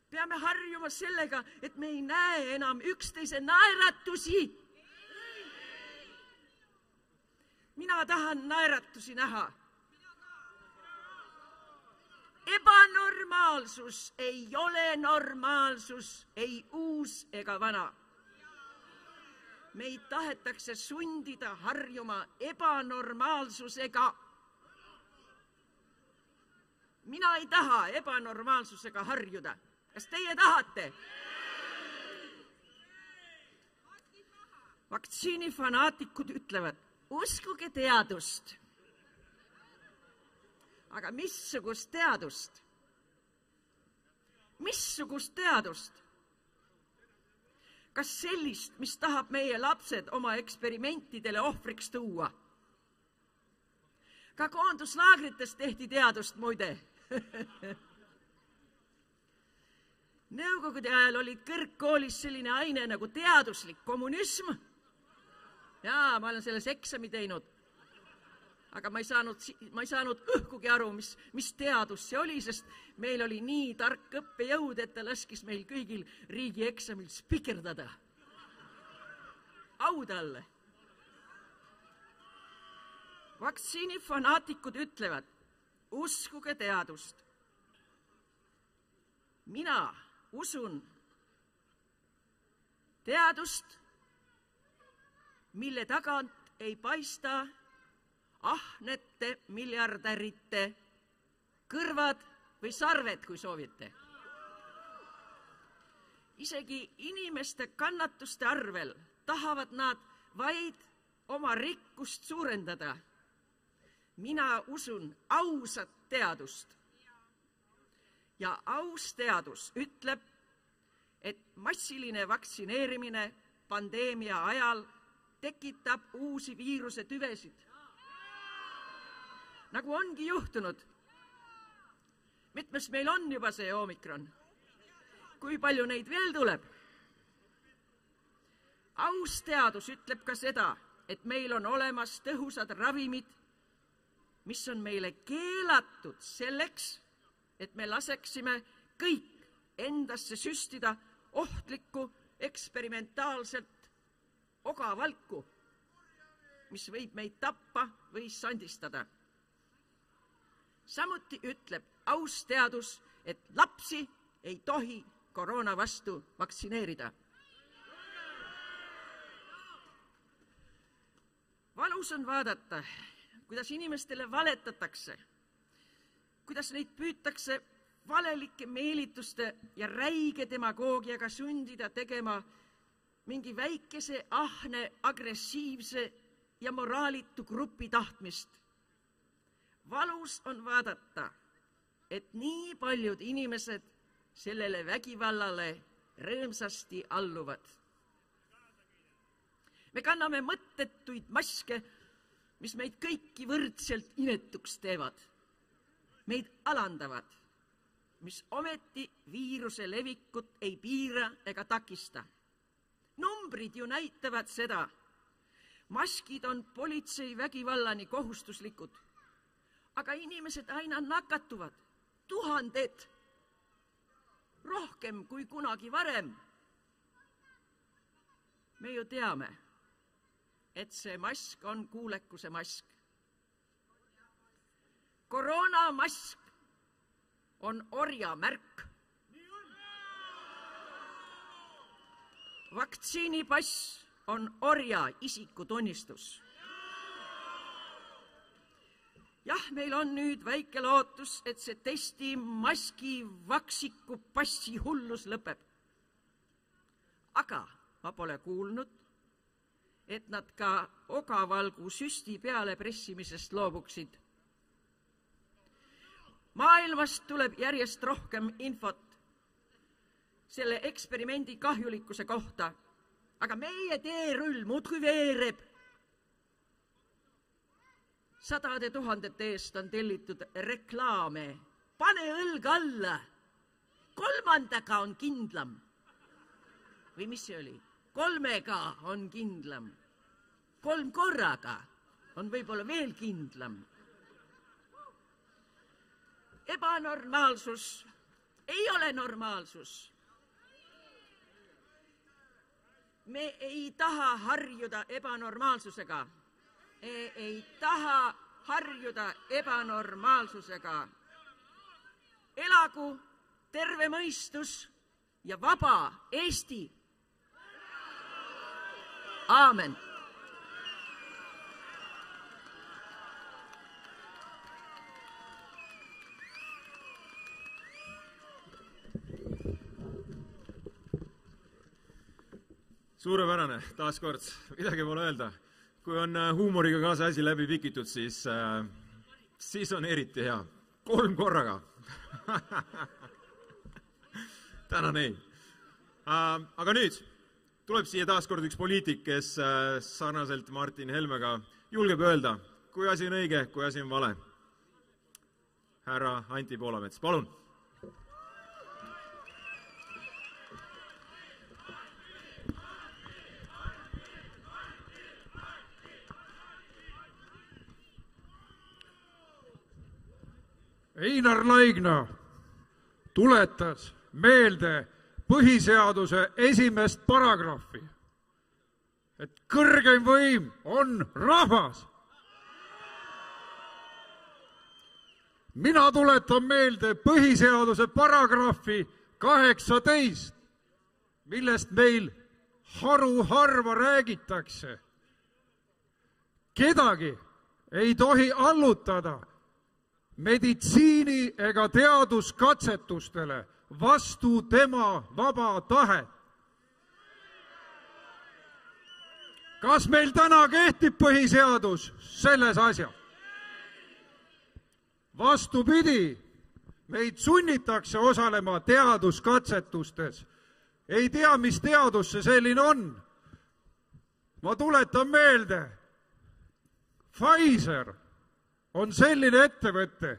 peame 0.09 0.35
harjuma 0.35 0.89
sellega, 0.89 1.43
et 1.61 1.77
me 1.77 1.87
ei 1.87 2.01
näe 2.01 2.55
enam 2.55 2.81
üksteise 2.81 3.39
naeratusi. 3.39 4.58
Mina 7.79 8.05
tahan 8.05 8.47
naeratusi 8.47 9.15
näha. 9.15 9.51
ebanormaalsus 12.55 14.13
ei 14.17 14.55
ole 14.55 14.95
normaalsus, 14.97 16.27
ei 16.35 16.65
uus 16.71 17.27
ega 17.31 17.59
vana 17.59 17.93
meid 19.73 20.01
tahetakse 20.09 20.75
sundida 20.75 21.55
harjuma 21.55 22.25
ebanormaalsusega. 22.39 24.15
mina 27.05 27.35
ei 27.35 27.47
taha 27.47 27.87
ebanormaalsusega 27.87 29.03
harjuda. 29.03 29.55
kas 29.93 30.07
teie 30.07 30.35
tahate? 30.35 30.93
vaktsiinifanaatikud 34.91 36.29
ütlevad, 36.39 36.77
uskuge 37.09 37.69
teadust. 37.69 38.55
aga 40.89 41.11
missugust 41.11 41.91
teadust? 41.91 42.63
missugust 44.59 45.35
teadust? 45.35 45.93
kas 47.93 48.07
sellist, 48.21 48.77
mis 48.79 48.97
tahab 48.97 49.31
meie 49.31 49.57
lapsed 49.57 50.09
oma 50.11 50.35
eksperimentidele 50.35 51.41
ohvriks 51.41 51.89
tuua? 51.89 52.31
ka 54.35 54.49
koonduslaagrites 54.49 55.55
tehti 55.55 55.87
teadust 55.87 56.35
muide 56.35 56.77
Nõukogude 60.29 60.91
ajal 60.93 61.15
oli 61.23 61.31
kõrgkoolis 61.41 62.19
selline 62.21 62.51
aine 62.53 62.83
nagu 62.85 63.07
teaduslik 63.09 63.79
kommunism. 63.85 64.51
Jaa, 65.83 66.19
ma 66.19 66.29
olen 66.29 66.43
selles 66.43 66.67
eksami 66.67 67.09
teinud. 67.09 67.43
aga 68.71 68.89
ma 68.89 68.99
ei 69.01 69.05
saanud, 69.07 69.47
ma 69.73 69.81
ei 69.81 69.89
saanud 69.89 70.19
õhkugi 70.35 70.69
aru, 70.69 70.91
mis, 70.93 71.15
mis 71.33 71.53
teadus 71.57 72.03
see 72.09 72.19
oli, 72.19 72.37
sest 72.41 72.67
meil 73.01 73.21
oli 73.25 73.39
nii 73.41 73.73
tark 73.79 74.13
õppejõud, 74.21 74.77
et 74.79 74.93
ta 74.93 75.01
laskis 75.05 75.41
meil 75.43 75.65
kõigil 75.65 76.05
riigieksamil 76.29 77.09
spikerdada. 77.09 77.89
au 79.79 80.05
talle 80.05 80.45
vaktsiinifanaatikud 83.39 84.75
ütlevad, 84.75 85.25
uskuge 85.91 86.55
teadust. 86.55 87.25
mina 89.49 89.95
usun 90.31 90.75
teadust, 93.03 93.78
mille 95.59 95.85
tagant 95.85 96.31
ei 96.59 96.75
paista 96.75 97.47
ahnete 98.41 99.31
miljardärite 99.47 100.63
kõrvad 101.73 102.21
või 102.61 102.71
sarved, 102.71 103.25
kui 103.25 103.37
soovite. 103.37 103.91
isegi 106.39 106.79
inimeste 106.97 107.67
kannatuste 107.75 108.45
arvel 108.47 108.93
tahavad 109.25 109.71
nad 109.71 109.97
vaid 110.37 110.85
oma 111.27 111.55
rikkust 111.55 112.23
suurendada 112.23 112.95
mina 114.19 114.63
usun 114.67 115.15
ausat 115.29 115.89
teadust. 116.09 116.67
ja 118.39 118.61
aus 118.65 119.13
teadus 119.13 119.71
ütleb, 119.75 120.19
et 121.21 121.39
massiline 121.55 122.27
vaktsineerimine 122.27 123.23
pandeemia 123.67 124.45
ajal 124.45 124.85
tekitab 125.41 126.13
uusi 126.13 126.57
viirusetüvesid. 126.57 127.53
nagu 129.71 129.93
ongi 129.93 130.27
juhtunud. 130.27 130.79
mitmes 132.53 132.89
meil 132.89 133.07
on 133.07 133.31
juba 133.31 133.51
see 133.51 133.73
omikron? 133.73 134.29
kui 135.39 135.57
palju 135.57 135.85
neid 135.85 136.09
veel 136.09 136.33
tuleb? 136.33 136.61
aus 138.95 139.41
teadus 139.41 139.89
ütleb 139.89 140.23
ka 140.23 140.35
seda, 140.35 140.75
et 141.07 141.25
meil 141.25 141.53
on 141.53 141.65
olemas 141.65 142.21
tõhusad 142.21 142.75
ravimid 142.77 143.39
mis 144.49 144.67
on 144.71 144.81
meile 144.81 145.11
keelatud 145.29 146.17
selleks, 146.23 146.95
et 147.61 147.75
me 147.77 147.85
laseksime 147.85 148.55
kõik 148.99 149.27
endasse 149.79 150.37
süstida 150.39 150.95
ohtlikku 151.37 152.07
eksperimentaalset 152.47 153.67
ogavalku, 154.63 155.45
mis 156.71 156.89
võib 156.91 157.15
meid 157.15 157.39
tappa 157.39 157.87
või 158.13 158.29
sandistada. 158.29 159.05
samuti 160.85 161.39
ütleb 161.43 161.83
aus 162.05 162.45
teadus, 162.45 163.01
et 163.25 163.37
lapsi 163.55 164.07
ei 164.43 164.55
tohi 164.65 165.05
koroona 165.33 165.77
vastu 165.77 166.23
vaktsineerida. 166.39 167.11
valus 171.75 172.11
on 172.11 172.25
vaadata, 172.25 172.83
kuidas 173.47 173.71
inimestele 173.71 174.31
valetatakse, 174.31 175.17
kuidas 176.45 176.71
neid 176.71 176.89
püütakse 176.97 177.61
valelike 178.07 178.65
meelituste 178.65 179.55
ja 179.75 179.87
räige 179.87 180.49
demagoogiaga 180.49 181.29
sundida 181.29 181.89
tegema 181.89 182.43
mingi 183.29 183.53
väikese, 183.55 184.23
ahne, 184.31 184.81
agressiivse 185.03 186.03
ja 186.61 186.71
moraalitu 186.71 187.43
grupi 187.45 187.89
tahtmist. 187.89 188.49
valus 189.89 190.41
on 190.45 190.65
vaadata, 190.65 191.29
et 192.09 192.33
nii 192.33 192.75
paljud 192.75 193.21
inimesed 193.21 193.81
sellele 194.33 194.85
vägivallale 194.85 195.69
rõõmsasti 196.17 197.03
alluvad. 197.09 197.61
me 199.93 200.01
kanname 200.01 200.41
mõttetuid 200.41 201.29
maske 201.29 201.81
mis 202.63 202.75
meid 202.79 202.97
kõiki 203.01 203.47
võrdselt 203.47 204.17
inetuks 204.19 204.77
teevad, 204.83 205.15
meid 206.27 206.49
alandavad, 206.71 207.27
mis 208.27 208.41
ometi 208.51 209.05
viiruse 209.31 209.87
levikut 209.87 210.57
ei 210.61 210.75
piira 210.77 211.29
ega 211.47 211.63
takista. 211.65 212.25
Numbrid 213.19 213.75
ju 213.75 213.85
näitavad 213.85 214.47
seda. 214.47 214.87
maskid 215.89 216.45
on 216.45 216.63
politsei 216.63 217.37
vägivallani 217.37 218.05
kohustuslikud. 218.05 218.89
aga 219.95 220.13
inimesed 220.13 220.69
aina 220.69 221.01
nakatuvad, 221.01 221.73
tuhanded, 222.27 223.07
rohkem 224.63 225.25
kui 225.27 225.45
kunagi 225.45 225.91
varem. 225.91 226.35
me 228.79 228.91
ju 228.91 229.05
teame 229.05 229.69
et 230.75 230.93
see 230.93 231.17
mask 231.17 231.65
on 231.65 231.87
kuulekuse 231.87 232.49
mask. 232.49 232.85
koroonamask 235.27 236.39
on 237.59 237.87
orjamärk. 237.91 238.88
Vaktsiinipass 242.75 244.05
on 244.27 244.57
orja 244.61 245.09
isikutunnistus. 245.21 246.41
jah, 249.45 249.71
meil 249.71 249.93
on 249.93 250.11
nüüd 250.15 250.43
väike 250.45 250.81
lootus, 250.81 251.39
et 251.45 251.57
see 251.59 251.75
testi, 251.81 252.35
maski, 252.37 253.23
vaksiku, 253.47 254.19
passi 254.33 254.77
hullus 254.77 255.25
lõpeb. 255.25 255.57
aga 257.33 257.67
ma 258.03 258.11
pole 258.11 258.37
kuulnud, 258.37 258.89
et 260.07 260.27
nad 260.29 260.51
ka 260.55 260.89
ogavalgu 261.09 261.89
süsti 261.89 262.37
peale 262.39 262.75
pressimisest 262.75 263.53
loobuksid. 263.53 264.17
maailmast 266.53 267.27
tuleb 267.27 267.59
järjest 267.59 268.03
rohkem 268.03 268.53
infot 268.59 269.08
selle 270.49 270.79
eksperimendi 270.83 271.57
kahjulikkuse 271.61 272.25
kohta, 272.25 272.71
aga 273.39 273.55
meie 273.55 273.99
teerull 274.03 274.65
muudkui 274.65 275.01
veereb. 275.01 275.65
sadade 278.39 278.89
tuhandete 278.89 279.51
eest 279.53 279.75
on 279.75 279.89
tellitud 279.89 280.41
reklaame, 280.55 281.45
pane 281.97 282.25
õlg 282.33 282.65
alla, 282.65 283.19
kolmandaga 284.15 284.99
on 285.05 285.15
kindlam. 285.15 285.79
või 287.17 287.27
mis 287.27 287.45
see 287.45 287.57
oli? 287.57 287.79
kolmega 288.13 288.95
on 289.03 289.29
kindlam 289.29 289.91
kolm 290.81 291.11
korraga 291.11 291.75
on 292.39 292.49
võib-olla 292.51 292.85
veel 292.87 293.13
kindlam. 293.19 293.79
ebanormaalsus 296.69 298.05
ei 298.67 298.83
ole 298.95 299.13
normaalsus. 299.13 300.11
Me 303.29 303.55
ei 303.59 303.91
taha 303.91 304.37
harjuda 304.37 305.05
ebanormaalsusega. 305.09 306.27
ei 307.01 307.65
taha 307.79 308.35
harjuda 308.63 309.33
ebanormaalsusega. 309.49 311.07
elagu 312.55 313.19
terve 313.71 314.09
mõistus 314.09 314.89
ja 315.43 315.61
vaba 315.61 316.11
Eesti. 316.31 316.91
aamen 319.47 320.08
suurepärane, 333.29 333.75
taaskord, 333.93 334.41
midagi 334.73 335.03
pole 335.05 335.21
öelda. 335.21 335.51
kui 336.01 336.17
on 336.17 336.33
äh, 336.35 336.47
huumoriga 336.55 336.97
ka 337.03 337.11
see 337.15 337.27
asi 337.29 337.43
läbi 337.45 337.67
pikitud, 337.69 338.07
siis, 338.09 338.39
äh, 338.49 338.81
siis 339.61 339.91
on 339.93 340.05
eriti 340.05 340.47
hea 340.47 340.55
kolm 341.05 341.35
korraga 341.37 341.75
tänan, 344.89 345.19
ei. 345.21 345.35
aga 346.25 346.97
nüüd 346.97 347.19
tuleb 347.85 348.09
siia 348.09 348.25
taaskord 348.25 348.65
üks 348.65 348.79
poliitik, 348.79 349.21
kes 349.27 349.51
äh, 349.61 349.99
sarnaselt 350.01 350.73
Martin 350.73 351.13
Helmega 351.13 351.59
julgeb 351.93 352.25
öelda, 352.25 352.55
kui 352.95 353.11
asi 353.13 353.29
on 353.29 353.37
õige, 353.43 353.67
kui 353.69 353.85
asi 353.85 354.01
on 354.01 354.09
vale. 354.09 354.33
härra 356.09 356.39
Anti 356.49 356.81
Poolamets, 356.81 357.21
palun 357.21 357.45
Einar 371.19 371.65
Laigna 371.67 372.27
tuletas 373.33 374.13
meelde 374.33 375.07
põhiseaduse 375.49 376.45
esimest 376.57 377.25
paragrahvi, 377.27 378.01
et 379.39 379.51
kõrgeim 379.71 380.23
võim 380.23 380.71
on 380.85 381.25
rahvas. 381.35 382.05
mina 385.79 386.11
tuletan 386.11 386.63
meelde 386.63 387.13
põhiseaduse 387.15 388.07
paragrahvi 388.07 389.07
kaheksateist, 389.37 390.55
millest 391.45 391.91
meil 391.91 392.31
haruharva 393.01 393.95
räägitakse. 393.95 394.99
kedagi 396.73 397.37
ei 397.91 398.15
tohi 398.15 398.51
allutada 398.51 399.39
meditsiini 400.39 401.53
ega 401.57 401.89
teaduskatsetustele 401.89 403.65
vastu 403.99 404.61
tema 404.61 405.23
vaba 405.37 405.81
tahet. 405.81 406.27
kas 409.81 410.07
meil 410.09 410.31
täna 410.31 410.67
kehtib 410.67 411.15
põhiseadus 411.19 412.11
selles 412.19 412.77
asjas? 412.77 413.13
vastupidi, 415.37 416.37
meid 417.07 417.37
sunnitakse 417.37 418.17
osalema 418.19 418.79
teaduskatsetustes. 418.79 420.45
ei 421.09 421.29
tea, 421.29 421.57
mis 421.57 421.79
teadus 421.79 422.31
see 422.31 422.41
selline 422.41 422.81
on. 422.81 423.21
ma 424.61 424.75
tuletan 424.75 425.27
meelde, 425.27 425.89
Pfizer 427.31 428.13
on 428.93 429.11
selline 429.13 429.65
ettevõte, 429.65 430.37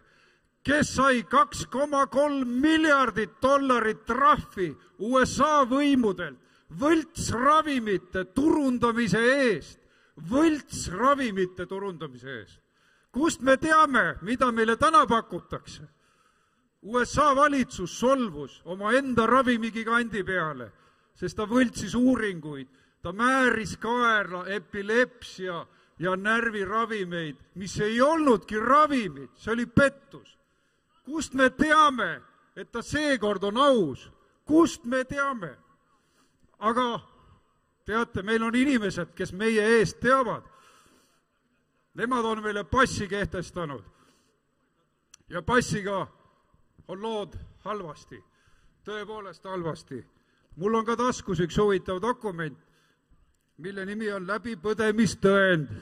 kes 0.67 0.95
sai 0.97 1.23
kaks 1.23 1.67
koma 1.73 2.07
kolm 2.07 2.49
miljardit 2.61 3.39
dollarit 3.43 4.05
trahvi 4.07 4.71
USA 4.99 5.65
võimudelt 5.69 6.39
võltsravimite 6.79 8.25
turundamise 8.35 9.21
eest, 9.21 9.79
võltsravimite 10.31 11.67
turundamise 11.67 12.31
eest. 12.41 12.61
kust 13.11 13.41
me 13.43 13.57
teame, 13.57 14.19
mida 14.23 14.53
meile 14.53 14.77
täna 14.77 15.07
pakutakse? 15.07 15.83
USA 16.83 17.35
valitsus 17.35 17.99
solvus 17.99 18.61
omaenda 18.65 19.27
ravimigigandi 19.27 20.23
peale, 20.25 20.71
sest 21.15 21.37
ta 21.37 21.45
võltsis 21.45 21.95
uuringuid, 21.95 22.69
ta 23.03 23.13
määris 23.13 23.77
kaela 23.77 24.45
epilepsia 24.47 25.67
ja 26.01 26.17
närviravimeid, 26.17 27.37
mis 27.55 27.81
ei 27.81 28.01
olnudki 28.01 28.61
ravimid, 28.61 29.29
see 29.37 29.53
oli 29.53 29.67
pettus. 29.67 30.39
kust 31.05 31.35
me 31.35 31.51
teame, 31.51 32.23
et 32.57 32.73
ta 32.73 32.83
seekord 32.83 33.43
on 33.45 33.57
aus, 33.57 34.11
kust 34.45 34.85
me 34.85 35.05
teame? 35.05 35.57
aga 36.59 37.01
teate, 37.85 38.23
meil 38.23 38.43
on 38.43 38.55
inimesed, 38.55 39.13
kes 39.15 39.33
meie 39.33 39.63
eest 39.79 40.01
teavad. 40.01 40.45
Nemad 41.95 42.25
on 42.25 42.43
meile 42.43 42.65
passi 42.65 43.09
kehtestanud. 43.09 43.85
ja 45.29 45.43
passiga 45.43 46.07
on 46.89 47.03
lood 47.03 47.37
halvasti, 47.65 48.25
tõepoolest 48.85 49.45
halvasti. 49.45 50.07
mul 50.57 50.75
on 50.75 50.85
ka 50.85 50.97
taskus 50.97 51.41
üks 51.41 51.59
huvitav 51.59 52.01
dokument, 52.03 52.59
mille 53.61 53.85
nimi 53.85 54.13
on 54.13 54.27
läbipõdemistõend. 54.27 55.73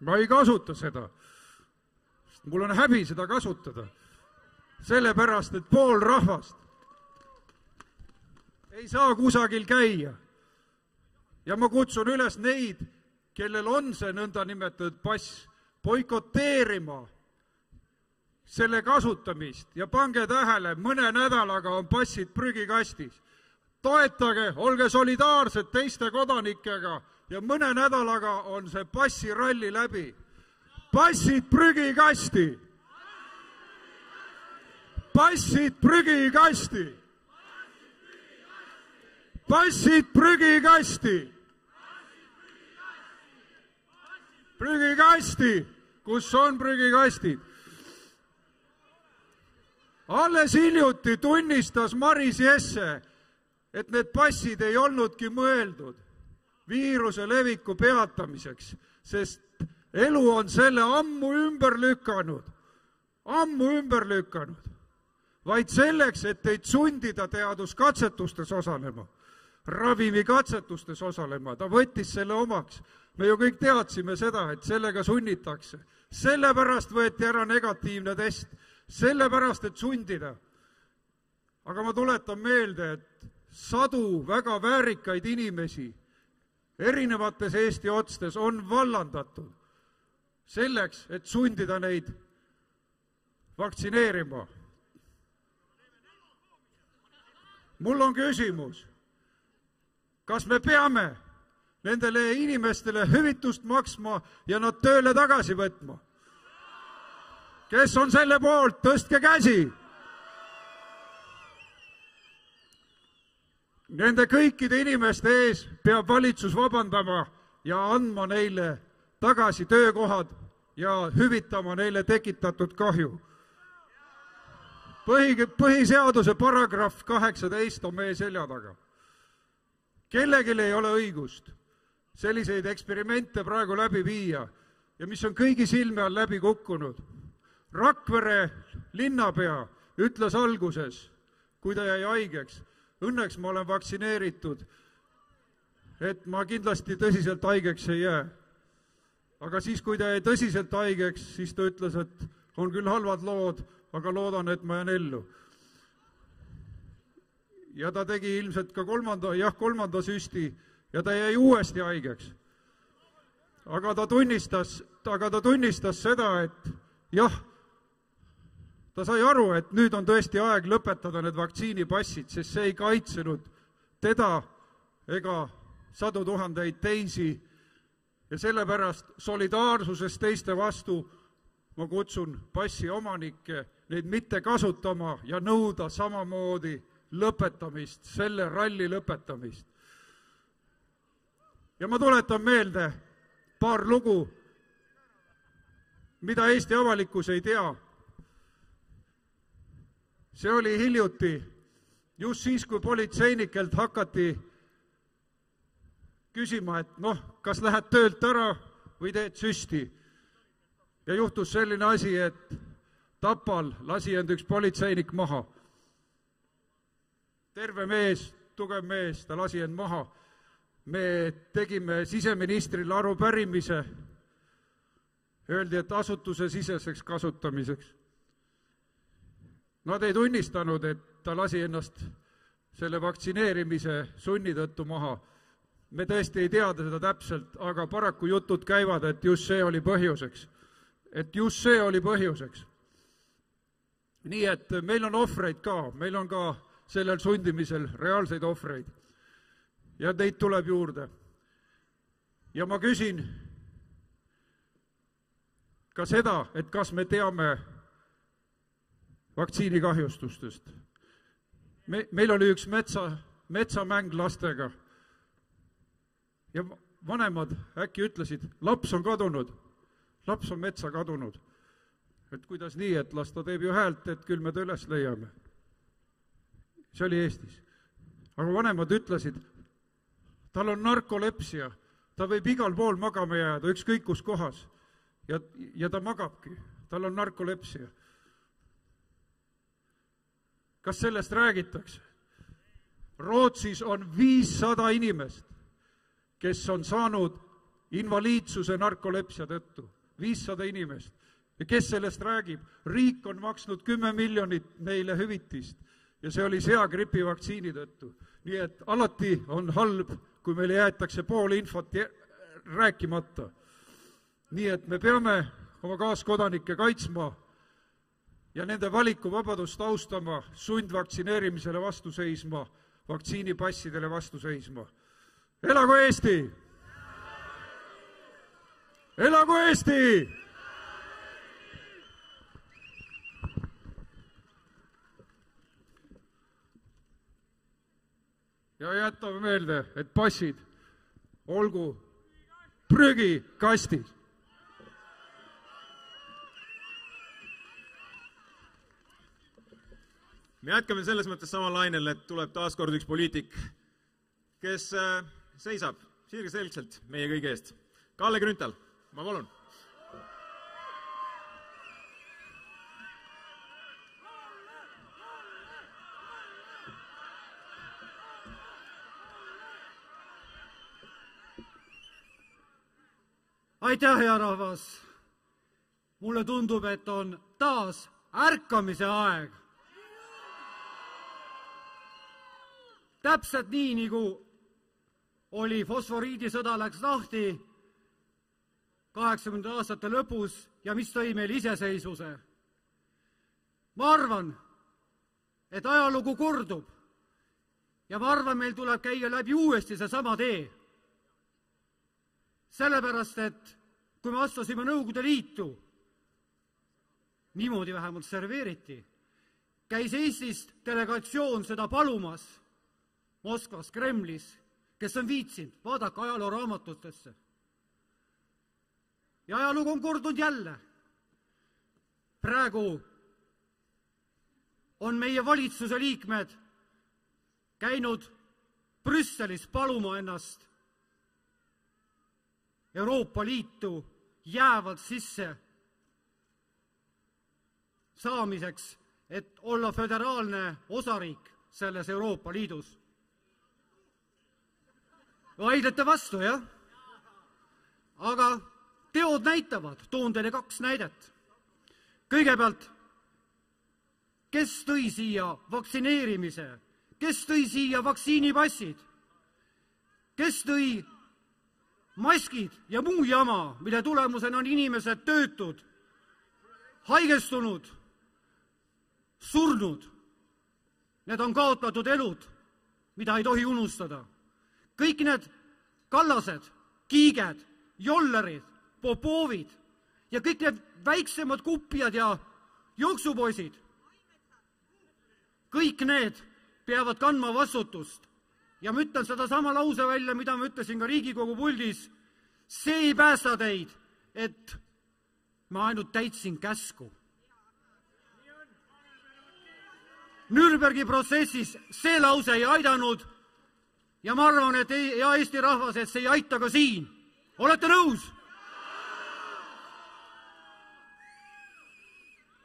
ma 0.00 0.16
ei 0.16 0.26
kasuta 0.28 0.74
seda, 0.74 1.08
sest 2.30 2.44
mul 2.52 2.62
on 2.68 2.76
häbi 2.76 3.04
seda 3.04 3.26
kasutada. 3.26 3.86
sellepärast, 4.82 5.54
et 5.54 5.70
pool 5.70 6.00
rahvast 6.00 6.56
ei 8.70 8.88
saa 8.88 9.14
kusagil 9.14 9.66
käia. 9.66 10.12
ja 11.46 11.56
ma 11.56 11.68
kutsun 11.68 12.08
üles 12.08 12.38
neid, 12.38 12.86
kellel 13.34 13.66
on 13.66 13.94
see 13.94 14.12
nõndanimetatud 14.12 15.02
pass, 15.02 15.48
boikoteerima 15.82 17.08
selle 18.44 18.82
kasutamist 18.82 19.68
ja 19.74 19.86
pange 19.86 20.26
tähele, 20.26 20.74
mõne 20.74 21.12
nädalaga 21.12 21.70
on 21.70 21.88
passid 21.88 22.28
prügikastis 22.34 23.25
toetage, 23.86 24.52
olge 24.56 24.88
solidaarsed 24.90 25.70
teiste 25.70 26.10
kodanikega 26.10 26.98
ja 27.30 27.40
mõne 27.42 27.70
nädalaga 27.74 28.32
on 28.50 28.68
see 28.70 28.84
passiralli 28.84 29.70
läbi. 29.72 30.14
passid 30.92 31.44
prügikasti. 31.50 32.58
passid 35.14 35.80
prügikasti. 35.80 36.86
passid 39.48 40.12
prügikasti. 40.12 41.32
prügikasti, 44.58 45.66
kus 46.04 46.34
on 46.34 46.58
prügikastid? 46.58 47.38
alles 50.08 50.54
hiljuti 50.54 51.16
tunnistas 51.16 51.94
Maris 51.94 52.38
Jesse 52.40 53.02
et 53.76 53.90
need 53.92 54.08
passid 54.14 54.62
ei 54.64 54.76
olnudki 54.80 55.28
mõeldud 55.28 55.96
viiruse 56.68 57.26
leviku 57.28 57.76
peatamiseks, 57.78 58.72
sest 59.04 59.42
elu 59.92 60.22
on 60.32 60.48
selle 60.48 60.82
ammu 60.82 61.32
ümber 61.46 61.76
lükanud, 61.80 62.44
ammu 63.24 63.70
ümber 63.78 64.08
lükanud, 64.08 64.62
vaid 65.46 65.70
selleks, 65.70 66.24
et 66.24 66.40
teid 66.42 66.64
sundida 66.64 67.28
teaduskatsetustes 67.30 68.52
osalema, 68.52 69.06
ravimikatsetustes 69.66 71.02
osalema, 71.02 71.56
ta 71.56 71.68
võttis 71.70 72.14
selle 72.16 72.34
omaks. 72.34 72.82
me 73.16 73.26
ju 73.26 73.36
kõik 73.36 73.58
teadsime 73.58 74.16
seda, 74.16 74.50
et 74.52 74.62
sellega 74.62 75.02
sunnitakse. 75.02 75.78
sellepärast 76.10 76.90
võeti 76.90 77.24
ära 77.24 77.44
negatiivne 77.44 78.14
test, 78.14 78.48
sellepärast, 78.88 79.64
et 79.64 79.76
sundida. 79.76 80.36
aga 81.64 81.82
ma 81.82 81.92
tuletan 81.92 82.38
meelde, 82.38 82.92
et 82.92 83.35
sadu 83.56 84.26
väga 84.26 84.62
väärikaid 84.62 85.24
inimesi 85.26 85.94
erinevates 86.78 87.54
Eesti 87.54 87.90
otstes 87.90 88.36
on 88.36 88.60
vallandatud 88.70 89.52
selleks, 90.46 91.06
et 91.10 91.26
sundida 91.26 91.78
neid 91.78 92.10
vaktsineerima. 93.58 94.46
mul 97.78 98.00
on 98.00 98.14
küsimus, 98.14 98.86
kas 100.24 100.46
me 100.46 100.60
peame 100.60 101.16
nendele 101.84 102.32
inimestele 102.32 103.06
hüvitust 103.06 103.64
maksma 103.64 104.20
ja 104.46 104.58
nad 104.60 104.80
tööle 104.82 105.14
tagasi 105.14 105.54
võtma? 105.54 105.98
kes 107.70 107.96
on 107.96 108.10
selle 108.10 108.38
poolt, 108.40 108.82
tõstke 108.84 109.20
käsi 109.20 109.72
Nende 113.88 114.26
kõikide 114.26 114.80
inimeste 114.82 115.30
ees 115.30 115.66
peab 115.84 116.08
valitsus 116.08 116.54
vabandama 116.56 117.20
ja 117.64 117.78
andma 117.94 118.26
neile 118.26 118.78
tagasi 119.22 119.64
töökohad 119.64 120.26
ja 120.76 121.10
hüvitama 121.14 121.76
neile 121.76 122.02
tekitatud 122.02 122.74
kahju. 122.74 123.20
põhi, 125.06 125.46
põhiseaduse 125.46 126.34
paragrahv 126.34 127.04
kaheksateist 127.04 127.84
on 127.84 127.94
meie 127.94 128.14
selja 128.14 128.46
taga. 128.46 128.74
kellelgi 130.08 130.60
ei 130.60 130.72
ole 130.72 130.88
õigust 130.88 131.50
selliseid 132.14 132.66
eksperimente 132.66 133.44
praegu 133.44 133.76
läbi 133.76 134.04
viia 134.04 134.48
ja 134.98 135.06
mis 135.06 135.24
on 135.24 135.34
kõigi 135.34 135.66
silme 135.66 136.02
all 136.02 136.14
läbi 136.14 136.40
kukkunud. 136.40 136.96
Rakvere 137.72 138.50
linnapea 138.92 139.66
ütles 139.98 140.34
alguses, 140.34 141.10
kui 141.60 141.74
ta 141.74 141.84
jäi 141.84 142.02
haigeks 142.02 142.62
Õnneks 143.04 143.36
ma 143.38 143.50
olen 143.50 143.66
vaktsineeritud, 143.68 144.62
et 146.00 146.26
ma 146.26 146.44
kindlasti 146.48 146.96
tõsiselt 146.96 147.44
haigeks 147.44 147.88
ei 147.92 148.00
jää. 148.00 148.26
aga 149.40 149.60
siis, 149.60 149.82
kui 149.82 149.98
ta 149.98 150.08
jäi 150.14 150.20
tõsiselt 150.24 150.72
haigeks, 150.72 151.34
siis 151.36 151.52
ta 151.54 151.66
ütles, 151.68 151.94
et 151.94 152.28
on 152.56 152.70
küll 152.72 152.88
halvad 152.88 153.22
lood, 153.22 153.60
aga 153.92 154.12
loodan, 154.12 154.48
et 154.48 154.62
ma 154.62 154.76
jään 154.80 154.88
ellu. 154.88 155.26
ja 157.74 157.92
ta 157.92 158.04
tegi 158.04 158.38
ilmselt 158.38 158.72
ka 158.72 158.84
kolmanda, 158.84 159.34
jah, 159.34 159.52
kolmanda 159.56 160.02
süsti 160.02 160.54
ja 160.92 161.02
ta 161.02 161.12
jäi 161.12 161.36
uuesti 161.36 161.80
haigeks. 161.80 162.32
aga 163.66 163.94
ta 163.94 164.06
tunnistas, 164.06 164.82
aga 165.04 165.30
ta 165.30 165.40
tunnistas 165.40 166.02
seda, 166.02 166.42
et 166.42 166.72
jah, 167.12 167.42
ta 168.96 169.04
sai 169.04 169.20
aru, 169.22 169.50
et 169.52 169.72
nüüd 169.76 169.94
on 169.94 170.06
tõesti 170.08 170.40
aeg 170.40 170.66
lõpetada 170.72 171.20
need 171.22 171.36
vaktsiinipassid, 171.36 172.30
sest 172.32 172.54
see 172.54 172.70
ei 172.70 172.74
kaitsenud 172.74 173.42
teda 174.00 174.40
ega 175.12 175.42
sadu 175.92 176.24
tuhandeid 176.24 176.80
teisi 176.80 177.28
ja 178.30 178.38
sellepärast 178.38 179.12
solidaarsusest 179.18 180.20
teiste 180.20 180.56
vastu 180.56 181.02
ma 181.76 181.86
kutsun 181.86 182.38
passi 182.52 182.88
omanikke 182.90 183.64
neid 183.88 184.08
mitte 184.08 184.40
kasutama 184.40 185.18
ja 185.24 185.40
nõuda 185.40 185.90
samamoodi 185.92 186.76
lõpetamist, 187.12 188.04
selle 188.16 188.48
ralli 188.48 188.88
lõpetamist. 188.88 189.66
ja 191.80 191.88
ma 191.88 191.98
tuletan 191.98 192.42
meelde 192.42 192.92
paar 193.60 193.84
lugu, 193.86 194.28
mida 196.20 196.48
Eesti 196.48 196.74
avalikkus 196.74 197.28
ei 197.28 197.40
tea. 197.40 197.74
See 200.36 200.52
oli 200.52 200.76
hiljuti, 200.78 201.42
just 202.18 202.44
siis, 202.44 202.66
kui 202.68 202.80
politseinikelt 202.80 203.74
hakati 203.74 204.34
küsima, 206.36 206.82
et 206.84 206.98
noh, 207.00 207.16
kas 207.40 207.62
lähed 207.64 207.88
töölt 207.90 208.24
ära 208.24 208.50
või 209.00 209.12
teed 209.16 209.36
süsti. 209.40 209.86
ja 211.06 211.14
juhtus 211.14 211.52
selline 211.52 211.84
asi, 211.84 212.16
et 212.16 212.56
Tapal 213.20 213.72
lasi 213.88 214.14
end 214.14 214.30
üks 214.30 214.44
politseinik 214.46 215.12
maha. 215.12 215.44
terve 217.54 217.86
mees, 217.86 218.34
tugev 218.56 218.84
mees, 218.84 219.24
ta 219.26 219.36
lasi 219.36 219.60
end 219.60 219.74
maha. 219.74 220.06
me 220.84 221.32
tegime 221.52 222.04
siseministrile 222.04 222.94
arupärimise, 222.94 223.84
öeldi, 225.50 225.76
et 225.76 225.92
asutusesiseseks 225.92 227.02
kasutamiseks. 227.02 227.95
Nad 229.86 230.02
ei 230.02 230.14
tunnistanud, 230.14 230.84
et 230.84 231.22
ta 231.22 231.36
lasi 231.36 231.60
ennast 231.62 232.02
selle 232.74 233.00
vaktsineerimise 233.00 234.06
sunni 234.18 234.54
tõttu 234.54 234.84
maha 234.84 235.14
me 235.90 236.06
tõesti 236.06 236.42
ei 236.44 236.48
tea 236.50 236.68
seda 236.76 237.00
täpselt, 237.00 237.56
aga 237.62 237.86
paraku 237.86 238.26
jutud 238.30 238.64
käivad, 238.66 239.04
et 239.04 239.24
just 239.24 239.46
see 239.46 239.62
oli 239.64 239.80
põhjuseks. 239.80 240.48
et 241.12 241.36
just 241.36 241.62
see 241.62 241.80
oli 241.80 242.00
põhjuseks. 242.00 242.64
nii 244.24 244.44
et 244.44 244.70
meil 244.82 245.04
on 245.04 245.14
ohvreid 245.14 245.62
ka, 245.62 245.90
meil 245.94 246.16
on 246.16 246.28
ka 246.28 246.56
sellel 246.86 247.18
sundimisel 247.18 247.88
reaalseid 247.98 248.42
ohvreid. 248.42 248.86
ja 249.98 250.12
neid 250.12 250.38
tuleb 250.38 250.66
juurde. 250.66 251.08
ja 252.54 252.66
ma 252.66 252.78
küsin 252.78 253.24
ka 255.94 256.04
seda, 256.06 256.46
et 256.54 256.70
kas 256.70 256.92
me 256.92 257.04
teame 257.04 257.58
vaktsiinikahjustustest. 259.36 260.70
me, 261.86 262.08
meil 262.12 262.30
oli 262.30 262.50
üks 262.52 262.66
metsa, 262.66 263.10
metsamäng 263.48 264.14
lastega 264.14 264.70
ja 266.54 266.64
vanemad 267.06 267.52
äkki 267.78 268.06
ütlesid, 268.08 268.44
laps 268.60 268.94
on 268.94 269.04
kadunud, 269.04 269.50
laps 270.26 270.52
on 270.52 270.58
metsa 270.60 270.90
kadunud. 270.90 271.38
et 272.32 272.46
kuidas 272.46 272.74
nii, 272.76 272.94
et 272.98 273.12
las 273.14 273.30
ta 273.32 273.44
teeb 273.46 273.62
ju 273.62 273.72
häält, 273.72 274.08
et 274.08 274.24
küll 274.26 274.40
me 274.42 274.52
ta 274.52 274.60
üles 274.60 274.88
leiame. 274.88 275.28
see 276.92 277.06
oli 277.06 277.20
Eestis. 277.20 277.62
aga 278.36 278.52
vanemad 278.52 278.90
ütlesid, 278.90 279.36
tal 280.52 280.68
on 280.68 280.82
narkolepsia, 280.82 281.70
ta 282.16 282.26
võib 282.26 282.46
igal 282.46 282.74
pool 282.74 282.96
magama 282.96 283.36
jääda, 283.36 283.68
ükskõik 283.68 284.04
kus 284.04 284.22
kohas. 284.22 284.66
ja, 285.28 285.40
ja 285.74 285.90
ta 285.90 286.00
magabki, 286.00 286.56
tal 286.88 287.04
on 287.04 287.14
narkolepsia. 287.14 287.88
Kas 290.86 291.00
sellest 291.00 291.32
räägitakse? 291.32 292.00
Rootsis 293.18 293.82
on 293.82 294.04
viissada 294.16 294.88
inimest, 294.88 295.44
kes 296.38 296.68
on 296.70 296.84
saanud 296.84 297.38
invaliidsuse 297.90 298.76
narkolepsia 298.78 299.46
tõttu, 299.50 299.88
viissada 300.20 300.64
inimest. 300.64 301.12
ja 301.58 301.64
kes 301.66 301.88
sellest 301.90 302.22
räägib? 302.22 302.60
riik 302.86 303.26
on 303.26 303.40
maksnud 303.40 303.82
kümme 303.82 304.12
miljonit 304.12 304.78
neile 304.78 305.16
hüvitist 305.16 305.76
ja 306.22 306.30
see 306.30 306.44
oli 306.44 306.60
seagripi 306.60 307.24
vaktsiini 307.24 307.72
tõttu. 307.72 308.12
nii 308.44 308.56
et 308.56 308.82
alati 308.86 309.42
on 309.48 309.70
halb, 309.70 310.12
kui 310.42 310.54
meile 310.54 310.74
jäetakse 310.74 311.22
pool 311.22 311.52
infot 311.52 311.90
rääkimata. 312.64 313.50
nii 314.50 314.68
et 314.68 314.86
me 314.86 314.98
peame 314.98 315.46
oma 315.82 315.96
kaaskodanikke 315.96 316.76
kaitsma 316.76 317.45
ja 318.56 318.64
nende 318.64 318.88
valikuvabadust 318.92 319.80
austama, 319.80 320.42
sundvaktsineerimisele 320.52 321.80
vastu 321.80 322.12
seisma, 322.12 322.66
vaktsiinipassidele 323.08 324.10
vastu 324.10 324.38
seisma 324.40 324.86
elagu 325.62 325.94
Eesti! 325.94 326.50
elagu 329.18 329.56
Eesti! 329.56 330.28
ja 338.78 338.92
jätame 338.94 339.40
meelde, 339.40 339.84
et 339.96 340.12
passid 340.14 340.56
olgu 341.46 341.96
prügikastis. 342.88 344.15
Me 350.66 350.74
jätkame 350.74 351.04
selles 351.06 351.28
mõttes 351.30 351.52
samal 351.52 351.70
lainel, 351.70 352.10
et 352.10 352.24
tuleb 352.26 352.50
taas 352.50 352.74
kord 352.74 352.94
üks 352.98 353.06
poliitik, 353.06 353.52
kes 354.58 354.88
äh, 354.98 355.20
seisab 355.62 356.00
sirgeselgselt 356.26 356.98
meie 357.12 357.28
kõigi 357.30 357.52
eest. 357.52 357.70
Kalle 358.18 358.40
Grünthal, 358.42 358.74
ma 359.14 359.22
palun. 359.22 359.46
aitäh, 373.86 374.18
hea 374.18 374.34
rahvas. 374.38 374.82
mulle 376.20 376.42
tundub, 376.44 376.84
et 376.84 377.08
on 377.08 377.36
taas 377.58 378.08
ärkamise 378.34 379.06
aeg. 379.06 379.65
Täpselt 383.26 383.70
nii, 383.72 383.94
nagu 384.04 384.22
oli 385.58 385.82
fosforiidisõda 385.88 386.76
läks 386.78 387.00
lahti 387.02 387.46
kaheksakümnendate 389.16 389.80
aastate 389.80 390.10
lõpus 390.12 390.56
ja 390.84 390.94
mis 390.94 391.10
tõi 391.14 391.32
meile 391.34 391.56
iseseisvuse. 391.58 392.28
ma 393.96 394.12
arvan, 394.12 394.52
et 395.70 395.86
ajalugu 395.86 396.36
kordub 396.36 396.90
ja 398.08 398.18
ma 398.18 398.30
arvan, 398.32 398.58
meil 398.58 398.74
tuleb 398.74 399.02
käia 399.02 399.30
läbi 399.30 399.54
uuesti 399.54 399.96
seesama 399.96 400.36
tee. 400.36 400.70
sellepärast, 402.70 403.38
et 403.38 403.78
kui 404.22 404.32
me 404.32 404.42
astusime 404.42 404.84
Nõukogude 404.84 405.22
Liitu, 405.22 405.66
niimoodi 407.54 407.94
vähemalt 407.94 408.24
serveeriti, 408.24 408.98
käis 409.88 410.14
Eestist 410.14 410.72
delegatsioon 410.84 411.64
seda 411.64 411.88
palumas 411.88 412.65
Moskvas, 413.42 413.90
Kremlis 413.90 414.58
kes 414.98 415.16
on 415.16 415.28
viitsinud, 415.28 415.72
vaadake 415.84 416.20
ajalooraamatutesse. 416.20 417.34
ja 419.48 419.56
ajalugu 419.56 419.92
on 419.92 420.00
kordunud 420.00 420.38
jälle. 420.38 420.80
praegu 422.40 423.00
on 425.00 425.14
meie 425.14 425.44
valitsuse 425.44 425.98
liikmed 425.98 426.50
käinud 427.78 428.22
Brüsselis 429.04 429.68
paluma 429.68 430.18
ennast 430.18 430.66
Euroopa 432.94 433.44
Liitu 433.44 434.06
jäävalt 434.44 435.00
sisse 435.00 435.56
saamiseks, 438.16 438.98
et 439.30 439.58
olla 439.62 439.92
föderaalne 439.92 440.76
osariik 440.88 441.50
selles 441.70 442.08
Euroopa 442.08 442.52
Liidus 442.52 443.05
vaidlete 445.58 446.06
vastu, 446.06 446.40
jah? 446.40 446.62
aga 448.16 448.60
teod 449.12 449.44
näitavad, 449.44 450.00
toon 450.10 450.32
teile 450.32 450.50
kaks 450.50 450.80
näidet. 450.80 451.32
kõigepealt, 452.30 452.88
kes 454.50 454.84
tõi 454.88 455.10
siia 455.10 455.52
vaktsineerimise, 455.70 456.66
kes 457.18 457.44
tõi 457.46 457.66
siia 457.68 458.02
vaktsiinipassid, 458.04 458.96
kes 460.36 460.62
tõi 460.66 461.04
maskid 462.16 462.72
ja 462.88 463.02
muu 463.02 463.24
jama, 463.24 463.76
mille 463.80 464.02
tulemusena 464.02 464.58
on 464.58 464.66
inimesed 464.66 465.24
töötud, 465.24 465.80
haigestunud, 467.08 467.86
surnud. 469.38 470.04
Need 471.26 471.40
on 471.40 471.54
kaotatud 471.54 472.06
elud, 472.06 472.44
mida 473.16 473.36
ei 473.36 473.44
tohi 473.44 473.64
unustada. 473.66 474.24
Kõik 474.98 475.22
need 475.24 475.48
Kallased, 476.08 476.62
Kiiged, 477.08 477.62
Jollerid, 477.98 478.62
Popovid 479.02 479.70
ja 480.30 480.40
kõik 480.40 480.62
need 480.64 480.78
väiksemad 481.06 481.62
kupjad 481.62 482.14
ja 482.14 482.32
jooksupoisid, 482.98 483.74
kõik 485.70 486.06
need 486.08 486.40
peavad 486.86 487.18
kandma 487.20 487.52
vastutust 487.54 488.26
ja 488.80 488.92
ma 488.92 489.02
ütlen 489.04 489.26
sedasama 489.26 489.74
lause 489.74 490.06
välja, 490.06 490.34
mida 490.34 490.56
ma 490.56 490.68
ütlesin 490.68 490.98
ka 491.00 491.06
Riigikogu 491.06 491.56
puldis. 491.56 492.10
see 492.68 492.94
ei 492.94 493.14
päästa 493.14 493.56
teid, 493.56 493.88
et 494.34 494.76
ma 495.70 495.86
ainult 495.86 496.12
täitsin 496.12 496.58
käsku. 496.58 497.12
Nürnbergi 500.50 501.04
protsessis 501.04 501.76
see 501.90 502.20
lause 502.20 502.52
ei 502.54 502.64
aidanud 502.64 503.22
ja 504.26 504.34
ma 504.34 504.48
arvan, 504.48 504.74
et 504.74 504.90
ei, 504.90 505.12
hea 505.20 505.34
Eesti 505.38 505.60
rahvas, 505.62 505.96
et 505.96 506.10
see 506.10 506.24
ei 506.24 506.26
aita 506.26 506.58
ka 506.58 506.68
siin. 506.70 507.06
olete 507.58 507.86
nõus? 507.86 508.24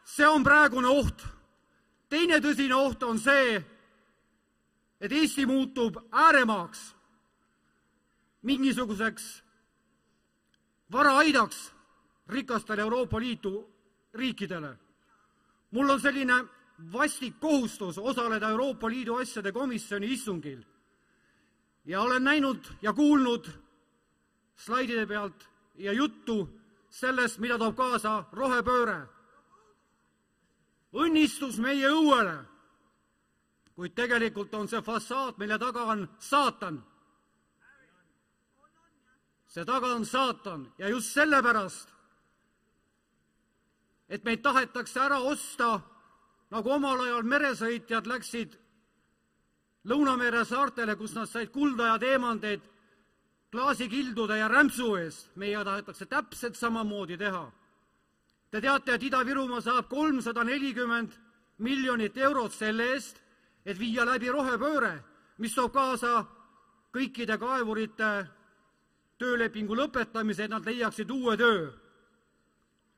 see 0.05 0.25
on 0.27 0.43
praegune 0.43 0.89
oht. 0.89 1.21
teine 2.09 2.41
tõsine 2.41 2.73
oht 2.73 3.03
on 3.03 3.21
see, 3.21 3.61
et 5.01 5.11
Eesti 5.11 5.45
muutub 5.45 6.01
ääremaaks, 6.11 6.81
mingisuguseks 8.41 9.29
varaaidaks 10.91 11.61
rikastele 12.33 12.81
Euroopa 12.81 13.19
Liidu 13.19 13.53
riikidele. 14.13 14.73
mul 15.71 15.89
on 15.89 16.01
selline 16.01 16.41
vastik 16.91 17.39
kohustus 17.39 17.97
osaleda 17.97 18.49
Euroopa 18.49 18.89
Liidu 18.89 19.21
asjade 19.21 19.51
komisjoni 19.51 20.13
istungil 20.17 20.70
ja 21.85 22.01
olen 22.01 22.23
näinud 22.23 22.65
ja 22.81 22.93
kuulnud 22.93 23.49
slaidide 24.55 25.05
pealt 25.05 25.49
ja 25.75 25.93
juttu 25.93 26.49
sellest, 26.89 27.37
mida 27.39 27.57
toob 27.57 27.75
kaasa 27.75 28.23
rohepööre. 28.31 29.07
õnnistus 30.93 31.59
meie 31.59 31.87
õuele 31.89 32.51
kuid 33.81 33.95
tegelikult 33.97 34.53
on 34.53 34.67
see 34.69 34.81
fassaad, 34.85 35.39
mille 35.41 35.57
taga 35.57 35.83
on 35.93 36.03
saatan. 36.19 36.83
see 39.47 39.65
taga 39.65 39.87
on 39.95 40.05
saatan 40.05 40.67
ja 40.77 40.89
just 40.89 41.11
sellepärast, 41.13 41.89
et 44.09 44.23
meid 44.23 44.41
tahetakse 44.41 44.99
ära 44.99 45.17
osta, 45.19 45.79
nagu 46.51 46.71
omal 46.71 47.01
ajal 47.03 47.23
meresõitjad 47.23 48.07
läksid 48.07 48.55
Lõunamere 49.89 50.45
saartele, 50.45 50.95
kus 50.95 51.15
nad 51.15 51.29
said 51.29 51.49
kulda 51.51 51.87
ja 51.87 51.97
teemanteid 51.99 52.61
klaasikildude 53.51 54.37
ja 54.37 54.47
rämpsu 54.47 54.95
eest. 54.95 55.35
meie 55.35 55.63
tahetakse 55.63 56.05
täpselt 56.05 56.55
samamoodi 56.55 57.17
teha. 57.17 57.51
Te 58.51 58.61
teate, 58.61 58.93
et 58.93 59.03
Ida-Virumaa 59.03 59.61
saab 59.61 59.89
kolmsada 59.89 60.43
nelikümmend 60.43 61.11
miljonit 61.57 62.17
eurot 62.17 62.53
selle 62.53 62.83
eest, 62.93 63.21
et 63.65 63.79
viia 63.79 64.05
läbi 64.05 64.29
rohepööre, 64.29 65.03
mis 65.37 65.55
toob 65.55 65.73
kaasa 65.73 66.25
kõikide 66.93 67.37
kaevurite 67.39 68.27
töölepingu 69.17 69.75
lõpetamise, 69.75 70.45
et 70.45 70.51
nad 70.51 70.65
leiaksid 70.65 71.11
uue 71.11 71.37
töö. 71.37 71.71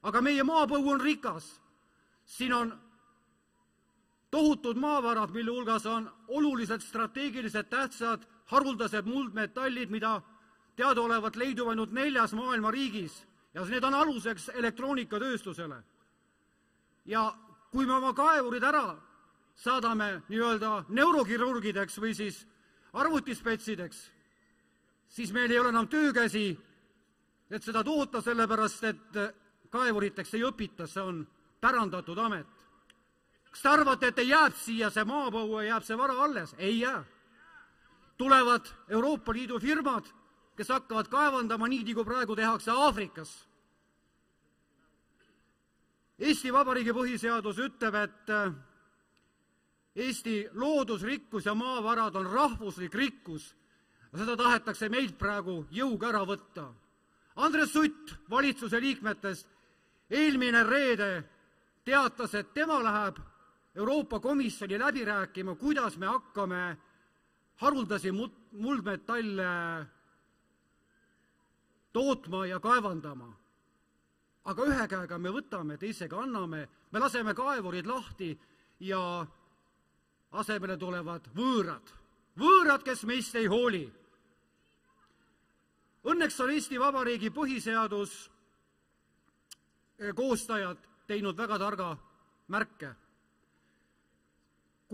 aga 0.03 0.21
meie 0.21 0.43
maapõu 0.43 0.89
on 0.91 1.01
rikas. 1.01 1.61
siin 2.25 2.53
on 2.53 2.79
tohutud 4.33 4.77
maavarad, 4.81 5.29
mille 5.29 5.51
hulgas 5.51 5.85
on 5.85 6.07
oluliselt 6.27 6.81
strateegiliselt 6.81 7.69
tähtsad 7.69 8.25
haruldased 8.49 9.05
muldmetallid, 9.05 9.91
mida 9.93 10.21
teadaolevalt 10.75 11.35
leidub 11.37 11.69
ainult 11.69 11.91
neljas 11.93 12.33
maailma 12.33 12.71
riigis 12.73 13.19
ja 13.53 13.65
need 13.69 13.83
on 13.83 13.93
aluseks 13.93 14.49
elektroonikatööstusele. 14.49 15.83
ja 17.05 17.33
kui 17.71 17.85
me 17.85 17.93
oma 17.93 18.13
kaevurid 18.13 18.63
ära 18.63 18.95
saadame 19.55 20.23
nii-öelda 20.29 20.85
neurokirurgideks 20.89 21.99
või 22.01 22.13
siis 22.17 22.47
arvutispetsideks, 22.93 24.11
siis 25.09 25.33
meil 25.33 25.51
ei 25.51 25.59
ole 25.59 25.69
enam 25.69 25.87
töökäsi, 25.87 26.57
et 27.49 27.63
seda 27.63 27.83
toota, 27.83 28.21
sellepärast 28.21 28.83
et 28.83 29.21
kaevuriteks 29.69 30.33
ei 30.33 30.43
õpita, 30.43 30.87
see 30.87 31.01
on 31.01 31.27
pärandatud 31.61 32.17
amet. 32.17 32.52
Kas 33.53 33.61
te 33.61 33.69
arvate, 33.69 34.09
et 34.09 34.17
jääb 34.25 34.55
siia 34.57 34.89
see 34.89 35.05
maapõue, 35.05 35.67
jääb 35.67 35.83
see 35.85 35.97
vara 35.97 36.17
alles? 36.25 36.55
ei 36.57 36.79
jää. 36.79 37.03
tulevad 38.17 38.65
Euroopa 38.89 39.33
Liidu 39.33 39.59
firmad, 39.59 40.05
kes 40.57 40.69
hakkavad 40.69 41.07
kaevandama 41.07 41.67
nii, 41.67 41.83
nagu 41.83 42.05
praegu 42.05 42.35
tehakse 42.35 42.71
Aafrikas. 42.71 43.31
Eesti 46.19 46.53
Vabariigi 46.53 46.93
põhiseadus 46.93 47.59
ütleb, 47.59 47.95
et 47.95 48.31
Eesti 49.95 50.47
loodusrikkus 50.53 51.45
ja 51.45 51.53
maavarad 51.53 52.15
on 52.15 52.25
rahvuslik 52.25 52.95
rikkus. 52.95 53.55
seda 54.17 54.37
tahetakse 54.37 54.89
meilt 54.89 55.17
praegu 55.17 55.65
jõuga 55.71 56.09
ära 56.09 56.23
võtta. 56.25 56.73
Andres 57.35 57.73
Sutt 57.73 58.13
valitsuse 58.29 58.81
liikmetest 58.81 59.47
eelmine 60.09 60.63
reede 60.63 61.23
teatas, 61.85 62.33
et 62.33 62.53
tema 62.53 62.77
läheb 62.83 63.17
Euroopa 63.75 64.19
Komisjoni 64.19 64.79
läbi 64.79 65.05
rääkima, 65.05 65.55
kuidas 65.55 65.97
me 65.97 66.05
hakkame 66.05 66.77
haruldasi 67.55 68.11
muldmetalle 68.51 69.43
tootma 71.93 72.45
ja 72.45 72.59
kaevandama. 72.59 73.33
aga 74.43 74.63
ühe 74.67 74.87
käega 74.91 75.17
me 75.17 75.31
võtame, 75.31 75.77
teisega 75.79 76.17
anname, 76.19 76.67
me 76.91 76.99
laseme 76.99 77.33
kaevurid 77.33 77.85
lahti 77.87 78.33
ja 78.79 79.25
asemele 80.31 80.75
tulevad 80.77 81.29
võõrad, 81.35 81.93
võõrad, 82.35 82.83
kes 82.83 83.05
meist 83.07 83.35
ei 83.39 83.47
hooli. 83.47 83.85
Õnneks 86.03 86.39
on 86.43 86.51
Eesti 86.51 86.79
Vabariigi 86.79 87.31
põhiseadus 87.31 88.17
eh, 89.99 90.11
koostajad 90.11 90.81
teinud 91.07 91.37
väga 91.37 91.59
targa 91.61 91.93
märke. 92.51 92.91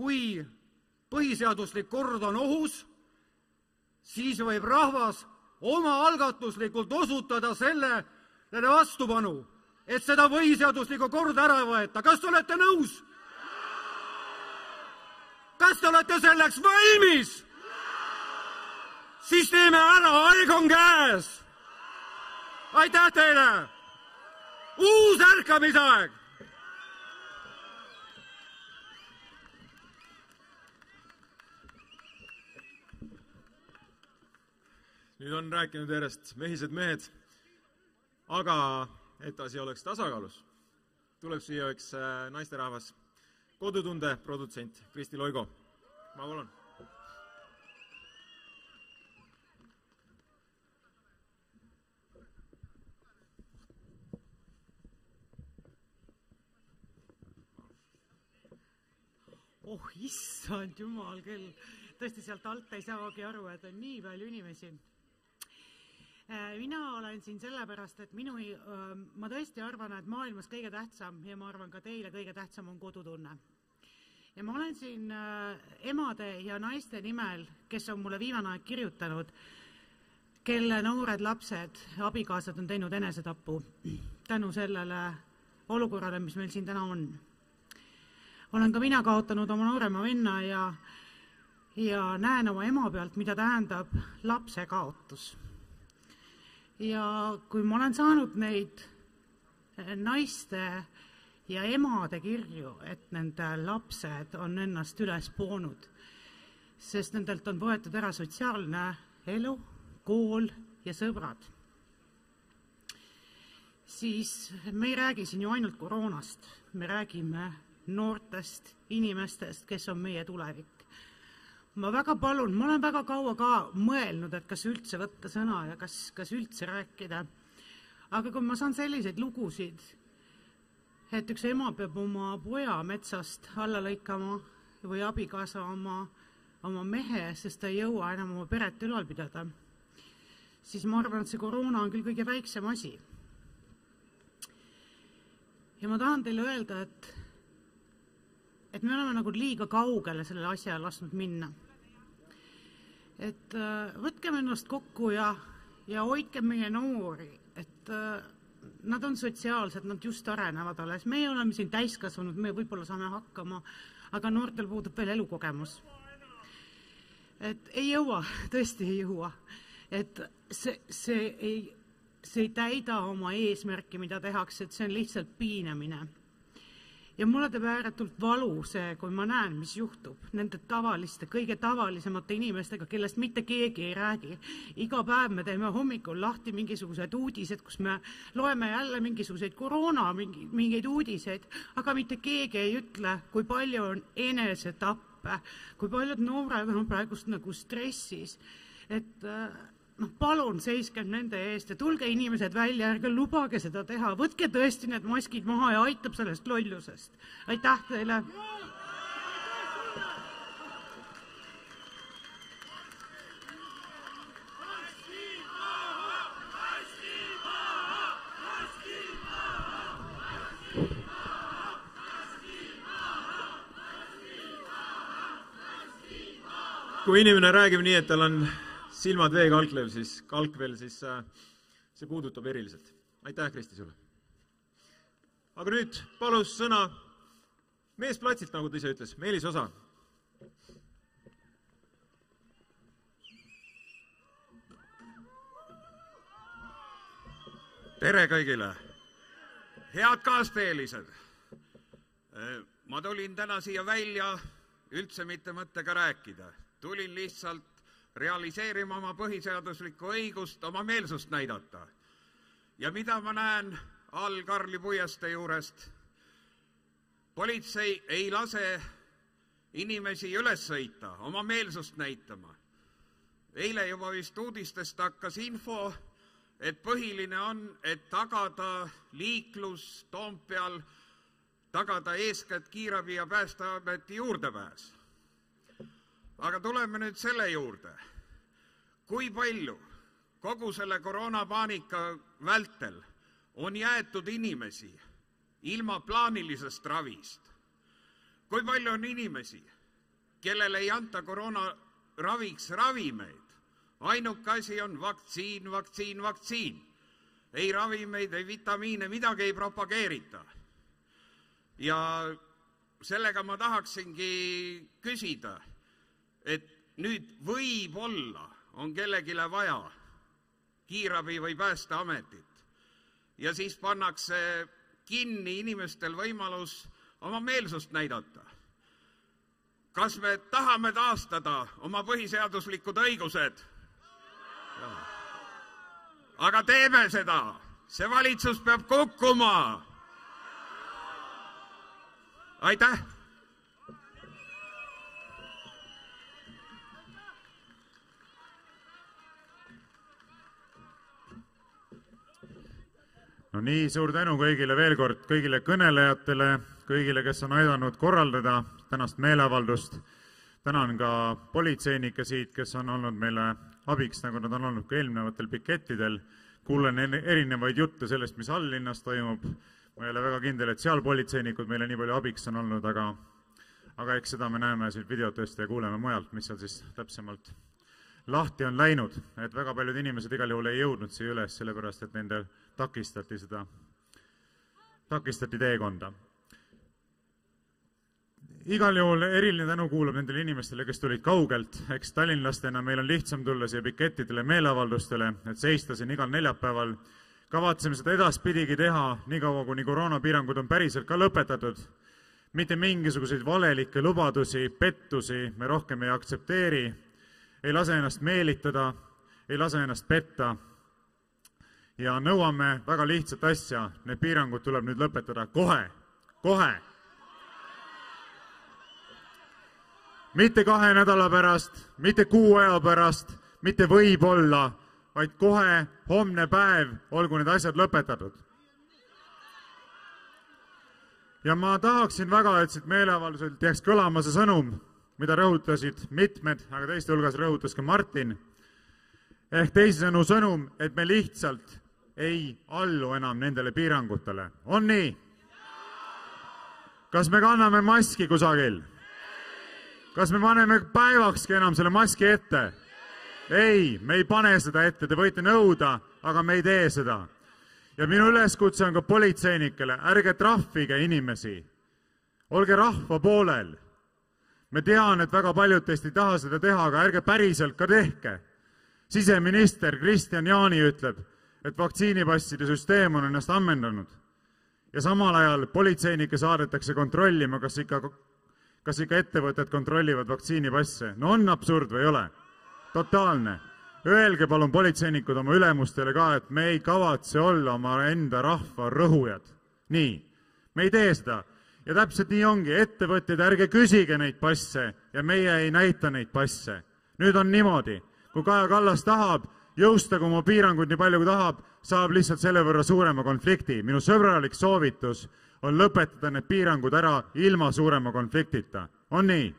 Kui 0.00 0.40
põhiseaduslik 1.12 1.90
kord 1.92 2.22
on 2.24 2.38
ohus, 2.40 2.80
siis 4.00 4.40
võib 4.40 4.64
rahvas 4.64 5.26
omaalgatuslikult 5.60 6.92
osutada 7.02 7.52
sellele 7.54 8.68
vastupanu, 8.68 9.34
et 9.86 10.02
seda 10.04 10.28
põhiseaduslikku 10.32 11.10
korda 11.12 11.44
ära 11.44 11.58
ei 11.60 11.68
võeta. 11.68 12.02
kas 12.02 12.20
te 12.20 12.30
olete 12.30 12.56
nõus? 12.56 13.02
kas 15.58 15.80
te 15.80 15.88
olete 15.88 16.20
selleks 16.20 16.62
valmis? 16.64 17.34
siis 19.28 19.50
teeme 19.50 19.76
ära, 19.76 20.14
aeg 20.30 20.54
on 20.56 20.68
käes. 20.68 21.28
aitäh 22.72 23.12
teile. 23.12 23.68
uus 24.78 25.20
ärkamisaeg. 25.34 26.19
Nüüd 35.20 35.34
on 35.36 35.50
rääkinud 35.52 35.90
järjest 35.92 36.30
mehised 36.40 36.72
mehed, 36.72 37.04
aga 38.32 38.54
et 39.28 39.40
asi 39.44 39.60
oleks 39.60 39.84
tasakaalus, 39.84 40.38
tuleb 41.20 41.42
siia 41.44 41.66
üks 41.74 41.90
äh, 41.92 42.30
naisterahvas 42.32 42.94
kodutunde 43.60 44.14
produtsent 44.24 44.80
Kristi 44.94 45.20
Loigo, 45.20 45.44
ma 46.16 46.24
palun. 46.24 46.48
oh 59.70 59.90
issand 60.02 60.80
jumal 60.80 61.20
küll, 61.22 61.50
tõesti 62.00 62.24
sealt 62.24 62.46
alt 62.48 62.72
ei 62.72 62.82
saagi 62.82 63.22
aru, 63.22 63.44
et 63.52 63.68
on 63.68 63.76
nii 63.78 64.00
palju 64.02 64.32
inimesi. 64.32 64.72
Äh, 66.30 66.58
mina 66.58 66.96
olen 66.96 67.20
siin 67.22 67.40
sellepärast, 67.40 68.00
et 68.00 68.12
minu, 68.14 68.36
ma 69.18 69.28
tõesti 69.28 69.64
arvan, 69.66 69.96
et 69.98 70.06
maailmas 70.06 70.46
kõige 70.46 70.70
tähtsam 70.70 71.24
ja 71.26 71.34
ma 71.36 71.48
arvan 71.50 71.70
ka 71.70 71.80
teile 71.82 72.12
kõige 72.14 72.34
tähtsam 72.34 72.68
on 72.68 72.78
kodutunne. 72.78 73.38
ja 74.36 74.44
ma 74.44 74.54
olen 74.54 74.74
siin 74.74 75.10
emade 75.82 76.40
ja 76.40 76.58
naiste 76.58 77.00
nimel, 77.00 77.46
kes 77.68 77.88
on 77.88 77.98
mulle 77.98 78.18
viimane 78.18 78.48
aeg 78.48 78.62
kirjutanud, 78.64 79.32
kelle 80.44 80.82
noored 80.82 81.20
lapsed, 81.20 81.82
abikaasad 81.98 82.58
on 82.58 82.66
teinud 82.66 82.92
enesetapu 82.92 83.58
tänu 84.28 84.52
sellele 84.52 85.14
olukorrale, 85.68 86.18
mis 86.18 86.36
meil 86.36 86.48
siin 86.50 86.64
täna 86.64 86.84
on. 86.84 87.08
olen 88.52 88.72
ka 88.72 88.80
mina 88.80 89.02
kaotanud 89.02 89.50
oma 89.50 89.64
noorema 89.64 90.02
venna 90.02 90.42
ja, 90.42 90.74
ja 91.76 92.18
näen 92.18 92.48
oma 92.48 92.64
ema 92.64 92.90
pealt, 92.90 93.16
mida 93.16 93.34
tähendab 93.36 93.86
lapse 94.22 94.66
kaotus. 94.66 95.36
Ja 96.80 97.04
kui 97.48 97.62
ma 97.62 97.76
olen 97.76 97.94
saanud 97.94 98.34
neid 98.40 98.82
naiste 99.96 100.64
ja 101.48 101.64
emade 101.64 102.20
kirju, 102.20 102.74
et 102.88 103.10
nende 103.12 103.52
lapsed 103.64 104.34
on 104.40 104.58
ennast 104.58 105.00
üles 105.00 105.30
poonud, 105.36 105.86
sest 106.78 107.14
nendelt 107.16 107.48
on 107.48 107.60
võetud 107.60 107.94
ära 107.94 108.12
sotsiaalne 108.12 108.84
elu, 109.28 109.56
kool 110.04 110.48
ja 110.84 110.96
sõbrad 110.96 111.48
siis 113.90 114.52
me 114.72 114.86
ei 114.88 114.96
räägi 114.96 115.26
siin 115.26 115.42
ju 115.42 115.50
ainult 115.50 115.76
koroonast, 115.76 116.46
me 116.72 116.86
räägime 116.86 117.52
noortest 117.86 118.74
inimestest, 118.90 119.66
kes 119.66 119.88
on 119.88 119.98
meie 119.98 120.24
tulevik. 120.24 120.79
Ma 121.74 121.90
väga 121.90 122.16
palun, 122.18 122.54
ma 122.54 122.64
olen 122.66 122.82
väga 122.82 123.02
kaua 123.06 123.34
ka 123.38 123.50
mõelnud, 123.74 124.34
et 124.34 124.46
kas 124.50 124.64
üldse 124.66 124.98
võtta 124.98 125.30
sõna 125.30 125.64
ja 125.68 125.76
kas, 125.76 126.10
kas 126.14 126.32
üldse 126.32 126.66
rääkida. 126.66 127.24
aga 128.10 128.30
kui 128.32 128.42
ma 128.42 128.56
saan 128.56 128.74
selliseid 128.74 129.18
lugusid, 129.18 129.80
et 131.12 131.30
üks 131.30 131.44
ema 131.44 131.72
peab 131.72 131.96
oma 131.96 132.38
poja 132.38 132.82
metsast 132.82 133.46
alla 133.56 133.80
lõikama 133.80 134.40
või 134.82 135.02
abikaasa 135.06 135.62
oma, 135.62 136.08
oma 136.62 136.84
mehe, 136.84 137.34
sest 137.34 137.60
ta 137.60 137.68
ei 137.68 137.78
jõua 137.78 138.14
enam 138.14 138.32
oma 138.32 138.46
peret 138.46 138.82
ülal 138.82 139.06
pidada, 139.06 139.46
siis 140.62 140.84
ma 140.84 140.98
arvan, 140.98 141.22
et 141.22 141.28
see 141.28 141.38
koroona 141.38 141.82
on 141.82 141.90
küll 141.90 142.02
kõige 142.02 142.26
väiksem 142.26 142.66
asi 142.66 142.98
ja 145.80 145.88
ma 145.88 145.98
tahan 145.98 146.24
teile 146.24 146.44
öelda, 146.44 146.82
et, 146.84 147.14
et 148.72 148.82
me 148.82 148.94
oleme 148.94 149.14
nagu 149.18 149.32
liiga 149.34 149.66
kaugele 149.66 150.24
selle 150.24 150.46
asja 150.46 150.78
lasknud 150.82 151.14
minna. 151.16 151.50
et 153.18 153.54
äh, 153.54 153.96
võtkem 154.00 154.38
ennast 154.38 154.68
kokku 154.68 155.10
ja, 155.12 155.34
ja 155.86 156.04
hoidkem 156.08 156.46
meie 156.48 156.70
noori, 156.70 157.28
et 157.54 157.90
äh, 157.92 158.22
nad 158.88 159.04
on 159.04 159.16
sotsiaalsed, 159.16 159.84
nad 159.84 160.04
just 160.04 160.28
arenevad 160.28 160.80
alles, 160.80 161.04
meie 161.06 161.28
oleme 161.30 161.52
siin 161.52 161.70
täiskasvanud, 161.70 162.36
me 162.36 162.54
võib-olla 162.56 162.86
saame 162.88 163.10
hakkama, 163.12 163.60
aga 164.16 164.30
noortel 164.30 164.68
puudub 164.68 164.96
veel 164.96 165.12
elukogemus. 165.16 165.82
et 167.40 167.68
ei 167.74 167.90
jõua, 167.90 168.24
tõesti 168.52 168.88
ei 168.88 169.02
jõua. 169.02 169.32
et 169.90 170.22
see, 170.50 170.80
see 170.88 171.34
ei 171.38 171.60
see 172.24 172.46
ei 172.46 172.52
täida 172.54 173.00
oma 173.08 173.32
eesmärki, 173.32 173.98
mida 173.98 174.20
tehakse, 174.20 174.64
et 174.64 174.76
see 174.76 174.86
on 174.88 174.94
lihtsalt 174.94 175.30
piinamine. 175.38 176.00
Ja 177.20 177.26
mulle 177.28 177.50
teeb 177.52 177.64
ääretult 177.68 178.14
valu 178.20 178.62
see, 178.64 178.94
kui 179.00 179.10
ma 179.12 179.26
näen, 179.28 179.58
mis 179.60 179.74
juhtub 179.76 180.30
nende 180.36 180.56
tavaliste, 180.70 181.26
kõige 181.28 181.58
tavalisemate 181.60 182.36
inimestega, 182.38 182.86
kellest 182.88 183.18
mitte 183.20 183.42
keegi 183.44 183.90
ei 183.90 183.94
räägi. 183.94 184.38
iga 184.76 185.02
päev 185.04 185.34
me 185.36 185.44
teeme 185.44 185.68
hommikul 185.74 186.20
lahti 186.20 186.52
mingisugused 186.56 187.14
uudised, 187.14 187.60
kus 187.62 187.78
me 187.78 187.98
loeme 188.34 188.70
jälle 188.70 189.00
mingisuguseid 189.00 189.54
koroona 189.54 190.12
mingi, 190.14 190.46
mingeid 190.52 190.86
uudiseid, 190.86 191.44
aga 191.76 191.94
mitte 191.94 192.16
keegi 192.16 192.58
ei 192.58 192.76
ütle, 192.80 193.18
kui 193.32 193.44
palju 193.44 193.84
on 193.84 194.02
enesetappe, 194.16 195.40
kui 195.78 195.92
paljud 195.92 196.24
noored 196.24 196.72
on 196.72 196.88
praegust 196.88 197.28
nagu 197.28 197.52
stressis, 197.52 198.38
et 198.88 199.24
äh, 199.24 199.52
noh, 200.00 200.10
palun 200.18 200.60
seiskem 200.64 201.10
nende 201.12 201.38
eest 201.52 201.72
ja 201.72 201.76
tulge 201.78 202.08
inimesed 202.08 202.54
välja, 202.56 202.94
ärge 202.94 203.12
lubage 203.12 203.60
seda 203.62 203.84
teha, 203.86 204.14
võtke 204.18 204.48
tõesti 204.52 204.90
need 204.90 205.06
maskid 205.08 205.48
maha 205.48 205.74
ja 205.76 205.84
aitab 205.88 206.16
sellest 206.18 206.48
lollusest. 206.48 207.12
aitäh 207.48 207.86
teile. 207.88 208.24
kui 227.10 227.22
inimene 227.24 227.48
räägib 227.50 227.80
nii, 227.82 227.94
et 227.98 228.06
tal 228.06 228.20
on 228.22 228.34
silmad 229.00 229.32
veekalklev, 229.32 229.88
siis, 229.92 230.18
kalkvel, 230.28 230.74
siis 230.76 230.98
äh, 231.08 231.22
see 231.96 232.08
puudutab 232.08 232.46
eriliselt. 232.46 232.92
aitäh, 233.24 233.52
Kristi, 233.52 233.76
sulle! 233.76 233.94
aga 235.60 235.72
nüüd 235.72 236.00
palus 236.18 236.52
sõna 236.56 236.82
mees 238.00 238.20
platsilt, 238.20 238.52
nagu 238.52 238.68
ta 238.68 238.80
ise 238.80 238.92
ütles, 238.94 239.16
Meelis 239.20 239.44
Osa. 239.48 239.68
tere 248.00 248.26
kõigile! 248.28 248.70
head 249.96 250.24
kaasteelised! 250.28 251.08
ma 252.90 253.00
tulin 253.00 253.32
täna 253.36 253.60
siia 253.64 253.84
välja 253.86 254.34
üldse 254.92 255.24
mitte 255.24 255.56
mõttega 255.56 255.96
rääkida, 255.96 256.52
tulin 256.80 257.14
lihtsalt 257.14 257.69
realiseerima 258.16 258.96
oma 258.96 259.14
põhiseaduslikku 259.14 260.10
õigust 260.14 260.64
oma 260.64 260.82
meelsust 260.84 261.30
näidata. 261.30 261.86
ja 262.78 262.90
mida 262.90 263.20
ma 263.20 263.32
näen 263.32 263.78
all 264.12 264.42
Karli 264.42 264.78
puiestee 264.78 265.30
juurest? 265.30 265.90
politsei 267.34 268.02
ei 268.08 268.30
lase 268.30 268.82
inimesi 269.72 270.34
üles 270.36 270.66
sõita 270.66 271.16
oma 271.18 271.42
meelsust 271.42 271.96
näitama. 271.96 272.54
eile 273.54 273.88
juba 273.88 274.10
vist 274.10 274.38
uudistest 274.38 274.98
hakkas 274.98 275.38
info, 275.38 275.92
et 276.60 276.82
põhiline 276.82 277.38
on, 277.40 277.78
et 277.82 278.10
tagada 278.10 278.88
liiklus 279.12 280.06
Toompeal, 280.10 280.80
tagada 281.72 282.14
eeskätt 282.14 282.68
kiirabi 282.68 283.14
ja 283.14 283.26
päästeameti 283.26 284.14
juurdepääs 284.14 284.99
aga 286.40 286.60
tuleme 286.60 286.98
nüüd 286.98 287.18
selle 287.20 287.50
juurde, 287.50 287.92
kui 289.08 289.28
palju 289.30 289.76
kogu 290.40 290.72
selle 290.72 291.00
koroonapaanika 291.04 292.00
vältel 292.46 292.96
on 293.60 293.76
jäetud 293.76 294.28
inimesi 294.28 294.90
ilma 295.62 296.00
plaanilisest 296.00 296.86
ravist. 296.86 297.40
kui 298.48 298.64
palju 298.64 298.90
on 298.90 299.04
inimesi, 299.04 299.62
kellele 300.40 300.78
ei 300.78 300.90
anta 300.90 301.22
koroonaraviks 301.22 302.70
ravimeid, 302.70 303.44
ainuke 304.00 304.50
asi 304.50 304.80
on 304.80 305.00
vaktsiin, 305.00 305.70
vaktsiin, 305.70 306.22
vaktsiin. 306.22 306.86
ei 307.52 307.72
ravimeid, 307.72 308.32
ei 308.32 308.46
vitamiine, 308.46 309.08
midagi 309.08 309.42
ei 309.42 309.52
propageerita. 309.52 310.44
ja 311.78 311.98
sellega 313.02 313.42
ma 313.42 313.56
tahaksingi 313.56 314.88
küsida 315.00 315.60
et 316.44 316.66
nüüd 316.96 317.36
võib-olla 317.46 318.48
on 318.80 318.94
kellelegi 318.94 319.36
vaja 319.50 319.80
kiirabi 320.86 321.40
või 321.40 321.56
Päästeametit 321.56 322.64
ja 323.38 323.54
siis 323.54 323.76
pannakse 323.76 324.68
kinni 325.06 325.58
inimestel 325.60 326.16
võimalus 326.16 326.88
oma 327.20 327.40
meelsust 327.40 327.92
näidata. 327.92 328.40
kas 329.92 330.18
me 330.18 330.38
tahame 330.50 330.92
taastada 330.92 331.66
oma 331.78 332.02
põhiseaduslikud 332.02 332.96
õigused? 332.96 333.64
aga 336.38 336.62
teeme 336.62 337.10
seda, 337.10 337.54
see 337.88 338.10
valitsus 338.10 338.60
peab 338.60 338.86
kukkuma. 338.88 339.82
aitäh 342.60 343.19
no 353.52 353.62
nii, 353.66 353.88
suur 353.90 354.12
tänu 354.14 354.36
kõigile 354.38 354.76
veel 354.78 354.96
kord, 354.98 355.24
kõigile 355.28 355.60
kõnelejatele, 355.66 356.50
kõigile, 356.88 357.22
kes 357.26 357.42
on 357.46 357.54
aidanud 357.58 357.96
korraldada 357.98 358.62
tänast 358.90 359.18
meeleavaldust. 359.18 359.98
tänan 360.62 360.98
ka 360.98 361.36
politseinikke 361.52 362.24
siit, 362.24 362.52
kes 362.54 362.74
on 362.74 362.88
olnud 362.88 363.14
meile 363.14 363.54
abiks, 363.86 364.22
nagu 364.22 364.38
nad 364.38 364.52
on 364.52 364.64
olnud 364.64 364.86
ka 364.86 364.96
eelnevatel 364.96 365.48
pikettidel. 365.48 366.20
kuulen 366.64 366.98
erinevaid 366.98 367.78
jutte 367.78 368.06
sellest, 368.06 368.36
mis 368.36 368.50
alllinnas 368.50 369.02
toimub. 369.02 369.44
ma 369.96 370.04
ei 370.04 370.10
ole 370.10 370.22
väga 370.22 370.40
kindel, 370.40 370.68
et 370.68 370.78
seal 370.78 371.02
politseinikud 371.02 371.68
meile 371.68 371.86
nii 371.86 371.96
palju 371.96 372.14
abiks 372.14 372.48
on 372.48 372.56
olnud, 372.56 372.84
aga, 372.84 373.14
aga 373.96 374.14
eks 374.14 374.30
seda 374.30 374.48
me 374.48 374.58
näeme 374.58 374.90
siit 374.90 375.08
videotest 375.08 375.58
ja 375.58 375.66
kuuleme 375.66 375.98
mujalt, 375.98 376.32
mis 376.32 376.46
seal 376.46 376.58
siis 376.58 376.84
täpsemalt 376.94 377.52
lahti 378.32 378.64
on 378.64 378.76
läinud, 378.78 379.14
et 379.44 379.54
väga 379.54 379.74
paljud 379.74 379.96
inimesed 379.96 380.32
igal 380.32 380.50
juhul 380.50 380.70
ei 380.70 380.80
jõudnud 380.80 381.12
siia 381.12 381.34
üles, 381.34 381.54
sellepärast 381.58 382.06
et 382.06 382.14
nende 382.14 382.44
takistati 382.76 383.38
seda, 383.38 383.64
takistati 385.08 385.58
teekonda. 385.58 386.12
igal 388.66 388.96
juhul 388.96 389.22
eriline 389.22 389.66
tänu 389.66 389.88
kuulub 389.88 390.14
nendele 390.14 390.40
inimestele, 390.40 390.84
kes 390.84 391.00
tulid 391.00 391.22
kaugelt, 391.22 391.82
eks 391.90 392.12
tallinlastena 392.12 392.82
meil 392.82 392.98
on 392.98 393.08
lihtsam 393.08 393.44
tulla 393.44 393.68
siia 393.68 393.82
pikettidele, 393.82 394.42
meeleavaldustele, 394.42 395.32
et 395.50 395.58
seista 395.58 395.96
siin 395.96 396.10
igal 396.10 396.30
neljapäeval. 396.30 396.94
kavatseme 397.48 397.94
seda 397.94 398.12
edaspidigi 398.12 398.76
teha, 398.76 399.18
niikaua 399.26 399.64
kuni 399.64 399.84
koroonapiirangud 399.84 400.56
on 400.56 400.68
päriselt 400.68 401.06
ka 401.06 401.16
lõpetatud. 401.16 401.78
mitte 402.52 402.76
mingisuguseid 402.76 403.44
valelikke 403.44 404.02
lubadusi, 404.02 404.68
pettusi 404.68 405.52
me 405.56 405.66
rohkem 405.66 406.02
ei 406.02 406.10
aktsepteeri 406.10 407.09
ei 407.64 407.72
lase 407.72 407.96
ennast 407.96 408.20
meelitada, 408.20 408.92
ei 409.48 409.58
lase 409.58 409.82
ennast 409.82 410.08
petta 410.08 410.56
ja 411.98 412.16
nõuame 412.20 412.80
väga 412.86 413.06
lihtsat 413.06 413.44
asja, 413.44 413.90
need 414.04 414.20
piirangud 414.20 414.62
tuleb 414.64 414.86
nüüd 414.88 415.00
lõpetada 415.00 415.46
kohe, 415.52 415.82
kohe. 416.42 416.72
mitte 420.34 420.64
kahe 420.64 420.94
nädala 420.94 421.26
pärast, 421.30 421.88
mitte 421.98 422.24
kuu 422.24 422.56
aja 422.56 422.80
pärast, 422.80 423.34
mitte 423.62 423.88
võib-olla, 423.90 424.70
vaid 425.14 425.32
kohe, 425.38 425.86
homne 426.08 426.46
päev, 426.46 426.94
olgu 427.10 427.38
need 427.38 427.48
asjad 427.48 427.76
lõpetatud. 427.76 428.32
ja 431.44 431.56
ma 431.56 431.78
tahaksin 431.78 432.30
väga, 432.30 432.60
et 432.60 432.70
siit 432.70 432.86
meeleavalduselt 432.86 433.62
jääks 433.62 433.82
kõlama 433.82 434.22
see 434.22 434.32
sõnum 434.32 434.78
mida 435.20 435.36
rõhutasid 435.36 436.06
mitmed, 436.16 436.62
aga 436.72 436.86
teiste 436.94 437.12
hulgas 437.12 437.36
rõhutas 437.36 437.76
ka 437.76 437.82
Martin. 437.84 438.38
ehk 439.52 439.72
teisisõnu 439.74 440.22
sõnum, 440.24 440.68
et 440.80 440.94
me 440.96 441.04
lihtsalt 441.04 441.80
ei 442.16 442.56
allu 442.68 443.12
enam 443.14 443.38
nendele 443.38 443.72
piirangutele. 443.72 444.50
on 444.64 444.86
nii? 444.86 445.16
kas 447.12 447.30
me 447.30 447.40
kanname 447.40 447.80
maski 447.80 448.28
kusagil? 448.28 448.80
kas 450.14 450.32
me 450.32 450.40
paneme 450.40 450.80
päevakski 450.92 451.52
enam 451.54 451.74
selle 451.74 451.90
maski 451.90 452.24
ette? 452.24 452.72
ei, 453.50 453.98
me 454.02 454.14
ei 454.14 454.24
pane 454.24 454.60
seda 454.60 454.86
ette, 454.86 455.06
te 455.06 455.14
võite 455.14 455.42
nõuda, 455.42 455.98
aga 456.22 456.42
me 456.42 456.54
ei 456.54 456.62
tee 456.62 456.90
seda. 456.90 457.26
ja 457.96 458.06
minu 458.06 458.30
üleskutse 458.32 458.84
on 458.84 458.94
ka 458.94 459.02
politseinikele, 459.02 460.00
ärge 460.00 460.34
trahvige 460.34 461.04
inimesi. 461.04 461.66
olge 462.50 462.76
rahva 462.76 463.20
poolel 463.20 463.76
ma 464.70 464.82
tean, 464.82 465.20
et 465.20 465.32
väga 465.32 465.54
paljud 465.54 465.84
teist 465.84 466.04
ei 466.06 466.14
taha 466.14 466.38
seda 466.38 466.60
teha, 466.60 466.84
aga 466.86 467.02
ärge 467.04 467.20
päriselt 467.20 467.76
ka 467.76 467.86
tehke. 467.86 468.38
siseminister 469.08 469.98
Kristian 469.98 470.46
Jaani 470.46 470.80
ütleb, 470.80 471.16
et 471.64 471.78
vaktsiinipasside 471.78 472.66
süsteem 472.66 473.14
on 473.14 473.24
ennast 473.24 473.50
ammendanud 473.50 474.20
ja 474.92 475.00
samal 475.00 475.34
ajal 475.34 475.66
politseinikke 475.66 476.36
saadetakse 476.36 476.94
kontrollima, 476.94 477.60
kas 477.60 477.78
ikka, 477.78 478.00
kas 478.82 479.00
ikka 479.00 479.18
ettevõtted 479.18 479.70
kontrollivad 479.70 480.28
vaktsiinipasse. 480.28 481.14
no 481.16 481.32
on 481.32 481.48
absurd 481.48 481.90
või 481.90 482.00
ei 482.00 482.06
ole? 482.06 482.30
totaalne. 482.92 483.60
Öelge 484.06 484.46
palun 484.46 484.72
politseinikud 484.72 485.36
oma 485.36 485.54
ülemustele 485.54 486.12
ka, 486.16 486.34
et 486.34 486.50
me 486.50 486.64
ei 486.72 486.80
kavatse 486.80 487.40
olla 487.40 487.74
omaenda 487.74 488.42
rahva 488.42 488.90
rõhujad. 488.90 489.42
nii, 489.88 490.12
me 490.74 490.82
ei 490.82 490.90
tee 490.90 491.14
seda 491.14 491.44
ja 491.90 491.94
täpselt 491.94 492.30
nii 492.30 492.44
ongi, 492.46 492.70
ettevõtjad, 492.70 493.40
ärge 493.42 493.66
küsige 493.66 494.14
neid 494.18 494.36
passe 494.38 494.84
ja 495.10 495.22
meie 495.26 495.50
ei 495.64 495.70
näita 495.74 496.10
neid 496.10 496.28
passe. 496.30 496.82
nüüd 497.18 497.36
on 497.36 497.50
niimoodi, 497.50 497.98
kui 498.32 498.44
Kaja 498.46 498.68
Kallas 498.68 499.02
tahab, 499.04 499.48
jõustagu 499.76 500.24
oma 500.24 500.42
piiranguid 500.46 500.88
nii 500.88 500.96
palju, 500.96 501.18
kui 501.18 501.26
tahab, 501.26 501.58
saab 501.82 502.14
lihtsalt 502.14 502.40
selle 502.40 502.62
võrra 502.62 502.84
suurema 502.86 503.24
konflikti. 503.24 503.82
minu 503.82 503.98
sõbralik 503.98 504.54
soovitus 504.54 505.28
on 505.62 505.74
lõpetada 505.74 506.30
need 506.30 506.46
piirangud 506.46 506.94
ära 506.94 507.22
ilma 507.34 507.72
suurema 507.72 508.12
konfliktita. 508.12 508.88
on 509.10 509.26
nii? 509.26 509.54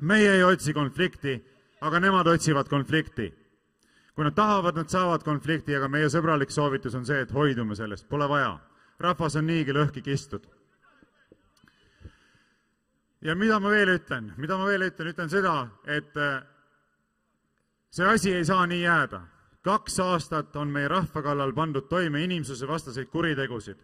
meie 0.00 0.32
ei 0.32 0.42
otsi 0.42 0.72
konflikti, 0.72 1.44
aga 1.80 2.00
nemad 2.00 2.26
otsivad 2.26 2.68
konflikti. 2.68 3.32
kui 4.14 4.24
nad 4.24 4.34
tahavad, 4.34 4.74
nad 4.74 4.88
saavad 4.88 5.22
konflikti, 5.22 5.76
aga 5.76 5.88
meie 5.88 6.08
sõbralik 6.08 6.50
soovitus 6.50 6.94
on 6.94 7.06
see, 7.06 7.20
et 7.20 7.30
hoidume 7.32 7.76
sellest, 7.76 8.08
pole 8.08 8.28
vaja 8.28 8.58
rahvas 9.00 9.36
on 9.36 9.46
niigi 9.46 9.72
lõhki 9.72 10.02
kistud. 10.04 10.44
ja 13.20 13.34
mida 13.34 13.60
ma 13.60 13.70
veel 13.70 13.96
ütlen, 13.96 14.32
mida 14.36 14.56
ma 14.56 14.66
veel 14.66 14.86
ütlen, 14.88 15.10
ütlen 15.12 15.28
seda, 15.28 15.68
et 15.84 16.16
äh, 16.16 16.40
see 17.90 18.06
asi 18.06 18.34
ei 18.34 18.44
saa 18.44 18.66
nii 18.66 18.82
jääda. 18.82 19.20
kaks 19.62 20.00
aastat 20.00 20.56
on 20.56 20.68
meie 20.68 20.88
rahva 20.88 21.22
kallal 21.22 21.52
pandud 21.52 21.88
toime 21.88 22.24
inimsusevastaseid 22.24 23.08
kuritegusid. 23.08 23.78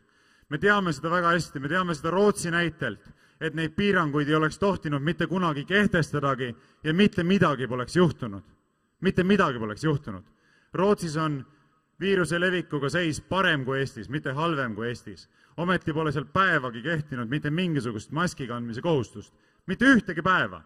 me 0.48 0.58
teame 0.58 0.92
seda 0.92 1.10
väga 1.10 1.32
hästi, 1.32 1.60
me 1.60 1.68
teame 1.68 1.94
seda 1.94 2.10
Rootsi 2.10 2.50
näitelt, 2.50 3.08
et 3.40 3.54
neid 3.54 3.74
piiranguid 3.76 4.28
ei 4.28 4.34
oleks 4.34 4.58
tohtinud 4.58 5.02
mitte 5.02 5.26
kunagi 5.26 5.64
kehtestadagi 5.64 6.56
ja 6.84 6.94
mitte 6.94 7.22
midagi 7.22 7.66
poleks 7.66 7.96
juhtunud. 7.96 8.42
mitte 9.00 9.22
midagi 9.22 9.58
poleks 9.58 9.84
juhtunud. 9.84 10.24
Rootsis 10.74 11.16
on 11.16 11.44
viiruse 12.00 12.40
levikuga 12.40 12.90
seis 12.92 13.20
parem 13.20 13.64
kui 13.64 13.80
Eestis, 13.80 14.08
mitte 14.08 14.32
halvem 14.32 14.74
kui 14.74 14.88
Eestis. 14.88 15.28
ometi 15.56 15.92
pole 15.92 16.12
seal 16.12 16.26
päevagi 16.28 16.82
kehtinud 16.82 17.28
mitte 17.28 17.50
mingisugust 17.50 18.10
maski 18.12 18.46
kandmise 18.46 18.82
kohustust, 18.82 19.34
mitte 19.66 19.84
ühtegi 19.84 20.22
päeva. 20.22 20.62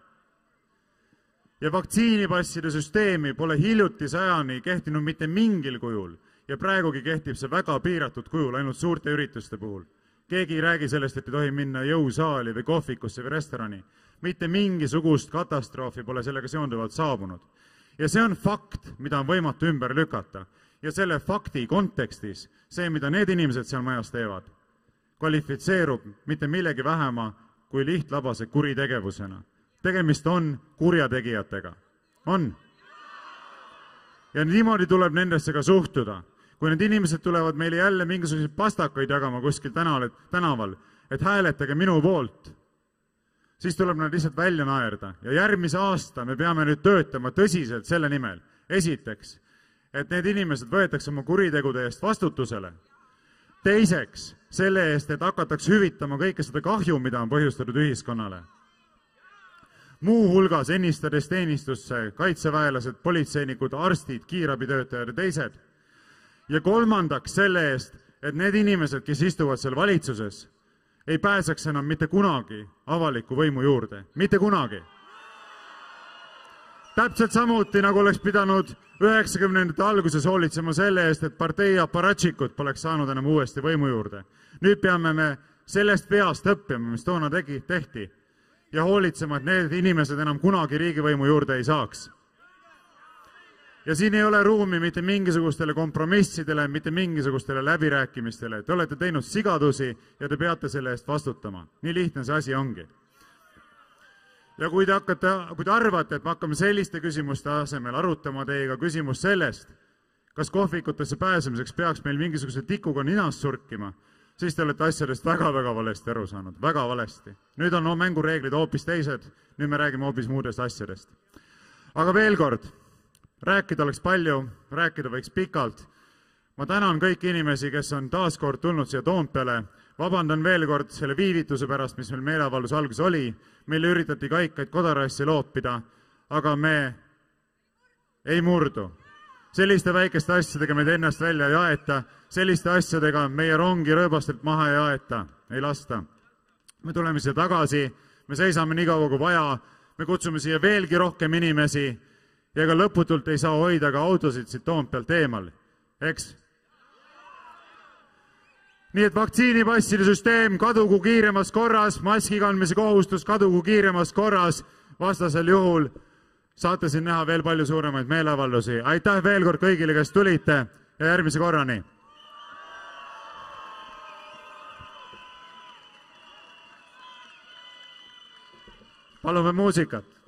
ja 1.61 1.71
vaktsiinipasside 1.71 2.71
süsteemi 2.71 3.33
pole 3.33 3.57
hiljutise 3.57 4.17
ajani 4.19 4.61
kehtinud 4.61 5.03
mitte 5.03 5.27
mingil 5.27 5.79
kujul 5.79 6.15
ja 6.47 6.57
praegugi 6.57 7.01
kehtib 7.01 7.35
see 7.35 7.49
väga 7.51 7.79
piiratud 7.79 8.29
kujul 8.29 8.55
ainult 8.55 8.77
suurte 8.77 9.09
ürituste 9.09 9.57
puhul. 9.57 9.83
keegi 10.27 10.55
ei 10.55 10.61
räägi 10.61 10.89
sellest, 10.89 11.17
et 11.17 11.27
ei 11.27 11.31
tohi 11.31 11.51
minna 11.51 11.83
jõusaali 11.83 12.53
või 12.53 12.63
kohvikusse 12.63 13.23
või 13.23 13.29
restorani. 13.29 13.83
mitte 14.21 14.47
mingisugust 14.47 15.29
katastroofi 15.29 16.03
pole 16.03 16.23
sellega 16.23 16.47
seonduvalt 16.47 16.91
saabunud. 16.91 17.39
ja 17.97 18.07
see 18.07 18.21
on 18.21 18.35
fakt, 18.35 18.99
mida 18.99 19.19
on 19.19 19.27
võimatu 19.27 19.65
ümber 19.65 19.95
lükata 19.95 20.45
ja 20.81 20.91
selle 20.91 21.19
fakti 21.19 21.67
kontekstis 21.67 22.49
see, 22.69 22.89
mida 22.89 23.09
need 23.09 23.29
inimesed 23.29 23.67
seal 23.69 23.83
majas 23.85 24.11
teevad, 24.11 24.43
kvalifitseerub 25.19 26.05
mitte 26.25 26.47
millegi 26.47 26.83
vähema 26.83 27.31
kui 27.69 27.85
lihtlabase 27.85 28.45
kuritegevusena. 28.45 29.41
tegemist 29.81 30.27
on 30.27 30.59
kurjategijatega, 30.77 31.73
on. 32.25 32.55
ja 34.33 34.45
niimoodi 34.45 34.87
tuleb 34.87 35.13
nendesse 35.13 35.53
ka 35.53 35.61
suhtuda. 35.61 36.23
kui 36.59 36.69
need 36.69 36.81
inimesed 36.81 37.19
tulevad 37.19 37.55
meile 37.55 37.75
jälle 37.75 38.05
mingisuguseid 38.05 38.51
pastakaid 38.55 39.09
jagama 39.09 39.41
kuskil 39.41 39.71
tänaval, 39.71 40.09
tänaval, 40.31 40.75
et 41.11 41.21
hääletage 41.21 41.75
minu 41.75 42.01
poolt, 42.01 42.53
siis 43.57 43.75
tuleb 43.75 43.97
nad 43.97 44.13
lihtsalt 44.13 44.37
välja 44.37 44.65
naerda 44.65 45.13
ja 45.21 45.33
järgmise 45.33 45.77
aasta 45.77 46.25
me 46.25 46.35
peame 46.35 46.65
nüüd 46.65 46.81
töötama 46.81 47.29
tõsiselt 47.29 47.85
selle 47.85 48.09
nimel, 48.09 48.39
esiteks 48.69 49.39
et 49.93 50.09
need 50.09 50.29
inimesed 50.31 50.71
võetakse 50.71 51.11
oma 51.11 51.23
kuritegude 51.27 51.85
eest 51.85 52.01
vastutusele. 52.01 52.71
teiseks, 53.63 54.35
selle 54.49 54.87
eest, 54.93 55.11
et 55.11 55.21
hakatakse 55.21 55.71
hüvitama 55.71 56.17
kõike 56.17 56.43
seda 56.43 56.61
kahju, 56.61 56.99
mida 56.99 57.21
on 57.21 57.29
põhjustatud 57.29 57.75
ühiskonnale. 57.75 58.43
muuhulgas 60.01 60.69
ennistades 60.69 61.27
teenistusse 61.27 62.11
kaitseväelased, 62.15 62.95
politseinikud, 63.03 63.73
arstid, 63.73 64.25
kiirabitöötajad 64.25 65.07
ja 65.07 65.13
teised. 65.13 65.53
ja 66.49 66.61
kolmandaks 66.61 67.35
selle 67.35 67.71
eest, 67.71 67.93
et 68.23 68.35
need 68.35 68.55
inimesed, 68.55 69.03
kes 69.03 69.21
istuvad 69.21 69.57
seal 69.57 69.75
valitsuses, 69.75 70.47
ei 71.07 71.17
pääseks 71.17 71.67
enam 71.67 71.85
mitte 71.85 72.07
kunagi 72.07 72.67
avaliku 72.85 73.35
võimu 73.35 73.61
juurde, 73.61 74.05
mitte 74.15 74.39
kunagi 74.39 74.81
täpselt 76.95 77.31
samuti, 77.31 77.81
nagu 77.81 77.99
oleks 77.99 78.19
pidanud 78.19 78.71
üheksakümnendate 79.01 79.83
alguses 79.83 80.25
hoolitsema 80.25 80.73
selle 80.73 81.07
eest, 81.09 81.23
et 81.23 81.37
partei 81.37 81.79
aparatšikud 81.79 82.55
poleks 82.57 82.83
saanud 82.85 83.09
enam 83.09 83.25
uuesti 83.25 83.63
võimu 83.63 83.89
juurde. 83.89 84.23
nüüd 84.61 84.81
peame 84.81 85.13
me 85.13 85.37
sellest 85.65 86.09
veast 86.11 86.45
õppima, 86.45 86.91
mis 86.91 87.03
toona 87.03 87.29
tegi, 87.29 87.61
tehti 87.61 88.09
ja 88.71 88.83
hoolitsema, 88.83 89.37
et 89.37 89.43
need 89.43 89.73
inimesed 89.73 90.19
enam 90.19 90.39
kunagi 90.39 90.77
riigivõimu 90.77 91.25
juurde 91.25 91.55
ei 91.55 91.63
saaks. 91.63 92.11
ja 93.85 93.95
siin 93.95 94.13
ei 94.13 94.23
ole 94.23 94.43
ruumi 94.43 94.79
mitte 94.79 95.01
mingisugustele 95.01 95.73
kompromissidele, 95.73 96.67
mitte 96.67 96.91
mingisugustele 96.91 97.65
läbirääkimistele, 97.65 98.63
te 98.63 98.73
olete 98.73 98.95
teinud 98.95 99.23
sigadusi 99.23 99.97
ja 100.19 100.29
te 100.29 100.37
peate 100.37 100.69
selle 100.69 100.91
eest 100.91 101.07
vastutama. 101.07 101.67
nii 101.81 101.93
lihtne 101.93 102.23
see 102.23 102.35
asi 102.35 102.55
ongi 102.55 102.87
ja 104.61 104.69
kui 104.69 104.85
te 104.85 104.93
hakkate, 104.93 105.31
kui 105.57 105.65
te 105.65 105.73
arvate, 105.73 106.15
et 106.15 106.23
me 106.23 106.31
hakkame 106.35 106.55
selliste 106.55 107.01
küsimuste 107.01 107.49
asemel 107.49 107.97
arutama 107.97 108.45
teiega 108.45 108.77
küsimust 108.77 109.25
sellest, 109.25 109.69
kas 110.37 110.53
kohvikutesse 110.53 111.17
pääsemiseks 111.19 111.73
peaks 111.73 112.03
meil 112.05 112.21
mingisuguse 112.21 112.61
tikuga 112.69 113.03
ninast 113.03 113.41
surkima, 113.41 113.91
siis 114.37 114.55
te 114.55 114.63
olete 114.63 114.85
asjadest 114.87 115.25
väga-väga 115.25 115.75
valesti 115.75 116.13
aru 116.13 116.27
saanud, 116.27 116.61
väga 116.61 116.87
valesti. 116.87 117.35
nüüd 117.57 117.73
on 117.73 117.83
no, 117.83 117.95
mängureeglid 117.95 118.53
hoopis 118.53 118.85
teised, 118.85 119.25
nüüd 119.57 119.69
me 119.69 119.77
räägime 119.81 120.05
hoopis 120.05 120.29
muudest 120.29 120.59
asjadest. 120.59 121.09
aga 121.95 122.13
veel 122.13 122.37
kord, 122.37 122.63
rääkida 123.43 123.83
oleks 123.83 123.99
palju, 123.99 124.43
rääkida 124.71 125.09
võiks 125.09 125.33
pikalt 125.33 125.87
ma 126.61 126.67
tänan 126.69 126.99
kõiki 127.01 127.31
inimesi, 127.31 127.71
kes 127.73 127.89
on 127.97 128.09
taas 128.13 128.37
kord 128.37 128.61
tulnud 128.61 128.85
siia 128.89 129.01
Toompeale. 129.01 129.63
Vabandan 129.99 130.43
veel 130.43 130.65
kord 130.67 130.89
selle 130.89 131.15
viivituse 131.17 131.67
pärast, 131.67 131.97
mis 131.97 132.11
meil 132.11 132.21
meeleavalduse 132.21 132.75
alguses 132.75 132.99
oli. 132.99 133.33
meile 133.65 133.87
üritati 133.87 134.29
kaikaid 134.29 134.69
kodarassi 134.69 135.25
loopida, 135.25 135.81
aga 136.29 136.55
me 136.55 136.95
ei 138.25 138.41
murdu. 138.41 138.91
selliste 139.53 139.93
väikeste 139.93 140.33
asjadega 140.33 140.75
meid 140.75 140.87
ennast 140.87 141.21
välja 141.21 141.47
ei 141.47 141.55
aeta, 141.55 142.03
selliste 142.29 142.69
asjadega 142.69 143.29
meie 143.29 143.57
rongi 143.57 143.95
rööbastelt 143.95 144.43
maha 144.43 144.69
ei 144.69 144.77
aeta, 144.77 145.25
ei 145.51 145.61
lasta. 145.61 146.03
me 146.83 146.93
tuleme 146.93 147.19
siia 147.19 147.33
tagasi, 147.33 147.91
me 148.27 148.35
seisame 148.35 148.75
nii 148.75 148.85
kaua 148.85 149.09
kui 149.09 149.19
vaja, 149.19 149.57
me 149.97 150.05
kutsume 150.05 150.39
siia 150.39 150.61
veelgi 150.61 150.97
rohkem 150.97 151.33
inimesi 151.33 151.99
ja 152.55 152.63
ega 152.63 152.73
lõputult 152.73 153.27
ei 153.27 153.37
saa 153.37 153.51
hoida 153.51 153.91
ka 153.91 153.99
autosid 153.99 154.47
siit 154.47 154.63
Toompealt 154.63 155.11
eemal, 155.11 155.51
eks 156.01 156.40
nii 158.93 159.03
et 159.07 159.15
vaktsiinipasside 159.15 160.03
süsteem 160.03 160.57
kadugu 160.59 160.99
kiiremas 160.99 161.51
korras, 161.51 162.01
maski 162.03 162.39
kandmise 162.39 162.75
kohustus 162.75 163.25
kadugu 163.25 163.61
kiiremas 163.63 164.13
korras, 164.13 164.63
vastasel 164.99 165.47
juhul 165.47 165.87
saate 166.55 166.89
siin 166.89 167.03
näha 167.03 167.25
veel 167.27 167.43
palju 167.43 167.65
suuremaid 167.65 168.07
meeleavaldusi. 168.07 168.81
aitäh 168.81 169.23
veel 169.23 169.43
kord 169.43 169.63
kõigile, 169.63 169.93
kes 169.93 170.11
tulite 170.11 170.65
ja 170.99 171.05
järgmise 171.05 171.39
korrani. 171.39 171.83
palume 179.21 179.51
muusikat 179.51 180.20